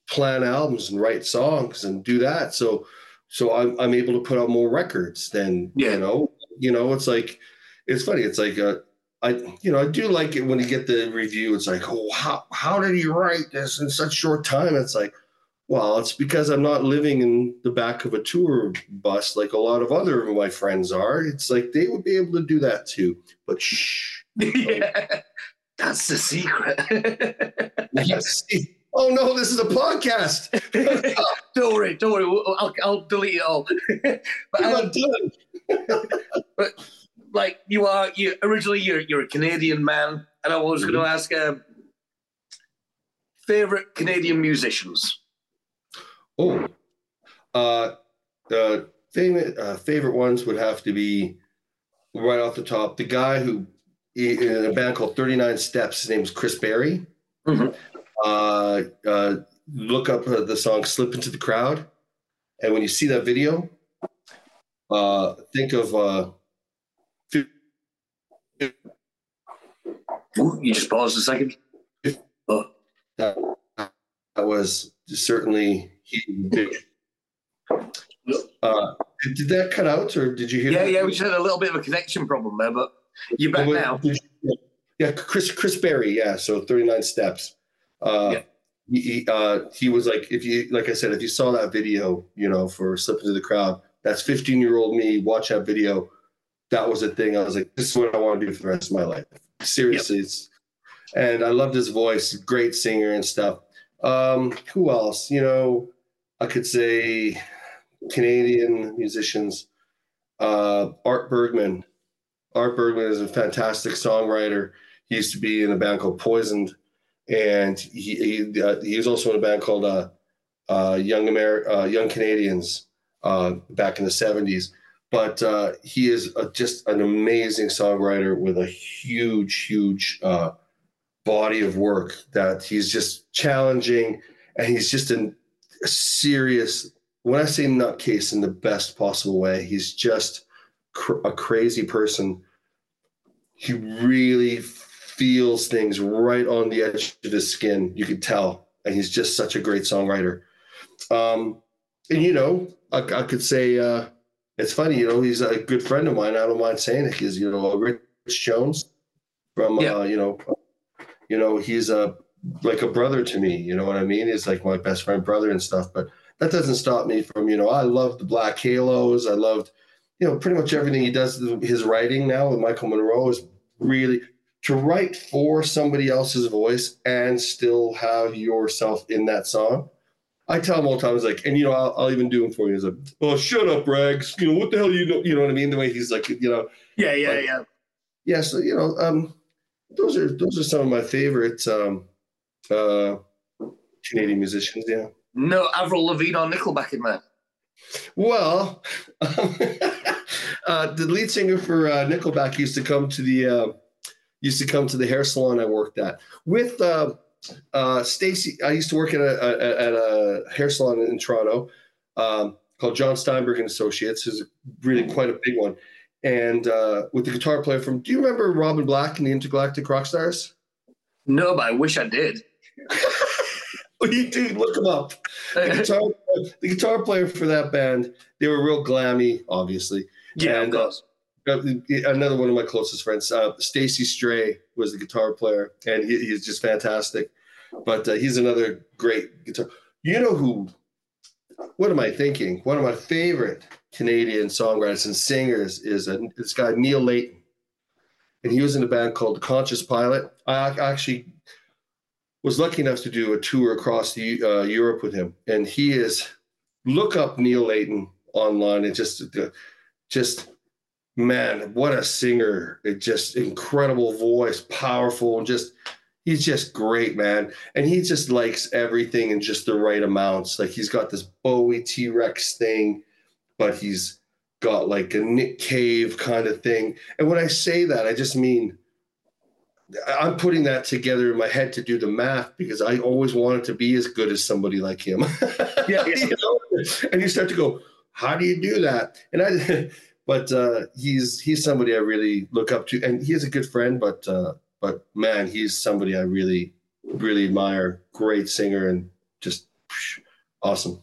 plan 0.10 0.44
albums 0.44 0.90
and 0.90 1.00
write 1.00 1.26
songs 1.26 1.84
and 1.84 2.04
do 2.04 2.20
that. 2.20 2.54
So, 2.54 2.88
so 3.28 3.56
I'm, 3.56 3.80
I'm 3.80 3.94
able 3.94 4.14
to 4.14 4.22
put 4.22 4.38
out 4.38 4.50
more 4.50 4.70
records 4.70 5.30
than 5.30 5.72
yeah. 5.76 5.94
you 5.94 6.00
know 6.00 6.32
you 6.60 6.72
know, 6.72 6.94
it's 6.94 7.08
like 7.08 7.40
it's 7.88 8.04
funny. 8.04 8.22
It's 8.22 8.38
like 8.38 8.60
uh, 8.60 8.76
I 9.24 9.30
you 9.62 9.72
know 9.72 9.80
I 9.80 9.88
do 9.88 10.08
like 10.08 10.36
it 10.36 10.42
when 10.42 10.60
you 10.60 10.68
get 10.68 10.86
the 10.86 11.10
review. 11.12 11.56
It's 11.56 11.68
like, 11.68 11.84
oh, 11.88 12.12
how 12.12 12.44
how 12.52 12.80
did 12.80 12.96
he 12.96 13.08
write 13.08 13.52
this 13.52 13.80
in 13.80 13.90
such 13.90 14.14
short 14.14 14.46
time? 14.46 14.76
It's 14.76 14.94
like, 14.94 15.14
well, 15.70 16.00
it's 16.00 16.14
because 16.14 16.50
I'm 16.50 16.64
not 16.64 16.84
living 16.84 17.22
in 17.22 17.54
the 17.64 17.70
back 17.70 18.04
of 18.04 18.16
a 18.16 18.24
tour 18.24 18.74
bus 18.90 19.36
like 19.36 19.54
a 19.54 19.58
lot 19.58 19.84
of 19.84 19.92
other 19.92 20.28
of 20.28 20.36
my 20.36 20.50
friends 20.50 20.92
are. 20.92 21.22
It's 21.22 21.52
like 21.52 21.72
they 21.72 21.88
would 21.88 22.04
be 22.04 22.18
able 22.18 22.34
to 22.40 22.46
do 22.46 22.60
that 22.60 22.88
too. 22.88 23.16
But 23.46 23.62
shh. 23.62 24.24
yeah, 24.36 25.22
that's 25.78 26.08
the 26.08 26.18
secret. 26.18 26.80
yes. 27.94 28.44
Oh 28.96 29.10
no, 29.10 29.38
this 29.38 29.52
is 29.52 29.60
a 29.60 29.66
podcast. 29.66 30.50
don't 31.54 31.76
worry, 31.76 31.96
don't 31.96 32.14
worry. 32.14 32.26
I'll, 32.58 32.74
I'll 32.84 33.06
delete 33.06 33.36
it 33.36 33.42
all. 33.44 33.68
but, 34.02 34.64
um, 34.64 34.92
but 36.58 36.84
like 37.32 37.60
you 37.68 37.86
are, 37.86 38.12
you 38.16 38.36
originally 38.42 38.80
you're 38.80 39.02
you're 39.02 39.22
a 39.22 39.28
Canadian 39.28 39.86
man, 39.86 40.26
and 40.44 40.52
I 40.52 40.58
was 40.58 40.82
mm-hmm. 40.82 40.94
going 40.94 41.06
to 41.06 41.12
ask 41.12 41.32
um, 41.32 41.64
favorite 43.46 43.94
Canadian 43.94 44.42
musicians. 44.42 45.19
Oh, 46.40 46.68
uh, 47.54 47.96
the 48.48 48.90
favorite 49.12 49.58
uh, 49.58 49.76
favorite 49.76 50.16
ones 50.16 50.46
would 50.46 50.56
have 50.56 50.82
to 50.84 50.94
be 50.94 51.38
right 52.16 52.40
off 52.40 52.56
the 52.56 52.64
top. 52.64 52.96
The 52.96 53.04
guy 53.04 53.40
who 53.40 53.68
in 54.16 54.66
a 54.66 54.72
band 54.72 54.96
called 54.96 55.18
Thirty 55.18 55.36
Nine 55.36 55.58
Steps. 55.58 56.02
His 56.02 56.10
name 56.10 56.22
is 56.22 56.32
Chris 56.32 56.58
Berry. 56.58 57.06
Mm-hmm. 57.46 57.76
Uh, 58.24 58.82
uh, 59.06 59.36
look 59.74 60.08
up 60.08 60.26
uh, 60.28 60.46
the 60.46 60.56
song 60.56 60.86
"Slip 60.86 61.14
Into 61.14 61.30
the 61.30 61.38
Crowd," 61.38 61.86
and 62.62 62.74
when 62.74 62.82
you 62.82 62.88
see 62.88 63.08
that 63.08 63.26
video, 63.26 63.70
uh, 64.90 65.36
think 65.54 65.74
of. 65.74 65.94
Uh, 65.94 66.32
Ooh, 70.38 70.60
you 70.62 70.74
just 70.74 70.90
paused 70.90 71.18
a 71.18 71.22
second. 71.22 71.58
Oh. 72.48 72.66
That, 73.18 73.38
that 73.76 73.92
was 74.48 74.94
certainly 75.08 75.92
uh, 78.64 78.93
did 79.36 79.49
that 79.49 79.72
cut 79.72 79.88
out, 79.88 80.16
or 80.18 80.34
did 80.34 80.51
you 80.51 80.62
hear? 80.62 80.72
Yeah, 80.72 80.86
that? 80.86 80.91
yeah, 80.91 81.03
we 81.03 81.12
just 81.12 81.22
had 81.22 81.34
a 81.34 81.41
little 81.41 81.60
bit 81.60 81.70
of 81.70 81.76
a 81.76 81.82
connection 81.82 82.28
problem 82.28 82.57
there, 82.57 82.72
but 82.72 82.91
you're 83.38 83.51
back 83.51 83.68
now. 83.68 83.99
yeah, 84.97 85.12
Chris 85.12 85.51
Chris 85.51 85.78
Berry. 85.78 86.18
Yeah, 86.18 86.36
so 86.36 86.62
39 86.62 87.03
steps. 87.03 87.55
Uh, 88.01 88.30
yeah. 88.34 88.41
He, 88.91 89.28
uh, 89.28 89.70
he 89.74 89.89
was 89.89 90.07
like, 90.07 90.32
if 90.32 90.43
you, 90.43 90.68
like 90.72 90.89
I 90.89 90.93
said, 90.93 91.12
if 91.12 91.22
you 91.22 91.28
saw 91.28 91.51
that 91.51 91.72
video, 91.72 92.26
you 92.36 92.49
know, 92.49 92.68
for 92.68 92.97
slipping 92.97 93.28
Into 93.28 93.34
the 93.34 93.41
Crowd, 93.41 93.82
that's 94.03 94.22
15 94.24 94.60
year 94.60 94.78
old 94.78 94.95
me, 94.95 95.20
watch 95.20 95.49
that 95.49 95.66
video. 95.66 96.10
That 96.72 96.89
was 96.89 97.03
a 97.03 97.10
thing. 97.10 97.38
I 97.38 97.43
was 97.43 97.55
like, 97.55 97.76
this 97.76 97.89
is 97.89 97.95
what 97.95 98.16
I 98.16 98.18
want 98.18 98.39
to 98.39 98.47
do 98.47 98.53
for 98.53 98.64
the 98.64 98.70
rest 98.70 98.89
of 98.89 98.97
my 98.97 99.03
life. 99.03 99.26
Seriously. 99.62 100.18
Yep. 100.18 100.26
It's, 100.26 100.49
and 101.16 101.43
I 101.43 101.49
loved 101.49 101.76
his 101.76 101.89
voice, 101.89 102.36
great 102.36 102.74
singer 102.74 103.14
and 103.14 103.24
stuff. 103.24 103.60
Um, 104.03 104.53
who 104.74 104.89
else? 104.89 105.30
You 105.30 105.41
know, 105.41 105.89
I 106.40 106.48
could 106.48 106.66
say 106.66 107.42
Canadian 108.12 108.96
musicians. 108.98 109.68
Uh, 110.40 110.92
Art 111.04 111.30
Bergman. 111.30 111.84
Art 112.56 112.78
Bergman 112.78 113.12
is 113.12 113.22
a 113.22 113.28
fantastic 113.28 113.94
songwriter. 113.94 114.72
He 115.08 115.18
used 115.18 115.34
to 115.34 115.40
be 115.40 115.64
in 115.64 115.72
a 115.72 115.78
band 115.78 116.00
called 116.00 116.20
Poisoned, 116.20 116.74
and 117.28 117.78
he 117.78 118.16
he, 118.54 118.62
uh, 118.62 118.82
he 118.82 118.96
was 118.96 119.08
also 119.08 119.32
in 119.32 119.36
a 119.36 119.42
band 119.42 119.62
called 119.62 119.84
uh, 119.84 120.10
uh, 120.70 120.98
Young 121.02 121.28
Amer- 121.28 121.70
uh, 121.70 121.86
Young 121.86 122.08
Canadians 122.08 122.88
uh, 123.24 123.52
back 123.72 124.00
in 124.00 124.06
the 124.06 124.12
70s. 124.12 124.72
But 125.12 125.42
he 125.84 126.10
is 126.10 126.36
a, 126.36 126.52
just 126.52 126.88
an 126.88 127.02
amazing 127.02 127.68
songwriter 127.68 128.40
with 128.40 128.60
a 128.60 128.68
huge, 128.68 129.66
huge 129.66 130.20
body 131.26 131.62
of 131.62 131.78
work 131.78 132.16
that 132.34 132.64
he's 132.64 132.92
just 132.92 133.32
challenging. 133.34 134.22
And 134.56 134.68
he's 134.68 134.92
just 134.92 135.10
a 135.84 135.88
serious, 135.88 136.92
when 137.24 137.42
I 137.42 137.46
say 137.46 137.66
nutcase 137.66 138.34
in 138.34 138.42
the 138.42 138.48
best 138.48 138.98
possible 138.98 139.40
way, 139.40 139.64
he's 139.64 139.94
just 139.94 140.46
cr- 140.94 141.26
a 141.26 141.32
crazy 141.32 141.84
person. 141.84 142.42
He 143.54 143.74
really 143.74 144.58
feels 144.58 145.68
things 145.68 146.00
right 146.00 146.48
on 146.48 146.70
the 146.70 146.82
edge 146.82 147.18
of 147.26 147.32
his 147.32 147.52
skin. 147.52 147.92
You 147.96 148.06
could 148.06 148.22
tell. 148.22 148.68
And 148.86 148.96
he's 148.96 149.10
just 149.10 149.36
such 149.36 149.56
a 149.56 149.60
great 149.60 149.84
songwriter. 149.84 150.42
Um, 151.12 151.62
and 152.10 152.24
you 152.24 152.34
know, 152.34 152.68
I, 152.92 153.00
I 153.00 153.24
could 153.24 153.44
say 153.44 153.78
uh, 153.78 154.06
it's 154.58 154.74
funny. 154.74 154.98
You 154.98 155.08
know, 155.08 155.22
he's 155.22 155.42
a 155.42 155.60
good 155.60 155.84
friend 155.84 156.08
of 156.08 156.16
mine. 156.16 156.36
I 156.36 156.46
don't 156.46 156.60
mind 156.60 156.80
saying 156.80 157.06
it 157.06 157.12
because 157.12 157.38
you 157.38 157.52
know, 157.52 157.76
Rich 157.76 158.02
Jones 158.28 158.92
from 159.56 159.80
yeah. 159.80 159.96
uh, 159.96 160.04
you 160.04 160.18
know, 160.18 160.40
you 161.30 161.38
know, 161.38 161.58
he's 161.58 161.90
a 161.90 162.16
like 162.64 162.82
a 162.82 162.88
brother 162.88 163.24
to 163.24 163.40
me. 163.40 163.58
You 163.58 163.76
know 163.76 163.86
what 163.86 163.98
I 163.98 164.04
mean? 164.04 164.28
He's 164.28 164.48
like 164.48 164.64
my 164.66 164.78
best 164.78 165.04
friend, 165.04 165.24
brother, 165.24 165.52
and 165.52 165.62
stuff. 165.62 165.94
But 165.94 166.08
that 166.40 166.52
doesn't 166.52 166.76
stop 166.76 167.08
me 167.08 167.22
from 167.22 167.50
you 167.50 167.58
know, 167.58 167.70
I 167.70 167.82
love 167.82 168.18
the 168.18 168.26
Black 168.26 168.58
Halos. 168.60 169.28
I 169.28 169.34
loved 169.34 169.72
you 170.20 170.28
know 170.28 170.38
pretty 170.38 170.60
much 170.60 170.74
everything 170.74 171.02
he 171.02 171.12
does. 171.12 171.40
His 171.62 171.84
writing 171.84 172.28
now 172.28 172.50
with 172.50 172.60
Michael 172.60 172.90
Monroe 172.90 173.30
is 173.30 173.42
really 173.80 174.22
to 174.62 174.76
write 174.76 175.16
for 175.16 175.64
somebody 175.64 176.10
else's 176.10 176.48
voice 176.48 176.98
and 177.06 177.40
still 177.40 177.94
have 177.94 178.36
yourself 178.36 179.10
in 179.10 179.26
that 179.26 179.48
song 179.48 179.90
I 180.50 180.60
tell 180.60 180.80
him 180.80 180.88
all 180.88 180.96
the 180.96 181.02
time, 181.02 181.12
I 181.12 181.14
was 181.14 181.24
like, 181.24 181.46
and 181.46 181.56
you 181.56 181.64
know, 181.64 181.72
I'll, 181.72 181.94
I'll 181.96 182.12
even 182.12 182.28
do 182.28 182.44
him 182.44 182.52
for 182.52 182.68
you. 182.68 182.74
He's 182.74 182.84
like, 182.84 182.96
oh, 183.22 183.38
shut 183.38 183.70
up, 183.70 183.88
Rags. 183.88 184.36
You 184.40 184.52
know, 184.52 184.58
what 184.58 184.72
the 184.72 184.78
hell 184.78 184.92
you 184.92 185.06
know? 185.06 185.22
You 185.24 185.36
know 185.36 185.42
what 185.42 185.52
I 185.52 185.54
mean? 185.54 185.70
The 185.70 185.78
way 185.78 185.94
he's 185.94 186.12
like, 186.12 186.28
you 186.28 186.50
know. 186.50 186.68
Yeah, 186.98 187.14
yeah, 187.14 187.30
like, 187.30 187.46
yeah. 187.46 187.64
Yeah, 188.26 188.42
so 188.42 188.58
you 188.58 188.76
know, 188.76 188.98
um, 188.98 189.36
those 189.96 190.18
are 190.18 190.36
those 190.36 190.58
are 190.58 190.64
some 190.64 190.82
of 190.82 190.88
my 190.88 191.02
favorites 191.02 191.68
um, 191.68 192.06
uh, 192.72 193.18
Canadian 194.06 194.40
musicians. 194.40 194.86
Yeah. 194.88 195.08
No, 195.34 195.70
Avril 195.76 196.06
Lavigne 196.06 196.38
or 196.38 196.50
Nickelback 196.50 196.94
in 196.94 197.02
there. 197.02 197.22
Well, 198.16 198.84
uh, 199.22 200.92
the 200.92 201.06
lead 201.08 201.32
singer 201.32 201.58
for 201.58 201.88
uh, 201.88 202.06
Nickelback 202.06 202.58
used 202.58 202.76
to 202.76 202.82
come 202.82 203.08
to 203.10 203.22
the 203.22 203.46
uh, 203.48 203.68
used 204.42 204.60
to 204.60 204.68
come 204.68 204.88
to 204.88 204.98
the 204.98 205.08
hair 205.08 205.24
salon 205.24 205.60
I 205.60 205.66
worked 205.66 205.98
at 205.98 206.20
with 206.46 206.80
uh, 206.82 207.14
uh, 207.74 208.04
Stacy, 208.04 208.58
I 208.64 208.72
used 208.72 208.90
to 208.90 208.96
work 208.96 209.14
at 209.14 209.22
a, 209.22 209.40
a, 209.42 209.88
at 209.88 209.94
a 209.94 210.44
hair 210.54 210.70
salon 210.70 211.00
in 211.02 211.18
Toronto 211.18 211.70
um, 212.18 212.58
called 212.80 212.96
John 212.96 213.16
Steinberg 213.16 213.60
and 213.60 213.68
Associates. 213.68 214.28
is 214.28 214.44
really 214.82 215.12
quite 215.12 215.30
a 215.30 215.40
big 215.44 215.58
one. 215.58 215.76
And 216.24 216.68
uh, 216.68 217.04
with 217.14 217.26
the 217.26 217.32
guitar 217.32 217.62
player 217.64 217.80
from, 217.80 218.00
do 218.00 218.12
you 218.12 218.22
remember 218.22 218.52
Robin 218.52 218.86
Black 218.86 219.18
and 219.18 219.28
the 219.28 219.32
Intergalactic 219.32 219.86
Rockstars? 219.86 220.54
No, 221.26 221.56
but 221.56 221.68
I 221.68 221.72
wish 221.72 221.98
I 221.98 222.08
did. 222.08 222.44
you 224.02 224.30
do 224.30 224.50
look 224.50 224.76
them 224.76 224.88
up. 224.88 225.14
The 225.54 225.70
guitar, 225.78 226.02
the 226.62 226.68
guitar 226.68 227.04
player 227.04 227.28
for 227.28 227.46
that 227.46 227.72
band, 227.72 228.14
they 228.40 228.48
were 228.48 228.64
real 228.64 228.84
glammy, 228.84 229.44
obviously. 229.50 230.06
Yeah, 230.36 230.62
and, 230.62 230.72
course. 230.72 231.04
Uh, 231.48 231.60
another 232.06 232.38
one 232.38 232.50
of 232.50 232.56
my 232.56 232.64
closest 232.64 233.04
friends, 233.04 233.32
uh, 233.32 233.54
Stacy 233.58 234.04
Stray, 234.04 234.60
was 234.76 234.92
the 234.92 235.00
guitar 235.00 235.34
player, 235.34 235.72
and 235.86 236.04
he, 236.04 236.20
he's 236.20 236.46
just 236.46 236.62
fantastic. 236.62 237.32
But 237.86 238.08
uh, 238.08 238.14
he's 238.14 238.38
another 238.38 238.86
great 238.98 239.46
guitar. 239.46 239.70
You 240.04 240.20
know 240.20 240.36
who? 240.36 240.70
What 241.78 241.92
am 241.92 242.00
I 242.00 242.12
thinking? 242.12 242.60
One 242.64 242.78
of 242.78 242.84
my 242.84 242.94
favorite 242.94 243.66
Canadian 243.94 244.48
songwriters 244.48 245.06
and 245.06 245.16
singers 245.16 245.80
is 245.82 246.08
a, 246.08 246.20
this 246.38 246.54
guy 246.54 246.74
Neil 246.76 247.02
Leyton. 247.02 247.42
and 248.44 248.52
he 248.54 248.62
was 248.62 248.76
in 248.76 248.84
a 248.84 248.88
band 248.88 249.16
called 249.16 249.42
Conscious 249.42 249.84
Pilot. 249.84 250.32
I 250.48 250.70
actually 250.80 251.34
was 252.44 252.60
lucky 252.60 252.82
enough 252.82 253.02
to 253.02 253.10
do 253.10 253.34
a 253.34 253.40
tour 253.40 253.74
across 253.74 254.14
the, 254.14 254.42
uh, 254.44 254.64
Europe 254.64 255.04
with 255.04 255.14
him, 255.14 255.36
and 255.48 255.68
he 255.68 255.92
is 255.94 256.28
look 256.86 257.16
up 257.16 257.38
Neil 257.38 257.66
Leyton 257.66 258.10
online 258.34 258.86
and 258.86 258.96
just 258.96 259.22
just 260.10 260.50
man, 261.18 261.74
what 261.74 261.94
a 261.94 262.04
singer! 262.04 262.80
It 262.86 263.00
just 263.00 263.36
incredible 263.36 264.18
voice, 264.18 264.62
powerful, 264.62 265.38
and 265.38 265.46
just 265.46 265.74
he's 266.26 266.44
just 266.44 266.74
great, 266.74 267.18
man. 267.18 267.52
And 267.76 267.86
he 267.86 268.02
just 268.02 268.30
likes 268.30 268.72
everything 268.74 269.32
in 269.32 269.42
just 269.42 269.66
the 269.66 269.76
right 269.76 270.02
amounts. 270.02 270.60
Like 270.60 270.70
he's 270.70 270.90
got 270.90 271.10
this 271.10 271.24
Bowie 271.44 271.84
T 271.84 272.08
Rex 272.08 272.58
thing, 272.58 273.04
but 273.58 273.76
he's 273.76 274.20
got 274.62 274.88
like 274.88 275.14
a 275.14 275.20
Nick 275.20 275.60
Cave 275.60 276.18
kind 276.18 276.48
of 276.48 276.64
thing. 276.64 276.96
And 277.20 277.30
when 277.30 277.38
I 277.38 277.48
say 277.48 277.86
that, 277.86 278.08
I 278.08 278.14
just 278.14 278.36
mean 278.36 278.78
I'm 280.08 280.38
putting 280.38 280.64
that 280.64 280.86
together 280.86 281.32
in 281.32 281.38
my 281.38 281.48
head 281.48 281.74
to 281.74 281.82
do 281.82 281.98
the 281.98 282.08
math 282.08 282.56
because 282.58 282.82
I 282.82 283.00
always 283.00 283.34
wanted 283.34 283.64
to 283.66 283.74
be 283.74 283.96
as 283.96 284.08
good 284.08 284.30
as 284.32 284.44
somebody 284.44 284.78
like 284.78 285.06
him. 285.06 285.22
yeah, 285.88 286.06
yeah. 286.06 286.06
you 286.16 286.36
know? 286.42 286.60
And 287.12 287.22
you 287.22 287.28
start 287.28 287.50
to 287.50 287.56
go, 287.56 287.80
how 288.12 288.36
do 288.36 288.46
you 288.46 288.62
do 288.62 288.82
that? 288.82 289.18
And 289.34 289.42
I, 289.42 289.90
but 290.28 290.52
uh, 290.52 290.82
he's 290.96 291.40
he's 291.40 291.64
somebody 291.64 291.96
I 291.96 292.00
really 292.00 292.48
look 292.52 292.72
up 292.72 292.88
to, 292.88 293.02
and 293.04 293.24
he's 293.24 293.44
a 293.44 293.50
good 293.50 293.68
friend. 293.68 294.00
But 294.00 294.28
uh, 294.28 294.54
but 294.80 295.08
man, 295.16 295.48
he's 295.48 295.78
somebody 295.78 296.16
I 296.16 296.22
really 296.22 296.74
really 297.04 297.46
admire. 297.46 298.04
Great 298.14 298.50
singer 298.50 298.90
and 298.90 299.10
just 299.42 299.68
awesome. 300.62 301.02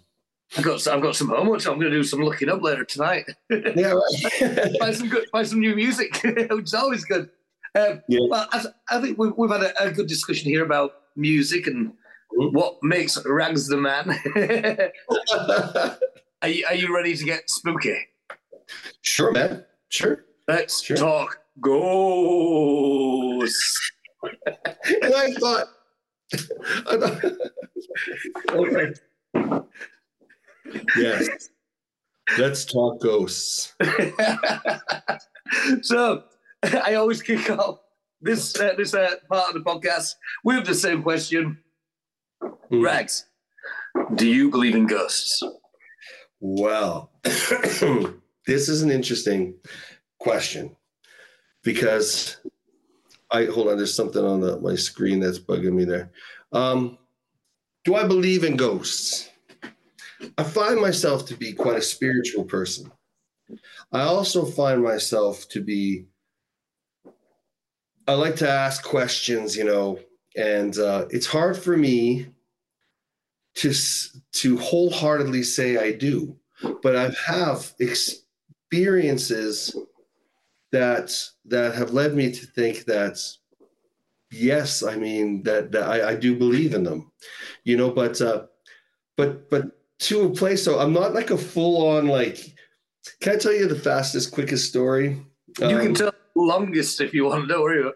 I've 0.57 0.65
got 0.65 0.87
I've 0.87 1.03
got 1.03 1.17
some 1.17 1.29
homework. 1.29 1.61
So 1.61 1.73
I'm 1.73 1.81
going 1.81 1.91
to 1.91 1.97
do 1.97 2.05
some 2.05 2.23
looking 2.23 2.49
up 2.49 2.63
later 2.63 2.85
tonight. 2.85 3.25
yeah, 3.51 3.95
right. 3.95 4.79
find 4.79 4.95
some 4.95 5.09
good, 5.09 5.29
find 5.33 5.47
some 5.47 5.61
new 5.61 5.75
music, 5.75 6.21
which 6.23 6.67
is 6.67 6.75
always 6.75 7.05
good. 7.05 7.31
Um, 7.77 8.03
yeah. 8.09 8.21
Well, 8.29 8.49
I, 8.53 8.65
I 8.91 9.01
think 9.01 9.19
we've, 9.19 9.33
we've 9.37 9.51
had 9.51 9.63
a, 9.63 9.83
a, 9.85 9.91
good 9.91 10.07
discussion 10.07 10.49
here 10.49 10.65
about 10.65 10.93
music 11.15 11.67
and 11.67 11.89
mm-hmm. 11.89 12.57
what 12.57 12.79
makes 12.83 13.23
Rags 13.27 13.69
the 13.69 13.77
man. 13.77 14.09
are, 16.43 16.49
you, 16.49 16.65
are 16.67 16.75
you 16.75 16.95
ready 16.95 17.15
to 17.15 17.25
get 17.25 17.51
spooky? 17.51 17.99
Sure, 19.03 19.31
man. 19.33 19.65
Sure. 19.91 20.25
Let's 20.49 20.83
sure. 20.83 20.97
talk 20.97 21.39
ghosts. 21.61 22.73
and 24.23 24.37
I 25.15 25.33
thought, 25.33 25.67
I 26.87 26.97
thought 26.97 27.25
okay. 28.51 28.95
Yes. 30.97 31.51
Let's 32.39 32.65
talk 32.65 33.01
ghosts. 33.01 33.75
so 35.83 36.25
I 36.85 36.95
always 36.95 37.23
kick 37.23 37.51
off 37.51 37.79
this 38.21 38.59
uh, 38.59 38.75
this 38.77 38.95
uh, 38.95 39.15
part 39.29 39.55
of 39.55 39.55
the 39.55 39.71
podcast 39.71 40.15
with 40.45 40.67
the 40.67 40.75
same 40.75 41.03
question. 41.03 41.59
Mm. 42.43 42.85
Rags, 42.85 43.27
do 44.15 44.27
you 44.27 44.51
believe 44.51 44.75
in 44.75 44.87
ghosts? 44.87 45.43
Well, 46.41 47.11
this 47.23 48.69
is 48.69 48.83
an 48.83 48.91
interesting 48.91 49.55
question 50.19 50.77
because 51.63 52.39
I 53.31 53.47
hold 53.47 53.69
on. 53.69 53.77
There's 53.77 53.95
something 53.95 54.25
on 54.25 54.41
the, 54.41 54.61
my 54.61 54.75
screen 54.75 55.21
that's 55.21 55.39
bugging 55.39 55.73
me 55.73 55.85
there. 55.85 56.11
Um, 56.53 56.99
do 57.85 57.95
I 57.95 58.07
believe 58.07 58.45
in 58.45 58.57
ghosts? 58.57 59.31
I 60.39 60.43
find 60.43 60.81
myself 60.81 61.27
to 61.27 61.37
be 61.37 61.53
quite 61.53 61.77
a 61.77 61.83
spiritual 61.83 62.45
person. 62.45 62.91
I 63.93 64.03
also 64.03 64.45
find 64.45 64.83
myself 64.83 65.49
to 65.51 65.61
be 65.61 66.07
I 68.07 68.15
like 68.15 68.37
to 68.37 68.49
ask 68.49 68.85
questions, 68.85 69.57
you 69.57 69.65
know, 69.65 69.99
and 70.37 70.79
uh, 70.79 71.07
it's 71.11 71.27
hard 71.27 71.57
for 71.57 71.77
me 71.77 72.27
to 73.55 73.73
to 74.33 74.57
wholeheartedly 74.59 75.43
say 75.43 75.79
I 75.79 75.93
do, 75.93 76.37
but 76.83 76.95
I 76.95 77.11
have 77.27 77.73
experiences 77.81 79.77
that 80.73 81.13
that 81.47 81.75
have 81.75 81.93
led 81.93 82.15
me 82.15 82.31
to 82.33 82.47
think 82.47 82.85
that 82.85 83.19
yes, 84.31 84.83
I 84.83 84.97
mean 84.97 85.43
that, 85.45 85.73
that 85.73 85.85
I, 85.85 86.11
I 86.11 86.15
do 86.17 86.37
believe 86.37 86.75
in 86.75 86.85
them, 86.85 87.11
you 87.65 87.77
know, 87.77 87.91
but 87.91 88.21
uh, 88.21 88.47
but 89.17 89.51
but 89.51 89.79
to 90.01 90.27
a 90.27 90.31
place. 90.31 90.63
So 90.63 90.79
I'm 90.79 90.93
not 90.93 91.15
like 91.15 91.31
a 91.31 91.39
full 91.39 91.89
on 91.89 92.07
like. 92.07 92.53
Can 93.21 93.35
I 93.35 93.37
tell 93.37 93.53
you 93.53 93.69
the 93.69 93.79
fastest, 93.79 94.33
quickest 94.33 94.69
story? 94.69 95.23
You 95.61 95.67
um, 95.67 95.81
can 95.81 95.95
tell 95.95 96.13
longest 96.37 97.01
if 97.01 97.15
you 97.15 97.25
want 97.25 97.43
to 97.43 97.47
know 97.47 97.63
where 97.63 97.93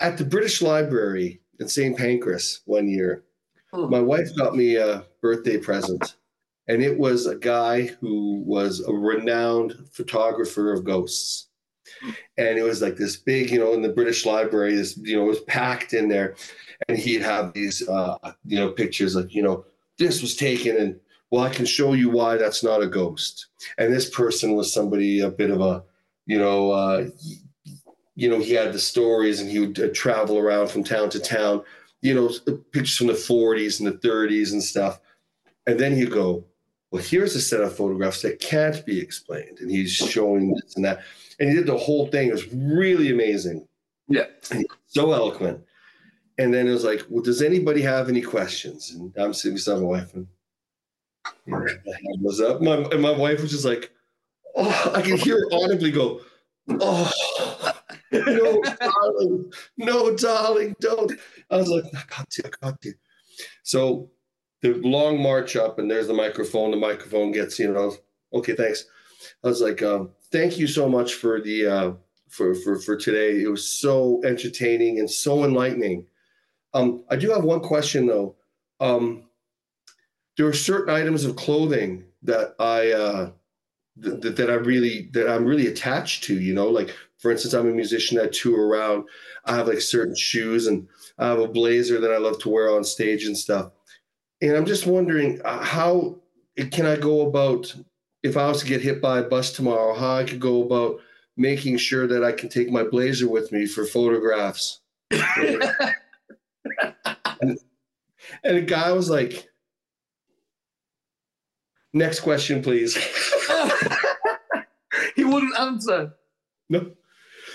at 0.00 0.18
the 0.18 0.24
British 0.24 0.62
Library 0.62 1.40
in 1.60 1.68
St. 1.68 1.96
Pancras 1.96 2.60
one 2.64 2.88
year. 2.88 3.24
Hmm. 3.72 3.90
My 3.90 4.00
wife 4.00 4.34
got 4.36 4.56
me 4.56 4.76
a 4.76 5.04
birthday 5.20 5.58
present, 5.58 6.16
and 6.68 6.82
it 6.82 6.98
was 6.98 7.26
a 7.26 7.36
guy 7.36 7.86
who 8.00 8.42
was 8.46 8.80
a 8.80 8.92
renowned 8.92 9.74
photographer 9.92 10.72
of 10.72 10.84
ghosts. 10.84 11.46
And 12.36 12.58
it 12.58 12.62
was 12.62 12.82
like 12.82 12.96
this 12.96 13.16
big, 13.16 13.50
you 13.50 13.58
know, 13.58 13.72
in 13.72 13.80
the 13.82 13.88
British 13.88 14.26
Library, 14.26 14.74
this, 14.76 14.96
you 14.98 15.16
know, 15.16 15.24
it 15.24 15.28
was 15.28 15.40
packed 15.40 15.94
in 15.94 16.06
there. 16.06 16.36
And 16.88 16.98
he'd 16.98 17.22
have 17.22 17.54
these, 17.54 17.86
uh, 17.88 18.18
you 18.44 18.58
know, 18.58 18.70
pictures 18.70 19.16
like, 19.16 19.34
you 19.34 19.42
know, 19.42 19.64
this 19.96 20.20
was 20.20 20.36
taken 20.36 20.76
and 20.76 21.00
well, 21.30 21.44
I 21.44 21.50
can 21.50 21.66
show 21.66 21.94
you 21.94 22.08
why 22.10 22.36
that's 22.36 22.62
not 22.62 22.82
a 22.82 22.86
ghost. 22.86 23.48
And 23.76 23.92
this 23.92 24.08
person 24.08 24.54
was 24.54 24.72
somebody 24.72 25.20
a 25.20 25.30
bit 25.30 25.50
of 25.50 25.60
a, 25.60 25.82
you 26.26 26.38
know, 26.38 26.70
uh, 26.70 27.08
you 28.18 28.28
know, 28.28 28.40
he 28.40 28.52
had 28.52 28.72
the 28.72 28.80
stories 28.80 29.40
and 29.40 29.48
he 29.48 29.60
would 29.60 29.78
uh, 29.78 29.88
travel 29.94 30.38
around 30.38 30.68
from 30.68 30.82
town 30.82 31.08
to 31.08 31.20
town, 31.20 31.62
you 32.02 32.12
know, 32.12 32.28
pictures 32.72 32.96
from 32.96 33.06
the 33.06 33.12
40s 33.12 33.78
and 33.78 33.86
the 33.86 34.08
30s 34.08 34.50
and 34.50 34.60
stuff. 34.60 34.98
And 35.68 35.78
then 35.78 35.94
he'd 35.94 36.10
go, 36.10 36.44
well, 36.90 37.00
here's 37.00 37.36
a 37.36 37.40
set 37.40 37.60
of 37.60 37.76
photographs 37.76 38.22
that 38.22 38.40
can't 38.40 38.84
be 38.84 39.00
explained. 39.00 39.60
And 39.60 39.70
he's 39.70 39.92
showing 39.92 40.52
this 40.52 40.74
and 40.74 40.84
that. 40.84 41.02
And 41.38 41.48
he 41.48 41.54
did 41.54 41.66
the 41.66 41.76
whole 41.76 42.08
thing. 42.08 42.26
It 42.26 42.32
was 42.32 42.52
really 42.52 43.12
amazing. 43.12 43.68
Yeah. 44.08 44.24
so 44.88 45.12
eloquent. 45.12 45.62
And 46.38 46.52
then 46.52 46.66
it 46.66 46.72
was 46.72 46.82
like, 46.82 47.04
well, 47.08 47.22
does 47.22 47.40
anybody 47.40 47.82
have 47.82 48.08
any 48.08 48.22
questions? 48.22 48.90
And 48.90 49.16
I'm 49.16 49.32
sitting 49.32 49.54
beside 49.54 49.76
my 49.76 49.86
wife 49.86 50.12
and 50.14 50.26
you 51.46 51.52
know, 51.52 51.66
was 52.20 52.40
up. 52.40 52.62
My, 52.62 52.78
and 52.78 53.00
my 53.00 53.12
wife 53.12 53.42
was 53.42 53.52
just 53.52 53.64
like, 53.64 53.92
oh, 54.56 54.92
I 54.92 55.02
can 55.02 55.18
hear 55.18 55.36
her 55.36 55.46
audibly 55.52 55.92
go, 55.92 56.22
oh, 56.68 57.57
no, 58.12 58.62
darling, 58.80 59.52
no, 59.76 60.16
darling, 60.16 60.76
don't. 60.80 61.12
I 61.50 61.56
was 61.56 61.68
like, 61.68 61.84
I 61.94 62.02
got 62.08 62.30
to, 62.30 62.46
I 62.46 62.50
got 62.62 62.80
to. 62.82 62.92
So 63.62 64.10
the 64.62 64.74
long 64.74 65.22
march 65.22 65.56
up, 65.56 65.78
and 65.78 65.90
there's 65.90 66.08
the 66.08 66.14
microphone. 66.14 66.70
The 66.70 66.76
microphone 66.76 67.32
gets, 67.32 67.58
you 67.58 67.72
know, 67.72 67.94
okay, 68.32 68.54
thanks. 68.54 68.84
I 69.44 69.48
was 69.48 69.60
like, 69.60 69.82
um, 69.82 70.10
thank 70.32 70.58
you 70.58 70.66
so 70.66 70.88
much 70.88 71.14
for 71.14 71.40
the 71.40 71.66
uh, 71.66 71.92
for 72.28 72.54
for 72.54 72.78
for 72.80 72.96
today. 72.96 73.42
It 73.42 73.48
was 73.48 73.66
so 73.66 74.20
entertaining 74.24 74.98
and 74.98 75.10
so 75.10 75.44
enlightening. 75.44 76.06
Um, 76.74 77.04
I 77.10 77.16
do 77.16 77.30
have 77.30 77.44
one 77.44 77.60
question 77.60 78.06
though. 78.06 78.36
Um, 78.80 79.24
there 80.36 80.46
are 80.46 80.52
certain 80.52 80.94
items 80.94 81.24
of 81.24 81.36
clothing 81.36 82.04
that 82.22 82.54
I 82.58 82.92
uh, 82.92 83.30
that, 83.96 84.36
that 84.36 84.50
I 84.50 84.54
really 84.54 85.10
that 85.12 85.28
I'm 85.28 85.44
really 85.44 85.66
attached 85.66 86.24
to. 86.24 86.38
You 86.38 86.54
know, 86.54 86.68
like 86.68 86.94
for 87.18 87.32
instance, 87.32 87.52
I'm 87.52 87.68
a 87.68 87.72
musician. 87.72 88.18
I 88.18 88.28
tour 88.28 88.68
around. 88.68 89.04
I 89.44 89.56
have 89.56 89.68
like 89.68 89.80
certain 89.80 90.14
shoes, 90.14 90.66
and 90.66 90.88
I 91.18 91.26
have 91.26 91.40
a 91.40 91.48
blazer 91.48 92.00
that 92.00 92.12
I 92.12 92.18
love 92.18 92.38
to 92.40 92.48
wear 92.48 92.74
on 92.74 92.84
stage 92.84 93.24
and 93.24 93.36
stuff. 93.36 93.72
And 94.40 94.56
I'm 94.56 94.66
just 94.66 94.86
wondering 94.86 95.40
uh, 95.44 95.62
how 95.62 96.16
can 96.70 96.86
I 96.86 96.96
go 96.96 97.26
about 97.26 97.74
if 98.22 98.36
I 98.36 98.48
was 98.48 98.60
to 98.60 98.68
get 98.68 98.82
hit 98.82 99.02
by 99.02 99.18
a 99.18 99.24
bus 99.24 99.52
tomorrow? 99.52 99.94
How 99.94 100.16
I 100.16 100.24
could 100.24 100.40
go 100.40 100.62
about 100.62 101.00
making 101.36 101.78
sure 101.78 102.06
that 102.06 102.22
I 102.22 102.32
can 102.32 102.48
take 102.48 102.70
my 102.70 102.84
blazer 102.84 103.28
with 103.28 103.50
me 103.52 103.66
for 103.66 103.84
photographs. 103.84 104.80
and, 105.10 105.64
and 107.40 107.58
the 108.44 108.62
guy 108.62 108.92
was 108.92 109.10
like, 109.10 109.48
"Next 111.92 112.20
question, 112.20 112.62
please." 112.62 112.96
he 115.16 115.24
wouldn't 115.24 115.58
answer. 115.58 116.12
No, 116.68 116.92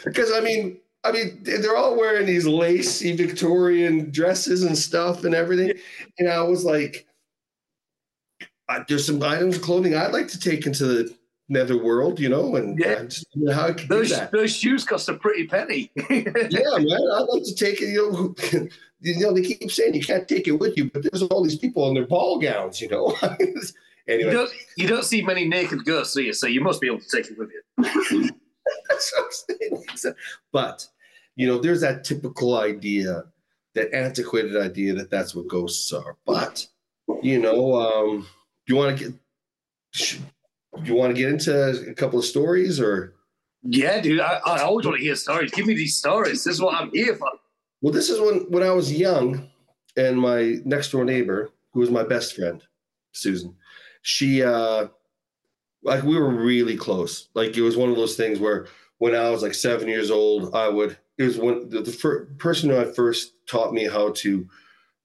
because 0.04 0.32
I 0.32 0.40
mean, 0.40 0.78
I 1.04 1.12
mean, 1.12 1.40
they're 1.44 1.76
all 1.76 1.98
wearing 1.98 2.26
these 2.26 2.48
lacy 2.48 3.16
Victorian 3.16 4.10
dresses 4.12 4.64
and 4.64 4.78
stuff 4.78 5.26
and 5.26 5.36
everything. 5.36 5.74
And 6.18 6.30
I 6.30 6.42
was 6.42 6.64
like, 6.64 7.06
there's 8.88 9.06
some 9.06 9.22
items 9.22 9.58
of 9.58 9.62
clothing 9.62 9.96
I'd 9.96 10.14
like 10.14 10.30
to 10.30 10.40
take 10.40 10.66
into 10.66 10.86
the 10.86 11.16
netherworld, 11.50 12.20
you 12.20 12.30
know, 12.30 12.56
and 12.56 12.80
yeah. 12.80 13.04
know, 13.36 13.54
how 13.54 13.68
I 13.68 13.74
could 13.74 13.90
those, 13.90 14.10
do 14.10 14.16
that. 14.16 14.32
Those 14.32 14.56
shoes 14.56 14.86
cost 14.86 15.10
a 15.10 15.16
pretty 15.16 15.48
penny. 15.48 15.92
yeah, 16.10 16.24
man, 16.24 17.02
I'd 17.16 17.28
like 17.30 17.44
to 17.44 17.56
take 17.56 17.82
it. 17.82 17.90
You 17.90 18.12
know, 18.12 18.70
you 19.02 19.20
know, 19.20 19.34
they 19.34 19.42
keep 19.42 19.72
saying 19.72 19.94
you 19.94 20.04
can't 20.04 20.28
take 20.28 20.48
it 20.48 20.54
with 20.54 20.78
you, 20.78 20.90
but 20.90 21.04
there's 21.04 21.24
all 21.24 21.44
these 21.44 21.58
people 21.58 21.88
in 21.90 21.94
their 21.94 22.08
ball 22.08 22.40
gowns, 22.40 22.80
you 22.80 22.90
know. 22.90 23.16
anyway, 23.22 23.52
you 24.08 24.32
don't, 24.32 24.52
you 24.78 24.88
don't 24.88 25.06
see 25.06 25.22
many 25.22 25.46
naked 25.46 25.84
ghosts, 25.86 26.14
do 26.14 26.24
you? 26.24 26.34
So 26.34 26.48
you 26.48 26.62
must 26.62 26.80
be 26.80 26.88
able 26.88 27.00
to 27.00 27.10
take 27.10 27.30
it 27.30 27.38
with 27.38 27.50
you. 27.52 28.30
That's 28.90 29.14
what 29.16 29.26
I'm 29.26 29.84
saying. 29.94 30.16
But 30.52 30.88
you 31.36 31.48
know, 31.48 31.60
there's 31.60 31.82
that 31.82 32.04
typical 32.04 32.58
idea, 32.58 33.24
that 33.74 33.94
antiquated 33.94 34.56
idea 34.56 34.94
that 34.94 35.10
that's 35.10 35.34
what 35.34 35.48
ghosts 35.48 35.92
are. 35.92 36.16
But, 36.26 36.68
you 37.22 37.40
know, 37.40 37.76
um, 37.76 38.28
you 38.68 38.76
want 38.76 38.98
to 38.98 39.06
get, 39.96 40.20
you 40.84 40.94
want 40.94 41.16
to 41.16 41.20
get 41.20 41.32
into 41.32 41.90
a 41.90 41.94
couple 41.94 42.20
of 42.20 42.26
stories 42.26 42.80
or? 42.80 43.16
Yeah, 43.64 44.02
dude, 44.02 44.20
I, 44.20 44.40
I 44.46 44.62
always 44.62 44.86
want 44.86 44.98
to 44.98 45.04
hear 45.04 45.16
stories. 45.16 45.52
Give 45.52 45.66
me 45.66 45.74
these 45.74 45.98
stories. 45.98 46.44
This 46.44 46.56
is 46.56 46.62
what 46.62 46.76
I'm 46.76 46.92
here 46.92 47.16
for. 47.16 47.30
Well, 47.82 47.94
this 47.94 48.10
is 48.10 48.20
when 48.20 48.50
when 48.50 48.64
I 48.64 48.72
was 48.72 48.94
young, 48.94 49.50
and 49.98 50.20
my 50.20 50.58
next 50.66 50.92
door 50.92 51.06
neighbor, 51.06 51.50
who 51.74 51.80
was 51.80 51.90
my 51.90 52.04
best 52.04 52.36
friend, 52.36 52.62
Susan, 53.14 53.56
she 54.02 54.44
uh 54.44 54.88
like 55.84 56.04
we 56.04 56.18
were 56.18 56.30
really 56.30 56.78
close. 56.78 57.30
Like 57.34 57.58
it 57.58 57.62
was 57.62 57.78
one 57.78 57.90
of 57.90 57.96
those 57.96 58.16
things 58.16 58.40
where 58.40 58.68
when 58.98 59.16
I 59.16 59.30
was 59.30 59.42
like 59.42 59.54
seven 59.54 59.88
years 59.88 60.12
old, 60.12 60.56
I 60.56 60.70
would. 60.70 60.98
It 61.18 61.24
was 61.24 61.38
when 61.38 61.70
the, 61.70 61.82
the 61.82 61.92
first 61.92 62.38
person 62.38 62.70
who 62.70 62.80
I 62.80 62.86
first 62.86 63.34
taught 63.48 63.74
me 63.74 63.86
how 63.86 64.12
to 64.14 64.48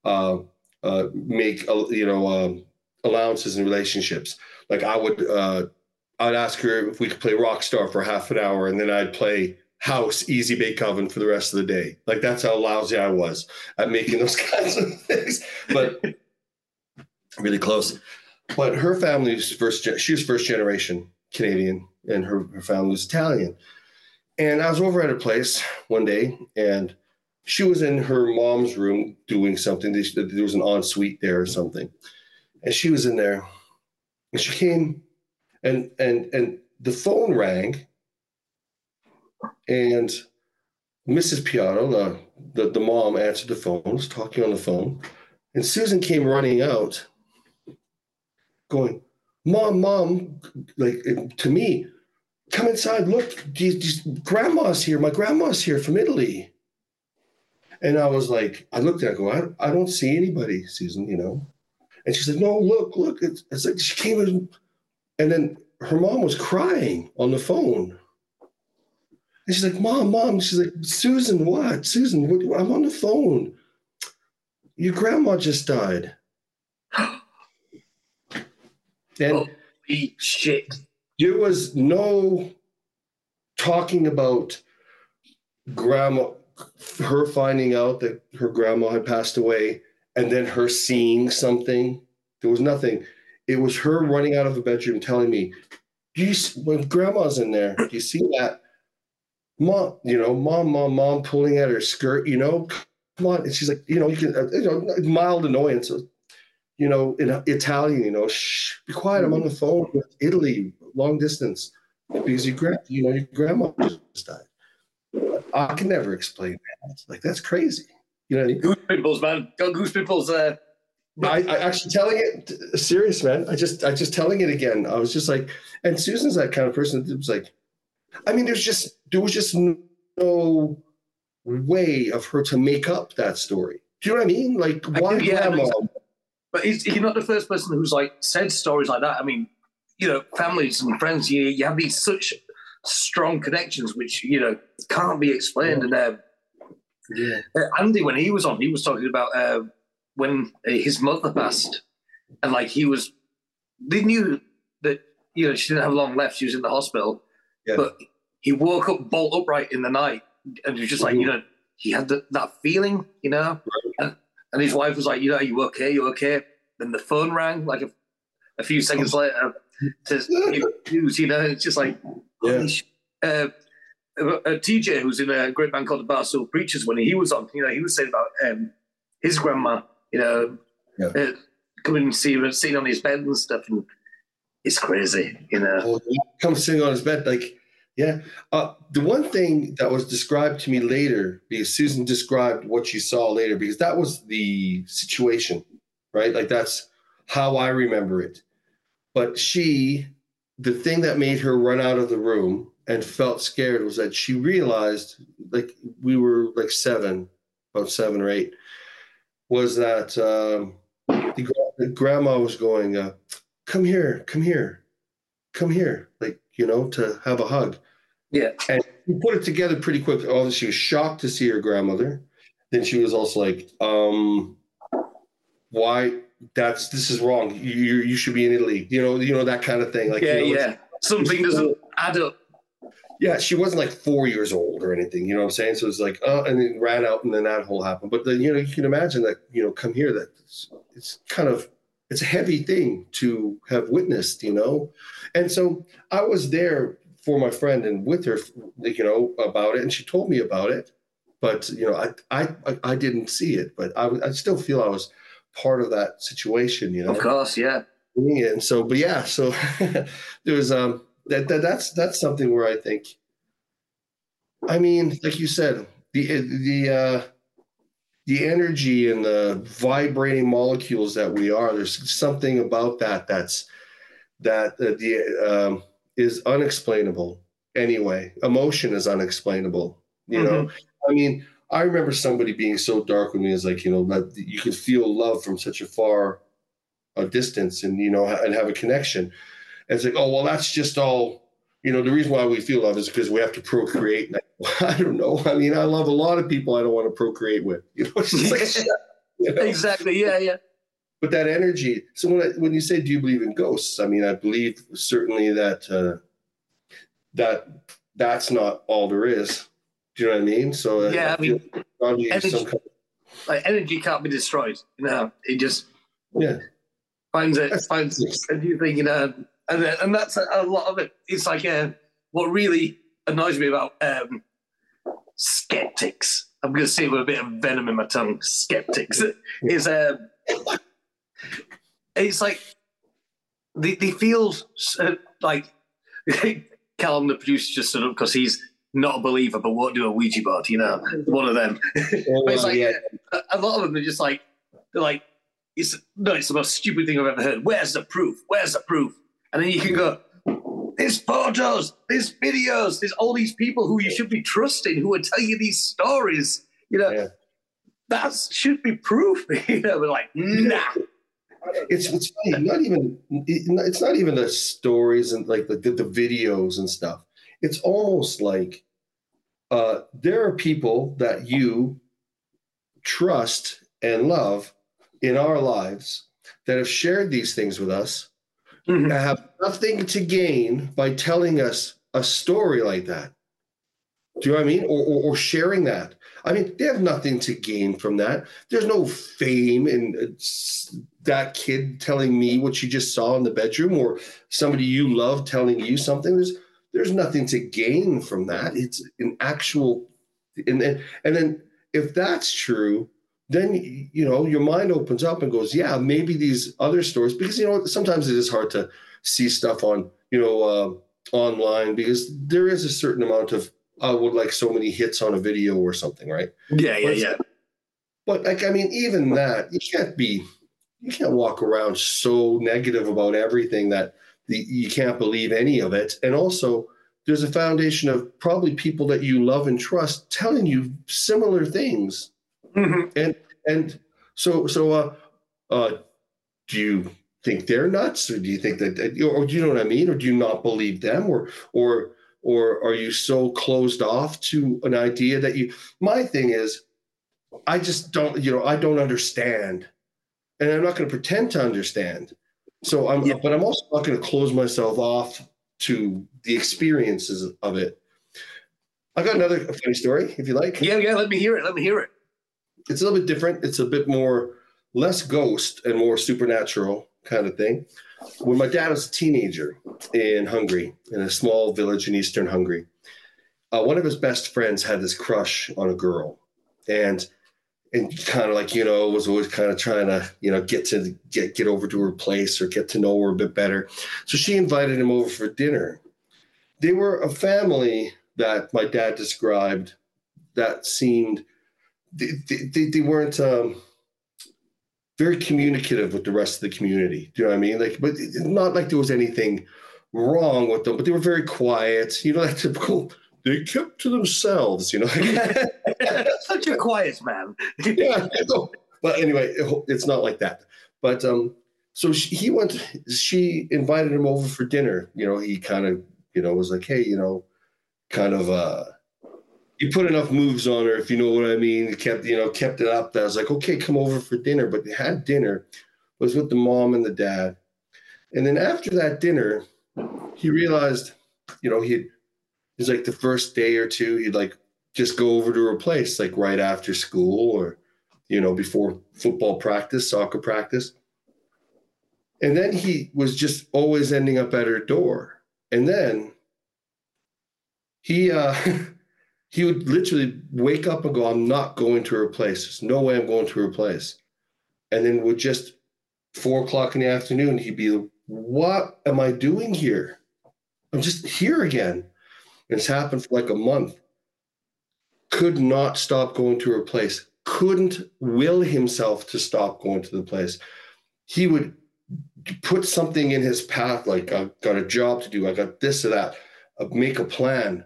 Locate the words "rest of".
11.26-11.58, 496.32-496.70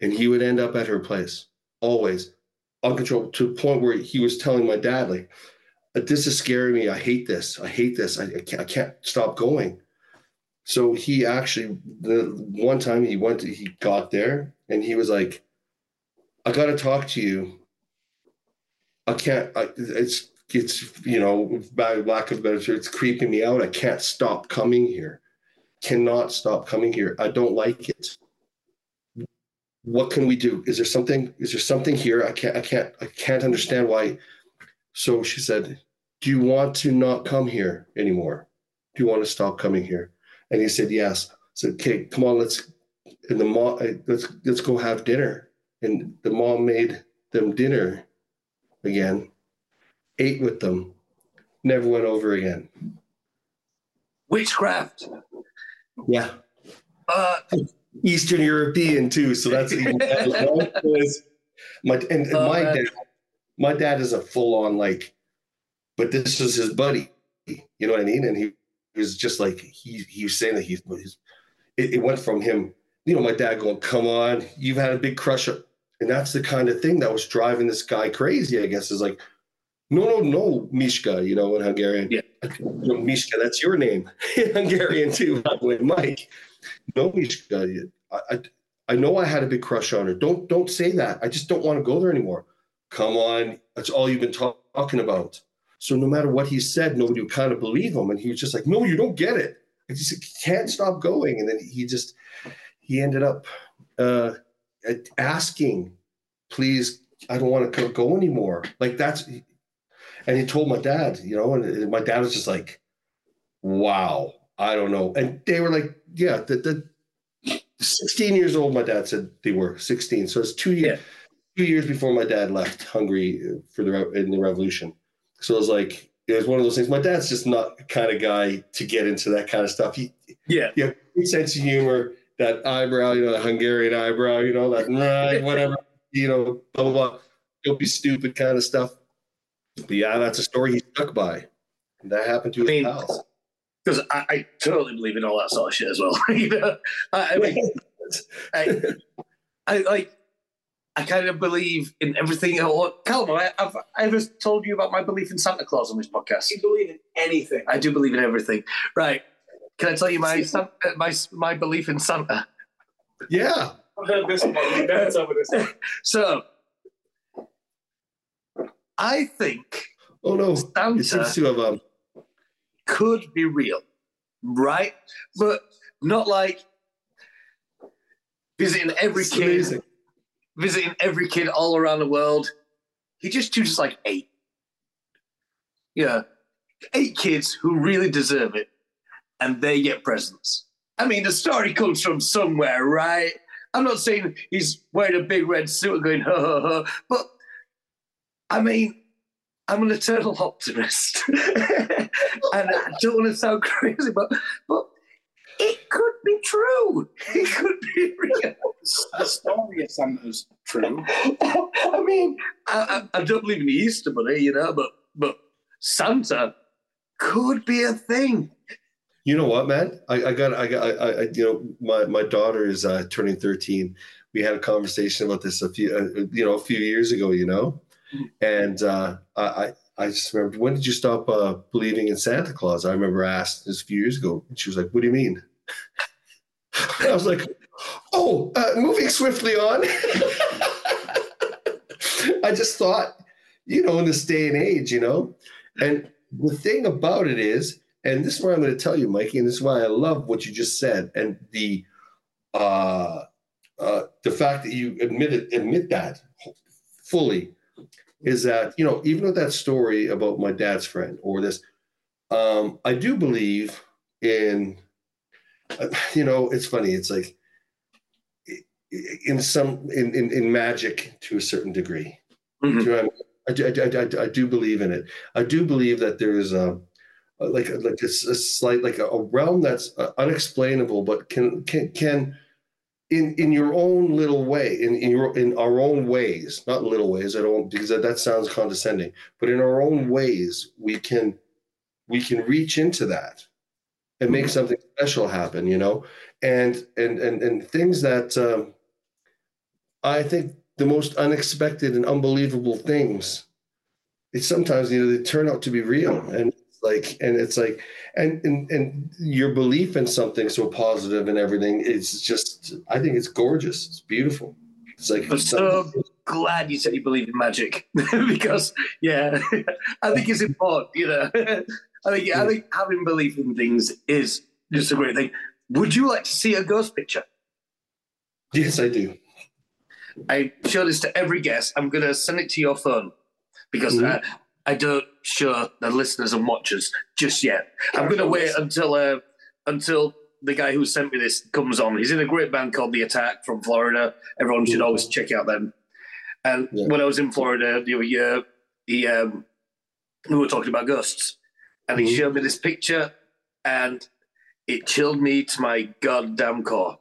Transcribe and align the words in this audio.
and 0.00 0.12
he 0.12 0.28
would 0.28 0.42
end 0.42 0.60
up 0.60 0.74
at 0.76 0.86
her 0.86 0.98
place 0.98 1.46
always 1.80 2.34
uncontrollable 2.82 3.30
to 3.32 3.48
the 3.48 3.60
point 3.60 3.82
where 3.82 3.96
he 3.96 4.20
was 4.20 4.38
telling 4.38 4.66
my 4.66 4.76
dad, 4.76 5.10
like, 5.10 5.30
uh, 5.96 6.00
this 6.00 6.26
is 6.26 6.36
scaring 6.36 6.74
me. 6.74 6.88
I 6.88 6.98
hate 6.98 7.26
this. 7.26 7.58
I 7.58 7.68
hate 7.68 7.96
this. 7.96 8.18
I, 8.18 8.24
I, 8.24 8.40
can't, 8.40 8.60
I 8.60 8.64
can't 8.64 8.94
stop 9.02 9.36
going. 9.36 9.80
So 10.64 10.94
he 10.94 11.26
actually, 11.26 11.78
the 12.00 12.34
one 12.52 12.78
time 12.78 13.04
he 13.04 13.16
went, 13.16 13.40
to, 13.40 13.52
he 13.52 13.76
got 13.80 14.10
there 14.10 14.54
and 14.68 14.82
he 14.82 14.94
was 14.94 15.10
like, 15.10 15.42
I 16.46 16.52
got 16.52 16.66
to 16.66 16.76
talk 16.76 17.06
to 17.08 17.20
you. 17.20 17.60
I 19.06 19.14
can't, 19.14 19.50
I, 19.56 19.68
it's, 19.76 20.30
it's, 20.50 21.04
you 21.06 21.20
know, 21.20 21.60
by 21.74 21.94
lack 21.96 22.30
of 22.30 22.42
better 22.42 22.60
term, 22.60 22.76
it's 22.76 22.88
creeping 22.88 23.30
me 23.30 23.44
out. 23.44 23.62
I 23.62 23.66
can't 23.66 24.00
stop 24.00 24.48
coming 24.48 24.86
here. 24.86 25.20
Cannot 25.82 26.32
stop 26.32 26.66
coming 26.66 26.92
here. 26.92 27.14
I 27.18 27.28
don't 27.28 27.52
like 27.52 27.88
it 27.90 28.16
what 29.84 30.10
can 30.10 30.26
we 30.26 30.34
do? 30.34 30.64
Is 30.66 30.76
there 30.76 30.86
something? 30.86 31.32
Is 31.38 31.52
there 31.52 31.60
something 31.60 31.94
here? 31.94 32.24
I 32.24 32.32
can't. 32.32 32.56
I 32.56 32.60
can't. 32.60 32.94
I 33.00 33.06
can't 33.06 33.44
understand 33.44 33.88
why. 33.88 34.18
So 34.94 35.22
she 35.22 35.40
said, 35.40 35.78
"Do 36.20 36.30
you 36.30 36.40
want 36.40 36.74
to 36.76 36.92
not 36.92 37.24
come 37.24 37.46
here 37.46 37.88
anymore? 37.96 38.48
Do 38.94 39.02
you 39.02 39.08
want 39.08 39.22
to 39.22 39.30
stop 39.30 39.58
coming 39.58 39.84
here?" 39.84 40.12
And 40.50 40.60
he 40.60 40.68
said, 40.68 40.90
"Yes." 40.90 41.30
I 41.30 41.34
said, 41.54 41.74
"Okay, 41.74 42.04
come 42.06 42.24
on, 42.24 42.38
let's." 42.38 42.72
And 43.28 43.40
the 43.40 43.44
mom, 43.44 43.78
let's 44.06 44.32
let's 44.44 44.60
go 44.60 44.76
have 44.78 45.04
dinner. 45.04 45.50
And 45.82 46.14
the 46.22 46.30
mom 46.30 46.64
made 46.64 47.04
them 47.32 47.54
dinner 47.54 48.06
again, 48.84 49.30
ate 50.18 50.40
with 50.40 50.60
them, 50.60 50.94
never 51.62 51.86
went 51.86 52.04
over 52.04 52.32
again. 52.32 52.68
Witchcraft. 54.28 55.08
Yeah. 56.08 56.30
Uh, 57.08 57.38
Eastern 58.02 58.40
European 58.40 59.08
too, 59.08 59.34
so 59.34 59.48
that's 59.48 59.72
even 59.72 59.98
my 61.84 61.94
and, 61.94 62.04
and 62.10 62.34
oh, 62.34 62.48
my 62.48 62.62
uh-huh. 62.62 62.74
dad. 62.74 62.86
My 63.56 63.72
dad 63.72 64.00
is 64.00 64.12
a 64.12 64.20
full 64.20 64.64
on 64.64 64.76
like, 64.76 65.14
but 65.96 66.10
this 66.10 66.40
is 66.40 66.56
his 66.56 66.72
buddy. 66.72 67.10
You 67.46 67.86
know 67.86 67.92
what 67.92 68.00
I 68.00 68.04
mean? 68.04 68.24
And 68.24 68.36
he, 68.36 68.52
was 68.96 69.16
just 69.16 69.40
like 69.40 69.58
he 69.58 70.04
he 70.08 70.24
was 70.24 70.38
saying 70.38 70.54
that 70.54 70.62
he's, 70.62 70.80
he's 70.88 71.18
it, 71.76 71.94
it, 71.94 72.02
went 72.02 72.18
from 72.18 72.40
him. 72.40 72.72
You 73.06 73.16
know, 73.16 73.22
my 73.22 73.32
dad 73.32 73.58
going, 73.60 73.78
"Come 73.78 74.06
on, 74.06 74.44
you've 74.56 74.76
had 74.76 74.92
a 74.92 74.98
big 74.98 75.16
crush," 75.16 75.48
and 75.48 75.60
that's 76.00 76.32
the 76.32 76.40
kind 76.40 76.68
of 76.68 76.80
thing 76.80 77.00
that 77.00 77.12
was 77.12 77.26
driving 77.26 77.66
this 77.66 77.82
guy 77.82 78.08
crazy. 78.08 78.60
I 78.60 78.66
guess 78.66 78.90
is 78.90 79.00
like, 79.00 79.20
no, 79.90 80.04
no, 80.04 80.20
no, 80.20 80.68
Mishka. 80.72 81.24
You 81.24 81.34
know, 81.34 81.56
in 81.56 81.62
Hungarian, 81.62 82.08
yeah, 82.10 82.20
no, 82.60 82.98
Mishka, 82.98 83.36
that's 83.42 83.62
your 83.62 83.76
name 83.76 84.10
in 84.36 84.54
Hungarian 84.54 85.12
too. 85.12 85.42
By 85.42 85.56
the 85.60 85.66
way, 85.66 85.78
Mike 85.78 86.30
no, 86.96 87.12
I, 88.12 88.18
I, 88.30 88.40
I 88.88 88.96
know 88.96 89.16
I 89.16 89.24
had 89.24 89.42
a 89.42 89.46
big 89.46 89.62
crush 89.62 89.92
on 89.92 90.06
her. 90.06 90.14
Don't 90.14 90.48
don't 90.48 90.70
say 90.70 90.92
that. 90.92 91.18
I 91.22 91.28
just 91.28 91.48
don't 91.48 91.64
want 91.64 91.78
to 91.78 91.82
go 91.82 92.00
there 92.00 92.10
anymore. 92.10 92.44
Come 92.90 93.16
on, 93.16 93.58
that's 93.74 93.90
all 93.90 94.08
you've 94.08 94.20
been 94.20 94.32
talk- 94.32 94.60
talking 94.74 95.00
about. 95.00 95.40
So 95.78 95.96
no 95.96 96.06
matter 96.06 96.28
what 96.28 96.48
he 96.48 96.60
said, 96.60 96.96
nobody 96.96 97.20
would 97.20 97.30
kind 97.30 97.52
of 97.52 97.60
believe 97.60 97.94
him, 97.94 98.10
and 98.10 98.18
he 98.18 98.30
was 98.30 98.40
just 98.40 98.54
like, 98.54 98.66
"No, 98.66 98.84
you 98.84 98.96
don't 98.96 99.16
get 99.16 99.36
it." 99.36 99.58
I 99.90 99.94
just 99.94 100.42
can't 100.42 100.70
stop 100.70 101.00
going, 101.00 101.40
and 101.40 101.48
then 101.48 101.58
he 101.58 101.86
just 101.86 102.14
he 102.80 103.00
ended 103.00 103.22
up 103.22 103.46
uh, 103.98 104.34
asking, 105.18 105.92
"Please, 106.50 107.00
I 107.28 107.38
don't 107.38 107.50
want 107.50 107.72
to 107.72 107.88
go 107.88 108.16
anymore." 108.16 108.64
Like 108.80 108.96
that's, 108.96 109.26
and 110.26 110.38
he 110.38 110.46
told 110.46 110.68
my 110.68 110.78
dad, 110.78 111.20
you 111.22 111.36
know, 111.36 111.54
and 111.54 111.90
my 111.90 112.00
dad 112.00 112.20
was 112.20 112.34
just 112.34 112.46
like, 112.46 112.80
"Wow." 113.62 114.34
I 114.56 114.76
don't 114.76 114.92
know. 114.92 115.12
And 115.16 115.40
they 115.46 115.60
were 115.60 115.70
like, 115.70 115.96
yeah, 116.14 116.38
the, 116.38 116.56
the 116.56 117.60
16 117.80 118.34
years 118.34 118.56
old, 118.56 118.74
my 118.74 118.82
dad 118.82 119.08
said 119.08 119.30
they 119.42 119.52
were 119.52 119.78
16. 119.78 120.28
So 120.28 120.40
it's 120.40 120.54
two 120.54 120.72
years, 120.72 120.98
yeah. 120.98 121.04
two 121.56 121.64
years 121.64 121.86
before 121.86 122.12
my 122.12 122.24
dad 122.24 122.50
left 122.50 122.84
Hungary 122.84 123.60
for 123.70 123.82
the 123.82 124.10
in 124.12 124.30
the 124.30 124.38
revolution. 124.38 124.94
So 125.40 125.54
it 125.54 125.58
was 125.58 125.68
like, 125.68 126.10
it 126.26 126.34
was 126.34 126.46
one 126.46 126.58
of 126.58 126.64
those 126.64 126.76
things. 126.76 126.88
My 126.88 127.00
dad's 127.00 127.28
just 127.28 127.46
not 127.46 127.76
the 127.76 127.84
kind 127.84 128.10
of 128.10 128.22
guy 128.22 128.64
to 128.72 128.86
get 128.86 129.06
into 129.06 129.30
that 129.30 129.48
kind 129.48 129.64
of 129.64 129.70
stuff. 129.70 129.96
He, 129.96 130.14
yeah, 130.48 130.70
yeah, 130.76 130.92
sense 131.24 131.56
of 131.56 131.62
humor, 131.62 132.12
that 132.38 132.66
eyebrow, 132.66 133.12
you 133.12 133.26
know, 133.26 133.32
the 133.32 133.40
Hungarian 133.40 133.94
eyebrow, 133.94 134.38
you 134.38 134.54
know, 134.54 134.70
that 134.70 134.88
nah, 134.88 135.38
whatever, 135.44 135.76
you 136.12 136.28
know, 136.28 136.62
blah 136.72 136.84
blah 136.84 136.92
blah. 136.92 137.18
Don't 137.64 137.78
be 137.78 137.86
stupid 137.86 138.36
kind 138.36 138.56
of 138.56 138.64
stuff. 138.64 138.92
But 139.76 139.90
yeah, 139.90 140.18
that's 140.18 140.38
a 140.38 140.42
story 140.42 140.72
he 140.72 140.78
stuck 140.78 141.14
by. 141.14 141.46
And 142.02 142.12
that 142.12 142.26
happened 142.26 142.54
to 142.54 142.60
his 142.60 142.70
I 142.70 142.72
mean, 142.72 142.84
pals 142.84 143.24
because 143.84 144.00
I, 144.10 144.24
I, 144.28 144.46
totally 144.62 144.96
believe 144.96 145.16
in 145.16 145.24
all 145.24 145.38
that 145.38 145.50
sort 145.50 145.72
of 145.72 145.74
shit 145.74 145.88
as 145.88 146.00
well. 146.00 146.18
you 146.28 146.48
know, 146.48 146.76
I, 147.12 147.34
I 147.34 147.38
mean, 147.38 147.70
I, 148.54 148.80
I 149.66 149.78
like. 149.78 150.12
I 150.96 151.02
kind 151.02 151.26
of 151.26 151.40
believe 151.40 151.92
in 152.00 152.16
everything. 152.16 152.56
Callum, 152.56 153.30
I, 153.32 153.50
have 153.58 153.76
I 153.96 154.04
ever 154.04 154.20
told 154.20 154.64
you 154.64 154.74
about 154.74 154.92
my 154.92 155.02
belief 155.02 155.32
in 155.32 155.38
Santa 155.38 155.64
Claus 155.64 155.90
on 155.90 155.96
this 155.96 156.08
podcast? 156.08 156.52
You 156.52 156.60
believe 156.60 156.88
in 156.88 157.00
anything? 157.16 157.64
I 157.66 157.78
do 157.78 157.90
believe 157.90 158.14
in 158.14 158.20
everything. 158.20 158.62
Right? 158.94 159.22
Can 159.78 159.88
I 159.88 159.96
tell 159.96 160.08
you 160.08 160.20
my 160.20 160.44
my 160.96 161.12
my 161.32 161.54
belief 161.54 161.88
in 161.88 161.98
Santa? 161.98 162.46
Yeah. 163.28 163.72
I've 164.00 164.08
heard 164.08 164.28
this 164.28 164.44
one. 164.44 165.68
so, 166.02 166.42
I 168.98 169.24
think. 169.24 169.86
Oh 170.22 170.36
no! 170.36 170.54
Santa. 170.54 171.00
It 171.00 171.04
seems 171.04 171.34
to 171.34 171.44
have 171.44 171.58
um, 171.58 171.80
could 172.86 173.32
be 173.34 173.44
real, 173.44 173.80
right? 174.42 174.94
But 175.36 175.60
not 176.02 176.26
like 176.26 176.64
visiting 178.58 178.92
every 179.00 179.24
That's 179.24 179.34
kid, 179.34 179.42
amazing. 179.50 179.82
visiting 180.56 180.94
every 181.00 181.28
kid 181.28 181.48
all 181.48 181.76
around 181.76 181.98
the 182.00 182.08
world. 182.08 182.50
He 183.18 183.30
just 183.30 183.52
chooses 183.52 183.78
like 183.78 183.98
eight. 184.04 184.28
Yeah, 185.94 186.22
eight 186.92 187.16
kids 187.16 187.52
who 187.54 187.78
really 187.78 188.10
deserve 188.10 188.54
it, 188.56 188.68
and 189.40 189.62
they 189.62 189.80
get 189.80 190.02
presents. 190.04 190.66
I 190.98 191.06
mean, 191.06 191.22
the 191.22 191.32
story 191.32 191.72
comes 191.72 192.02
from 192.02 192.20
somewhere, 192.20 192.84
right? 192.84 193.32
I'm 193.72 193.84
not 193.84 193.98
saying 193.98 194.36
he's 194.50 194.84
wearing 194.92 195.20
a 195.20 195.24
big 195.24 195.48
red 195.48 195.68
suit 195.68 195.94
and 195.94 196.04
going, 196.04 196.20
ha 196.20 196.34
ha 196.34 196.60
ha, 196.60 196.84
but 197.08 197.26
I 198.50 198.60
mean, 198.60 199.02
I'm 199.68 199.82
an 199.82 199.90
eternal 199.90 200.36
optimist. 200.38 201.22
and 201.28 201.38
I 202.52 202.92
don't 203.00 203.14
want 203.14 203.26
to 203.26 203.36
sound 203.36 203.62
crazy, 203.62 204.10
but 204.10 204.30
but 204.68 204.84
it 205.58 205.88
could 205.88 206.12
be 206.24 206.38
true. 206.44 207.08
It 207.34 207.54
could 207.54 207.76
be 207.94 208.14
real. 208.18 208.54
The 209.18 209.24
story 209.24 209.84
of 209.84 209.90
Santa's 209.90 210.46
true. 210.66 211.04
I 211.08 212.02
mean, 212.04 212.36
I, 212.66 213.08
I, 213.14 213.18
I, 213.18 213.24
don't 213.24 213.42
believe 213.42 213.60
in 213.60 213.66
the 213.66 213.72
Easter 213.72 214.10
Bunny, 214.10 214.40
you 214.40 214.52
know, 214.52 214.72
but 214.72 214.90
but 215.14 215.36
Santa 215.80 216.54
could 217.18 217.64
be 217.64 217.84
a 217.84 217.92
thing. 217.92 218.50
You 219.24 219.36
know 219.36 219.46
what, 219.46 219.68
man? 219.68 220.00
I, 220.08 220.24
I 220.26 220.32
got, 220.34 220.52
I 220.52 220.66
got, 220.66 221.00
I, 221.00 221.10
I, 221.10 221.20
you 221.32 221.44
know, 221.44 221.64
my 221.80 222.04
my 222.04 222.22
daughter 222.22 222.66
is 222.66 222.84
uh, 222.84 223.04
turning 223.10 223.36
thirteen. 223.36 223.96
We 224.34 224.42
had 224.42 224.54
a 224.54 224.58
conversation 224.58 225.26
about 225.26 225.42
this 225.42 225.62
a 225.62 225.70
few, 225.70 225.96
uh, 225.96 226.26
you 226.32 226.44
know, 226.44 226.54
a 226.54 226.60
few 226.60 226.78
years 226.78 227.12
ago. 227.12 227.30
You 227.30 227.46
know, 227.46 227.80
and 228.40 228.82
uh, 228.82 229.16
I, 229.36 229.72
I 229.96 230.08
just 230.08 230.32
remember, 230.34 230.58
when 230.58 230.74
did 230.74 230.86
you 230.86 230.92
stop 230.92 231.28
uh, 231.28 231.54
believing 231.72 232.08
in 232.08 232.16
Santa 232.16 232.52
Claus? 232.52 232.84
I 232.84 232.92
remember 232.92 233.24
I 233.24 233.32
asked 233.32 233.64
this 233.64 233.82
a 233.82 233.84
few 233.84 234.00
years 234.00 234.18
ago, 234.18 234.44
and 234.48 234.58
she 234.58 234.68
was 234.68 234.76
like, 234.76 234.90
"What 234.90 235.02
do 235.02 235.06
you 235.06 235.12
mean?" 235.12 235.42
I 237.00 237.12
was 237.12 237.26
like, 237.26 237.42
"Oh, 238.12 238.52
uh, 238.56 238.72
moving 238.76 239.08
swiftly 239.08 239.54
on." 239.54 239.84
I 242.44 242.52
just 242.52 242.76
thought, 242.76 243.16
you 243.66 243.82
know, 243.82 243.98
in 243.98 244.04
this 244.04 244.24
day 244.24 244.48
and 244.48 244.56
age, 244.56 244.90
you 244.92 245.00
know, 245.00 245.34
and 245.80 246.10
the 246.32 246.54
thing 246.56 246.86
about 246.86 247.26
it 247.26 247.38
is, 247.38 247.80
and 248.04 248.24
this 248.24 248.38
is 248.38 248.44
what 248.44 248.54
I'm 248.54 248.60
going 248.60 248.76
to 248.76 248.82
tell 248.82 248.98
you, 248.98 249.08
Mikey, 249.08 249.38
and 249.38 249.46
this 249.46 249.54
is 249.54 249.62
why 249.62 249.80
I 249.80 249.86
love 249.86 250.26
what 250.26 250.44
you 250.44 250.52
just 250.52 250.78
said, 250.78 251.10
and 251.14 251.38
the 251.52 251.84
uh, 252.52 253.24
uh, 253.78 254.02
the 254.22 254.30
fact 254.30 254.64
that 254.64 254.72
you 254.72 254.96
admit 255.00 255.32
it, 255.32 255.52
admit 255.52 255.88
that 255.90 256.20
fully 257.04 257.54
is 258.24 258.42
that 258.42 258.74
you 258.78 258.84
know 258.84 259.00
even 259.04 259.24
with 259.24 259.34
that 259.34 259.52
story 259.52 260.08
about 260.08 260.38
my 260.38 260.52
dad's 260.52 260.86
friend 260.86 261.18
or 261.22 261.40
this 261.40 261.60
um 262.30 262.78
i 262.84 262.94
do 262.94 263.16
believe 263.16 263.84
in 264.22 264.76
uh, 265.78 265.88
you 266.14 266.24
know 266.24 266.50
it's 266.50 266.66
funny 266.66 266.92
it's 266.92 267.10
like 267.10 267.36
in 269.24 269.40
some 269.40 269.88
in 269.90 270.14
in, 270.14 270.32
in 270.32 270.50
magic 270.50 271.16
to 271.20 271.36
a 271.36 271.40
certain 271.40 271.72
degree. 271.72 272.18
Mm-hmm. 272.62 272.78
you 272.80 272.86
know 272.86 273.10
I, 273.48 273.52
I, 273.52 274.22
I, 274.22 274.24
I, 274.24 274.28
do 274.28 274.46
believe 274.46 274.80
in 274.80 274.90
it. 274.90 275.04
I 275.34 275.42
do 275.42 275.66
believe 275.66 276.00
that 276.00 276.18
there 276.18 276.38
is 276.38 276.54
a 276.54 276.80
like 277.38 277.68
like 277.68 278.00
a, 278.02 278.06
a 278.06 278.34
slight 278.34 278.82
like 278.82 278.98
a, 278.98 279.06
a 279.06 279.22
realm 279.22 279.60
that's 279.60 279.90
uh, 279.98 280.12
unexplainable 280.18 281.02
but 281.02 281.28
can 281.28 281.62
can 281.64 281.90
can 281.92 282.36
in 283.10 283.34
in 283.34 283.52
your 283.52 283.74
own 283.74 284.16
little 284.16 284.44
way, 284.44 284.80
in 284.80 284.94
in 284.96 285.10
your 285.10 285.36
in 285.36 285.56
our 285.58 285.80
own 285.80 286.06
ways, 286.06 286.62
not 286.66 286.84
little 286.84 287.10
ways. 287.10 287.36
I 287.36 287.42
don't 287.42 287.70
because 287.70 287.90
that, 287.90 288.02
that 288.02 288.18
sounds 288.18 288.48
condescending, 288.48 289.12
but 289.38 289.48
in 289.48 289.60
our 289.60 289.82
own 289.82 290.08
ways, 290.08 290.70
we 290.78 290.98
can 290.98 291.38
we 292.08 292.20
can 292.20 292.40
reach 292.46 292.78
into 292.78 293.06
that 293.06 293.44
and 294.20 294.30
make 294.30 294.44
mm-hmm. 294.44 294.50
something 294.50 294.78
special 294.96 295.28
happen. 295.28 295.66
You 295.66 295.78
know, 295.78 296.04
and 296.42 296.86
and 296.96 297.18
and 297.18 297.42
and 297.42 297.68
things 297.68 298.00
that 298.02 298.36
um, 298.38 298.74
I 300.02 300.22
think 300.22 300.54
the 300.76 300.86
most 300.86 301.14
unexpected 301.16 301.94
and 301.94 302.06
unbelievable 302.06 302.76
things. 302.76 303.44
It's 304.32 304.48
sometimes 304.48 304.90
you 304.90 305.04
know 305.04 305.16
they 305.16 305.22
turn 305.22 305.48
out 305.48 305.62
to 305.62 305.70
be 305.70 305.82
real, 305.82 306.18
and 306.30 306.52
like 306.84 307.16
and 307.20 307.36
it's 307.36 307.56
like 307.56 307.80
and 308.14 308.44
and 308.44 308.70
and 308.70 309.10
your 309.18 309.54
belief 309.54 309.96
in 309.96 310.06
something 310.06 310.48
so 310.50 310.66
positive 310.66 311.26
and 311.28 311.38
everything 311.38 311.80
is 311.80 312.20
just 312.20 312.74
I 312.88 313.00
think 313.00 313.16
it's 313.16 313.28
gorgeous. 313.28 313.86
It's 313.86 314.00
beautiful. 314.00 314.54
It's 314.98 315.10
like 315.10 315.28
I'm 315.30 315.38
so 315.38 315.90
glad 316.26 316.70
you 316.70 316.78
said 316.78 316.94
you 316.94 317.02
believe 317.02 317.26
in 317.26 317.36
magic 317.36 317.88
because 318.28 318.74
yeah, 319.00 319.40
I 320.02 320.12
think 320.12 320.28
it's 320.28 320.42
important. 320.42 320.90
You 320.94 321.08
know, 321.08 321.30
I 322.06 322.10
think 322.10 322.26
yeah, 322.26 322.42
I 322.42 322.46
think 322.46 322.66
having 322.72 323.02
belief 323.02 323.38
in 323.38 323.54
things 323.54 323.92
is 324.06 324.42
just 324.72 324.92
a 324.92 324.94
great 324.94 325.16
thing. 325.16 325.30
Would 325.70 325.96
you 325.96 326.06
like 326.06 326.24
to 326.24 326.30
see 326.30 326.54
a 326.54 326.62
ghost 326.62 326.94
picture? 326.94 327.24
Yes, 328.52 328.78
I 328.78 328.88
do. 328.88 329.16
I 330.28 330.52
show 330.66 330.84
this 330.84 331.00
to 331.00 331.16
every 331.16 331.40
guest. 331.40 331.72
I'm 331.76 331.88
going 331.88 332.04
to 332.04 332.14
send 332.14 332.38
it 332.38 332.50
to 332.50 332.60
your 332.60 332.76
phone 332.76 333.10
because 333.72 333.96
mm-hmm. 333.96 334.04
uh, 334.04 334.18
I 334.64 334.74
don't 334.74 335.04
show 335.24 335.70
the 335.80 335.90
listeners 335.90 336.32
and 336.32 336.46
watchers 336.46 336.92
just 337.16 337.42
yet. 337.42 337.68
I'm 337.94 338.06
going 338.06 338.18
to 338.18 338.26
wait 338.26 338.50
until 338.56 338.94
uh, 338.94 339.16
until 339.66 340.14
the 340.42 340.54
guy 340.54 340.72
who 340.72 340.84
sent 340.84 341.12
me 341.12 341.18
this 341.18 341.48
comes 341.52 341.80
on. 341.80 341.96
He's 341.96 342.10
in 342.10 342.20
a 342.20 342.26
great 342.26 342.52
band 342.52 342.74
called 342.74 342.92
The 342.92 343.02
Attack 343.02 343.44
from 343.44 343.62
Florida. 343.62 344.14
Everyone 344.38 344.66
should 344.66 344.82
always 344.82 345.08
check 345.08 345.32
out 345.32 345.46
them. 345.46 345.72
And 346.44 346.68
yeah. 346.72 346.86
when 346.88 347.00
I 347.00 347.04
was 347.04 347.18
in 347.18 347.32
Florida 347.32 347.82
the 347.82 347.94
other 347.94 348.02
year, 348.02 348.42
he 348.86 349.06
um, 349.06 349.46
we 350.28 350.36
were 350.36 350.46
talking 350.46 350.68
about 350.68 350.86
ghosts, 350.86 351.38
and 351.88 351.98
he 351.98 352.06
mm-hmm. 352.06 352.16
showed 352.16 352.34
me 352.34 352.42
this 352.42 352.58
picture, 352.58 353.12
and 353.64 354.06
it 354.66 354.86
chilled 354.86 355.20
me 355.20 355.44
to 355.44 355.60
my 355.62 355.88
goddamn 356.00 356.62
core. 356.64 356.98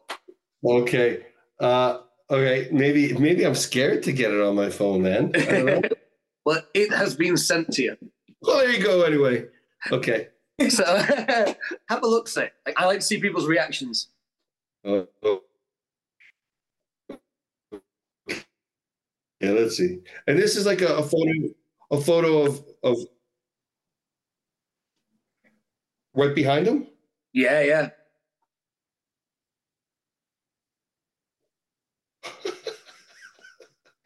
Okay. 0.66 1.26
Uh, 1.60 2.00
okay. 2.32 2.70
Maybe 2.72 3.18
maybe 3.18 3.46
I'm 3.46 3.56
scared 3.56 4.04
to 4.04 4.14
get 4.14 4.32
it 4.32 4.40
on 4.40 4.56
my 4.56 4.70
phone, 4.70 5.04
then. 5.04 5.84
Well, 6.46 6.62
it 6.74 6.92
has 6.94 7.16
been 7.16 7.38
sent 7.38 7.72
to 7.74 7.84
you. 7.84 7.98
Well, 8.44 8.58
there 8.58 8.72
you 8.72 8.84
go. 8.84 9.04
Anyway, 9.04 9.46
okay. 9.92 10.30
So 10.70 10.86
have 11.90 12.04
a 12.04 12.08
look. 12.08 12.28
Say, 12.28 12.52
I 12.78 12.86
like 12.86 13.00
to 13.00 13.06
see 13.06 13.20
people's 13.20 13.48
reactions. 13.48 14.10
Oh, 14.86 15.08
oh. 15.24 15.42
Yeah, 19.42 19.52
let's 19.52 19.78
see. 19.78 20.00
And 20.28 20.38
this 20.38 20.56
is 20.56 20.68
like 20.68 20.82
a, 20.82 20.98
a 20.98 21.04
photo, 21.04 21.32
a 21.90 22.00
photo 22.00 22.46
of 22.46 22.64
of 22.84 22.98
right 26.14 26.36
behind 26.36 26.68
him. 26.68 26.88
Yeah, 27.34 27.62
yeah. 27.62 27.90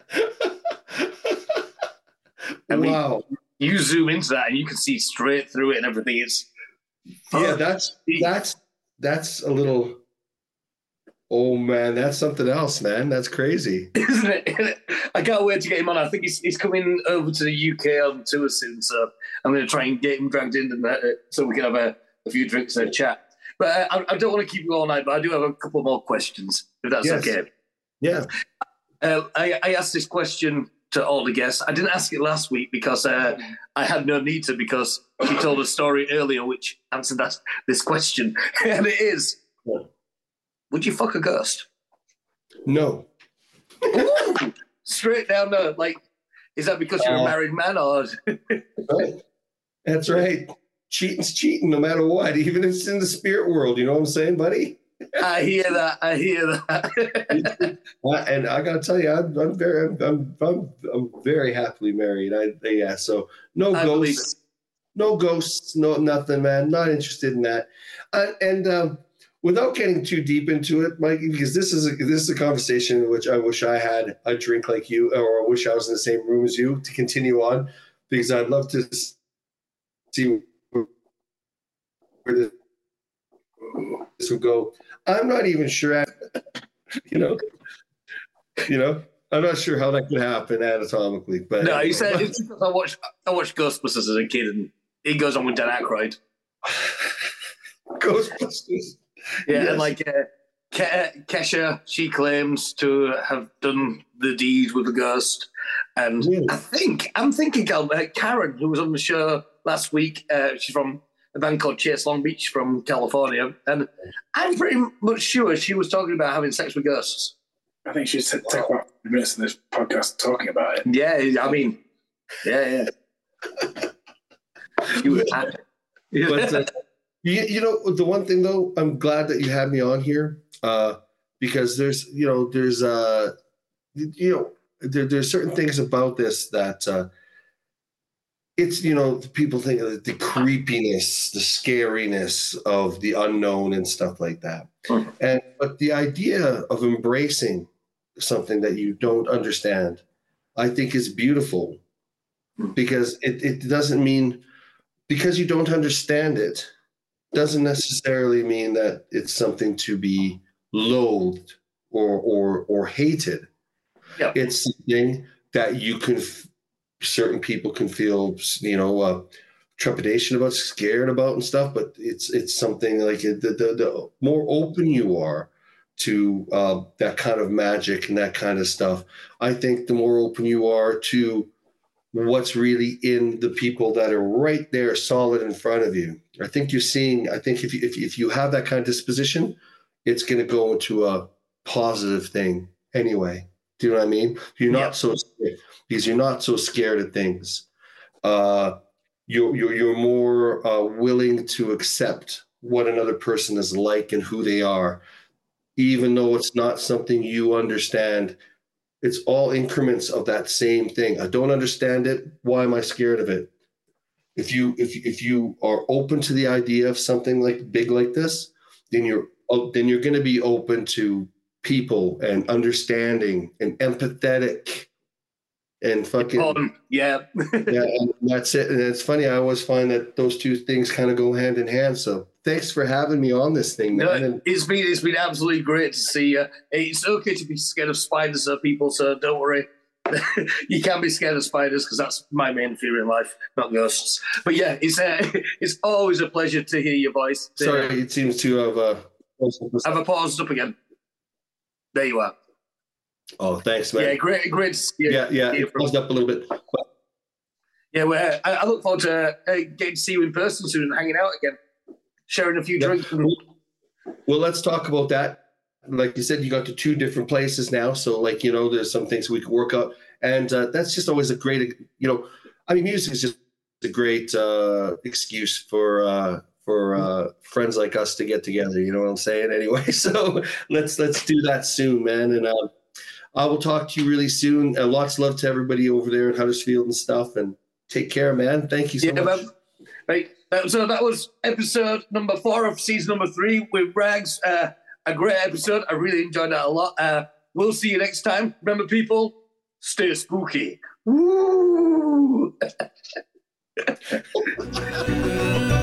Wow. 2.69 3.23
You 3.59 3.79
zoom 3.79 4.09
into 4.09 4.29
that 4.29 4.49
and 4.49 4.57
you 4.57 4.65
can 4.65 4.77
see 4.77 4.99
straight 4.99 5.49
through 5.51 5.71
it 5.71 5.77
and 5.77 5.85
everything. 5.85 6.17
It's 6.17 6.45
yeah, 7.33 7.53
that's 7.53 7.97
that's 8.21 8.55
that's 8.99 9.43
a 9.43 9.51
little. 9.51 9.95
Oh 11.29 11.57
man, 11.57 11.95
that's 11.95 12.17
something 12.17 12.47
else, 12.47 12.81
man. 12.81 13.09
That's 13.09 13.27
crazy, 13.27 13.91
isn't 13.95 14.31
it? 14.31 14.79
I 15.13 15.21
can't 15.21 15.43
wait 15.43 15.59
to 15.61 15.67
get 15.67 15.79
him 15.79 15.89
on. 15.89 15.97
I 15.97 16.07
think 16.07 16.23
he's, 16.23 16.39
he's 16.39 16.57
coming 16.57 17.01
over 17.07 17.31
to 17.31 17.43
the 17.43 17.71
UK 17.71 18.09
on 18.09 18.23
tour 18.25 18.47
soon, 18.47 18.81
so 18.81 19.09
I'm 19.43 19.51
going 19.51 19.65
to 19.65 19.69
try 19.69 19.85
and 19.85 20.01
get 20.01 20.19
him 20.19 20.29
dragged 20.29 20.55
in 20.55 20.71
and 20.71 20.85
uh, 20.85 20.95
so 21.31 21.45
we 21.45 21.55
can 21.55 21.65
have 21.65 21.75
a, 21.75 21.97
a 22.25 22.31
few 22.31 22.47
drinks 22.47 22.77
and 22.77 22.87
a 22.87 22.91
chat. 22.91 23.27
But 23.59 23.67
uh, 23.67 23.87
I, 23.91 24.13
I, 24.13 24.17
don't 24.17 24.31
want 24.31 24.47
to 24.47 24.55
keep 24.55 24.63
you 24.63 24.73
all 24.73 24.85
night, 24.85 25.03
but 25.05 25.15
I 25.15 25.19
do 25.19 25.31
have 25.31 25.41
a 25.41 25.51
couple 25.53 25.83
more 25.83 26.01
questions, 26.01 26.65
if 26.83 26.91
that's 26.91 27.07
yes. 27.07 27.27
okay. 27.27 27.49
Yeah. 27.99 28.23
Uh, 29.01 29.23
I, 29.35 29.59
I 29.63 29.73
asked 29.73 29.93
this 29.93 30.05
question 30.05 30.69
to 30.91 31.05
all 31.05 31.23
the 31.23 31.33
guests. 31.33 31.61
I 31.67 31.71
didn't 31.71 31.91
ask 31.91 32.13
it 32.13 32.21
last 32.21 32.51
week 32.51 32.71
because 32.71 33.05
uh, 33.05 33.37
I 33.75 33.85
had 33.85 34.05
no 34.05 34.19
need 34.19 34.43
to 34.45 34.53
because 34.53 35.01
she 35.27 35.35
told 35.37 35.59
a 35.59 35.65
story 35.65 36.09
earlier 36.11 36.45
which 36.45 36.79
answered 36.91 37.17
that 37.17 37.37
this 37.67 37.81
question, 37.81 38.35
and 38.65 38.87
it 38.87 38.99
is: 39.01 39.37
Would 40.71 40.85
you 40.85 40.93
fuck 40.93 41.15
a 41.15 41.19
ghost? 41.19 41.67
No. 42.65 43.05
Ooh, 43.83 44.53
straight 44.83 45.27
down 45.27 45.51
the 45.51 45.75
like. 45.77 45.97
Is 46.55 46.65
that 46.65 46.79
because 46.79 47.03
you're 47.05 47.17
uh, 47.17 47.21
a 47.21 47.25
married 47.25 47.53
man, 47.53 47.77
or? 47.77 48.05
right. 48.27 49.21
That's 49.85 50.09
right. 50.09 50.49
Cheating's 50.89 51.33
cheating, 51.33 51.69
no 51.69 51.79
matter 51.79 52.05
what, 52.07 52.35
even 52.35 52.63
if 52.63 52.71
it's 52.71 52.87
in 52.87 52.99
the 52.99 53.05
spirit 53.05 53.49
world. 53.49 53.77
You 53.77 53.85
know 53.85 53.93
what 53.93 53.99
I'm 53.99 54.05
saying, 54.07 54.37
buddy? 54.37 54.79
I 55.21 55.43
hear 55.43 55.63
that. 55.63 55.99
I 56.01 56.15
hear 56.15 56.47
that. 56.47 57.77
and 58.03 58.47
I 58.47 58.61
gotta 58.61 58.79
tell 58.79 58.99
you, 58.99 59.11
I'm, 59.11 59.37
I'm 59.37 59.57
very, 59.57 59.87
I'm, 59.87 60.35
I'm, 60.41 60.69
I'm, 60.93 61.11
very 61.23 61.53
happily 61.53 61.91
married. 61.91 62.33
I, 62.33 62.53
yeah. 62.67 62.95
So 62.95 63.29
no 63.55 63.75
I 63.75 63.85
ghosts, 63.85 64.37
no 64.95 65.15
ghosts, 65.15 65.75
no 65.75 65.97
nothing, 65.97 66.41
man. 66.41 66.69
Not 66.69 66.89
interested 66.89 67.33
in 67.33 67.43
that. 67.43 67.69
Uh, 68.13 68.27
and 68.41 68.67
um, 68.67 68.97
without 69.43 69.75
getting 69.75 70.03
too 70.03 70.21
deep 70.23 70.49
into 70.49 70.81
it, 70.81 70.99
Mike, 70.99 71.21
because 71.21 71.53
this 71.53 71.73
is 71.73 71.87
a, 71.87 71.95
this 71.95 72.21
is 72.21 72.29
a 72.29 72.35
conversation 72.35 73.03
in 73.03 73.09
which 73.09 73.27
I 73.27 73.37
wish 73.37 73.63
I 73.63 73.77
had 73.77 74.17
a 74.25 74.35
drink 74.35 74.67
like 74.67 74.89
you, 74.89 75.13
or 75.13 75.43
I 75.43 75.47
wish 75.47 75.67
I 75.67 75.75
was 75.75 75.87
in 75.87 75.93
the 75.93 75.99
same 75.99 76.27
room 76.27 76.45
as 76.45 76.57
you 76.57 76.81
to 76.81 76.93
continue 76.93 77.41
on, 77.41 77.69
because 78.09 78.31
I'd 78.31 78.49
love 78.49 78.69
to 78.69 78.83
see 80.11 80.39
where 80.71 80.85
this 82.25 82.51
would 84.29 84.41
go. 84.41 84.73
I'm 85.05 85.27
not 85.27 85.45
even 85.45 85.67
sure. 85.67 86.05
you 87.11 87.19
know, 87.19 87.37
you 88.69 88.77
know, 88.77 89.03
I'm 89.31 89.43
not 89.43 89.57
sure 89.57 89.77
how 89.77 89.91
that 89.91 90.07
could 90.07 90.21
happen 90.21 90.63
anatomically. 90.63 91.39
But 91.39 91.65
no, 91.65 91.81
you 91.81 91.93
said 91.93 92.15
I 92.61 92.69
watched 92.69 92.97
I 93.25 93.31
watched 93.31 93.55
Ghostbusters 93.55 93.97
as 93.97 94.15
a 94.15 94.27
kid, 94.27 94.47
and 94.47 94.71
he 95.03 95.17
goes 95.17 95.35
on 95.35 95.45
with 95.45 95.55
Dan 95.55 95.69
Aykroyd. 95.69 96.17
Ghostbusters. 97.99 98.97
Yeah, 99.47 99.63
yes. 99.63 99.69
and 99.69 99.79
like 99.79 100.07
uh, 100.07 100.23
Ke- 100.71 101.27
Kesha, 101.27 101.81
she 101.85 102.09
claims 102.09 102.73
to 102.73 103.13
have 103.23 103.49
done 103.61 104.03
the 104.19 104.35
deed 104.35 104.71
with 104.71 104.85
the 104.85 104.91
ghost, 104.93 105.49
and 105.95 106.25
really? 106.25 106.49
I 106.49 106.55
think 106.55 107.11
I'm 107.15 107.31
thinking 107.31 107.69
uh, 107.71 107.87
Karen, 108.15 108.57
who 108.57 108.69
was 108.69 108.79
on 108.79 108.91
the 108.91 108.97
show 108.97 109.43
last 109.65 109.91
week. 109.91 110.25
Uh, 110.31 110.51
she's 110.57 110.73
from 110.73 111.01
a 111.37 111.39
band 111.39 111.59
called 111.59 111.77
Chase 111.77 112.05
Long 112.05 112.21
Beach 112.21 112.49
from 112.49 112.81
California, 112.81 113.53
and 113.67 113.87
I'm 114.33 114.57
pretty 114.57 114.81
much 115.01 115.21
sure 115.21 115.55
she 115.55 115.73
was 115.75 115.87
talking 115.87 116.13
about 116.13 116.33
having 116.33 116.51
sex 116.51 116.75
with 116.75 116.83
ghosts. 116.83 117.35
I 117.85 117.93
think 117.93 118.07
she's 118.07 118.29
take 118.29 118.43
about 118.69 118.89
minutes 119.03 119.37
in 119.37 119.43
this 119.43 119.59
podcast 119.71 120.17
talking 120.17 120.49
about 120.49 120.79
it. 120.79 120.83
Yeah, 120.91 121.41
I 121.41 121.49
mean, 121.49 121.79
yeah, 122.45 122.89
yeah. 123.63 123.89
you, 125.03 125.23
but, 126.29 126.53
uh, 126.53 126.65
you, 127.23 127.41
you 127.43 127.61
know, 127.61 127.91
the 127.91 128.03
one 128.03 128.25
thing 128.25 128.41
though, 128.41 128.73
I'm 128.75 128.99
glad 128.99 129.27
that 129.29 129.41
you 129.41 129.49
had 129.51 129.69
me 129.69 129.79
on 129.79 130.01
here 130.01 130.39
uh, 130.63 130.95
because 131.39 131.77
there's, 131.77 132.07
you 132.07 132.25
know, 132.25 132.49
there's, 132.49 132.83
uh, 132.83 133.33
you 133.93 134.31
know, 134.31 134.51
there, 134.81 135.05
there's 135.05 135.31
certain 135.31 135.55
things 135.55 135.79
about 135.79 136.17
this 136.17 136.49
that 136.49 136.85
uh, 136.87 137.07
it's 138.57 138.83
you 138.83 138.93
know 138.93 139.17
people 139.33 139.59
think 139.59 139.79
of 139.79 140.03
the 140.03 140.13
creepiness 140.13 141.31
the 141.31 141.39
scariness 141.39 142.57
of 142.65 142.99
the 143.01 143.13
unknown 143.13 143.73
and 143.73 143.87
stuff 143.87 144.19
like 144.19 144.41
that 144.41 144.67
mm-hmm. 144.87 145.09
and 145.21 145.41
but 145.59 145.77
the 145.77 145.93
idea 145.93 146.43
of 146.69 146.83
embracing 146.83 147.67
something 148.19 148.59
that 148.61 148.77
you 148.77 148.93
don't 148.93 149.29
understand 149.29 150.01
i 150.57 150.67
think 150.67 150.95
is 150.95 151.09
beautiful 151.09 151.77
mm-hmm. 152.59 152.71
because 152.73 153.17
it, 153.21 153.43
it 153.43 153.69
doesn't 153.69 154.03
mean 154.03 154.43
because 155.07 155.39
you 155.39 155.45
don't 155.45 155.71
understand 155.71 156.37
it 156.37 156.67
doesn't 157.33 157.63
necessarily 157.63 158.43
mean 158.43 158.73
that 158.73 159.05
it's 159.11 159.33
something 159.33 159.75
to 159.75 159.97
be 159.97 160.41
loathed 160.73 161.53
or 161.91 162.19
or 162.19 162.65
or 162.67 162.85
hated 162.87 163.47
it's 164.19 164.63
something 164.63 165.25
that 165.53 165.75
you 165.75 165.97
can 165.99 166.19
certain 167.01 167.39
people 167.39 167.71
can 167.71 167.87
feel 167.87 168.35
you 168.59 168.77
know 168.77 169.01
uh, 169.01 169.21
trepidation 169.77 170.37
about 170.37 170.53
scared 170.53 171.09
about 171.09 171.33
and 171.33 171.43
stuff 171.43 171.73
but 171.73 171.93
it's 171.97 172.29
it's 172.31 172.57
something 172.57 172.99
like 172.99 173.21
the, 173.21 173.55
the, 173.57 173.75
the 173.75 174.09
more 174.21 174.45
open 174.47 174.87
you 174.87 175.17
are 175.17 175.49
to 175.97 176.47
uh, 176.51 176.81
that 176.97 177.17
kind 177.17 177.41
of 177.41 177.49
magic 177.49 178.09
and 178.09 178.17
that 178.17 178.33
kind 178.33 178.59
of 178.59 178.67
stuff 178.67 179.03
i 179.39 179.53
think 179.53 179.87
the 179.87 179.93
more 179.93 180.17
open 180.17 180.45
you 180.45 180.67
are 180.67 180.97
to 180.99 181.47
what's 182.13 182.55
really 182.55 182.97
in 183.03 183.39
the 183.41 183.49
people 183.49 183.93
that 183.93 184.11
are 184.11 184.23
right 184.23 184.71
there 184.71 184.95
solid 184.95 185.41
in 185.41 185.53
front 185.53 185.83
of 185.83 185.95
you 185.95 186.19
i 186.41 186.47
think 186.47 186.71
you're 186.71 186.81
seeing 186.81 187.29
i 187.29 187.37
think 187.37 187.63
if 187.63 187.73
you 187.73 187.79
if, 187.83 187.97
if 187.97 188.17
you 188.17 188.29
have 188.29 188.51
that 188.51 188.65
kind 188.65 188.79
of 188.79 188.85
disposition 188.85 189.55
it's 190.05 190.23
going 190.23 190.39
to 190.39 190.51
go 190.51 190.71
into 190.71 191.05
a 191.05 191.27
positive 191.65 192.27
thing 192.27 192.69
anyway. 192.93 193.45
Do 193.77 193.87
you 193.87 193.93
know 193.93 193.99
what 193.99 194.07
I 194.07 194.09
mean? 194.09 194.39
You're 194.57 194.71
not 194.71 194.95
so 194.95 195.13
scared 195.13 195.59
because 195.87 196.05
you're 196.05 196.15
not 196.15 196.43
so 196.43 196.55
scared 196.55 196.99
of 196.99 197.13
things. 197.13 197.67
Uh, 198.23 198.79
you're, 199.27 199.55
you're, 199.55 199.73
you're 199.73 199.97
more 199.97 200.65
uh, 200.65 200.83
willing 200.83 201.45
to 201.47 201.71
accept 201.71 202.43
what 202.61 202.87
another 202.87 203.13
person 203.13 203.57
is 203.57 203.75
like 203.75 204.11
and 204.11 204.23
who 204.23 204.43
they 204.43 204.61
are, 204.61 205.01
even 205.77 206.15
though 206.15 206.35
it's 206.35 206.55
not 206.55 206.79
something 206.79 207.23
you 207.23 207.53
understand. 207.53 208.37
It's 209.01 209.19
all 209.27 209.51
increments 209.51 210.09
of 210.09 210.25
that 210.25 210.49
same 210.49 210.89
thing. 210.89 211.21
I 211.21 211.27
don't 211.27 211.51
understand 211.51 212.07
it. 212.07 212.27
Why 212.41 212.63
am 212.63 212.73
I 212.73 212.81
scared 212.81 213.19
of 213.19 213.29
it? 213.29 213.51
If 214.35 214.53
you 214.53 214.75
if 214.77 214.95
if 215.05 215.23
you 215.23 215.57
are 215.63 215.83
open 215.89 216.21
to 216.21 216.33
the 216.33 216.47
idea 216.47 216.87
of 216.87 216.97
something 216.97 217.41
like 217.41 217.71
big 217.71 217.89
like 217.89 218.13
this, 218.13 218.51
then 218.91 219.03
you're 219.03 219.27
then 219.73 219.87
you're 219.87 220.01
going 220.01 220.13
to 220.13 220.21
be 220.21 220.41
open 220.41 220.85
to 220.85 221.27
people 221.63 222.19
and 222.21 222.47
understanding 222.49 223.51
and 223.59 223.77
empathetic 223.79 224.86
and 225.83 226.07
fucking 226.07 226.41
um, 226.41 226.75
yeah 226.89 227.19
yeah 227.53 227.83
and 227.83 228.13
that's 228.21 228.55
it 228.55 228.71
and 228.71 228.79
it's 228.79 229.01
funny 229.01 229.27
i 229.27 229.35
always 229.35 229.63
find 229.63 229.91
that 229.91 230.15
those 230.15 230.37
two 230.37 230.55
things 230.55 230.91
kind 230.91 231.11
of 231.11 231.17
go 231.17 231.33
hand 231.33 231.57
in 231.57 231.67
hand 231.67 231.95
so 231.95 232.27
thanks 232.43 232.71
for 232.71 232.83
having 232.83 233.21
me 233.21 233.31
on 233.31 233.53
this 233.53 233.75
thing 233.75 233.95
man. 233.95 234.21
No, 234.21 234.41
it's 234.45 234.65
been 234.65 234.85
it's 234.87 235.01
been 235.01 235.15
absolutely 235.15 235.61
great 235.61 235.93
to 235.93 235.99
see 235.99 236.29
you 236.29 236.45
it's 236.71 237.07
okay 237.07 237.35
to 237.35 237.45
be 237.45 237.57
scared 237.57 237.89
of 237.89 237.97
spiders 237.97 238.47
or 238.47 238.57
people 238.57 238.89
so 238.89 239.19
don't 239.19 239.39
worry 239.39 239.67
you 240.69 240.81
can 240.81 241.01
be 241.01 241.09
scared 241.09 241.35
of 241.35 241.43
spiders 241.43 241.85
because 241.85 241.97
that's 241.97 242.25
my 242.31 242.51
main 242.51 242.75
fear 242.75 243.01
in 243.01 243.07
life, 243.07 243.35
not 243.55 243.73
ghosts. 243.73 244.21
But 244.45 244.55
yeah, 244.55 244.77
it's 244.81 244.99
uh, 244.99 245.17
it's 245.61 245.77
always 245.83 246.21
a 246.21 246.29
pleasure 246.29 246.63
to 246.63 246.81
hear 246.81 246.93
your 246.93 247.11
voice. 247.11 247.49
Sorry, 247.55 248.01
it 248.01 248.11
seems 248.11 248.37
to 248.37 248.55
have 248.57 248.77
uh, 248.77 248.95
have 249.85 249.97
a 249.97 250.05
paused 250.05 250.39
up 250.39 250.49
again. 250.49 250.75
There 251.93 252.05
you 252.05 252.19
are. 252.19 252.35
Oh, 253.39 253.59
thanks, 253.59 253.93
man. 253.93 254.03
Yeah, 254.03 254.15
great, 254.15 254.49
great. 254.49 254.81
Yeah, 254.99 255.27
yeah, 255.29 255.51
it 255.51 255.73
paused 255.73 255.95
up 255.95 256.09
a 256.09 256.13
little 256.13 256.27
bit. 256.27 256.47
But... 256.47 256.63
Yeah, 257.93 258.03
well, 258.03 258.39
I, 258.45 258.53
I, 258.53 258.65
look 258.65 258.83
forward 258.83 259.01
to 259.01 259.37
uh, 259.47 259.55
getting 259.77 259.95
to 259.95 259.95
see 259.95 260.13
you 260.13 260.23
in 260.23 260.31
person 260.31 260.67
soon 260.69 260.83
and 260.83 260.95
hanging 260.95 261.15
out 261.21 261.31
again, 261.41 261.57
sharing 262.27 262.57
a 262.57 262.63
few 262.63 262.77
yeah. 262.79 262.87
drinks. 262.87 263.11
Well, 264.27 264.39
let's 264.39 264.61
talk 264.61 264.87
about 264.87 265.09
that. 265.09 265.43
Like 265.87 266.17
you 266.17 266.23
said, 266.23 266.43
you 266.43 266.49
got 266.49 266.65
to 266.65 266.73
two 266.73 266.95
different 266.95 267.29
places 267.29 267.71
now, 267.71 267.93
so 267.93 268.19
like 268.19 268.43
you 268.43 268.51
know, 268.51 268.69
there's 268.69 268.91
some 268.91 269.07
things 269.07 269.29
we 269.29 269.39
could 269.39 269.49
work 269.49 269.73
out, 269.73 269.93
and 270.21 270.51
uh, 270.51 270.67
that's 270.67 270.93
just 270.93 271.07
always 271.07 271.29
a 271.29 271.35
great, 271.35 271.73
you 271.99 272.07
know, 272.07 272.27
I 272.67 272.73
mean, 272.73 272.83
music 272.83 273.13
is 273.13 273.21
just 273.21 273.37
a 273.83 273.87
great 273.87 274.33
uh, 274.35 274.97
excuse 275.05 275.57
for 275.57 276.03
uh, 276.03 276.41
for 276.65 276.95
uh, 276.95 277.29
friends 277.41 277.77
like 277.77 277.95
us 277.95 278.15
to 278.15 278.25
get 278.25 278.43
together. 278.43 278.81
You 278.81 278.91
know 278.91 279.01
what 279.01 279.09
I'm 279.09 279.17
saying? 279.17 279.51
Anyway, 279.57 279.91
so 279.91 280.43
let's 280.69 280.99
let's 280.99 281.25
do 281.25 281.41
that 281.43 281.65
soon, 281.65 282.03
man. 282.03 282.33
And 282.33 282.45
uh, 282.45 282.67
I 283.35 283.45
will 283.45 283.57
talk 283.57 283.89
to 283.89 284.03
you 284.03 284.09
really 284.09 284.29
soon. 284.29 284.77
Uh, 284.77 284.87
lots 284.87 285.15
of 285.15 285.19
love 285.19 285.37
to 285.37 285.47
everybody 285.47 285.89
over 285.89 286.09
there 286.09 286.29
in 286.29 286.35
Huddersfield 286.35 286.85
and 286.85 286.95
stuff. 286.95 287.35
And 287.35 287.55
take 287.89 288.09
care, 288.09 288.33
man. 288.33 288.67
Thank 288.67 288.93
you 288.93 288.99
so 288.99 289.07
yeah, 289.07 289.21
much. 289.21 289.41
right. 290.07 290.29
So 290.67 290.87
that 290.87 291.03
was 291.03 291.29
episode 291.43 292.05
number 292.09 292.37
four 292.37 292.65
of 292.65 292.79
season 292.79 293.17
number 293.17 293.31
three 293.31 293.67
with 293.71 293.93
Rags. 293.95 294.39
Uh, 294.45 294.69
a 295.05 295.13
great 295.13 295.37
episode. 295.45 295.83
I 295.89 295.93
really 295.93 296.23
enjoyed 296.23 296.51
that 296.51 296.65
a 296.65 296.69
lot. 296.69 296.93
Uh, 296.99 297.25
we'll 297.53 297.73
see 297.73 297.91
you 297.91 297.97
next 297.97 298.21
time. 298.21 298.55
Remember, 298.61 298.87
people, 298.87 299.33
stay 299.79 300.13
spooky. 300.13 300.79
Woo! 301.05 302.57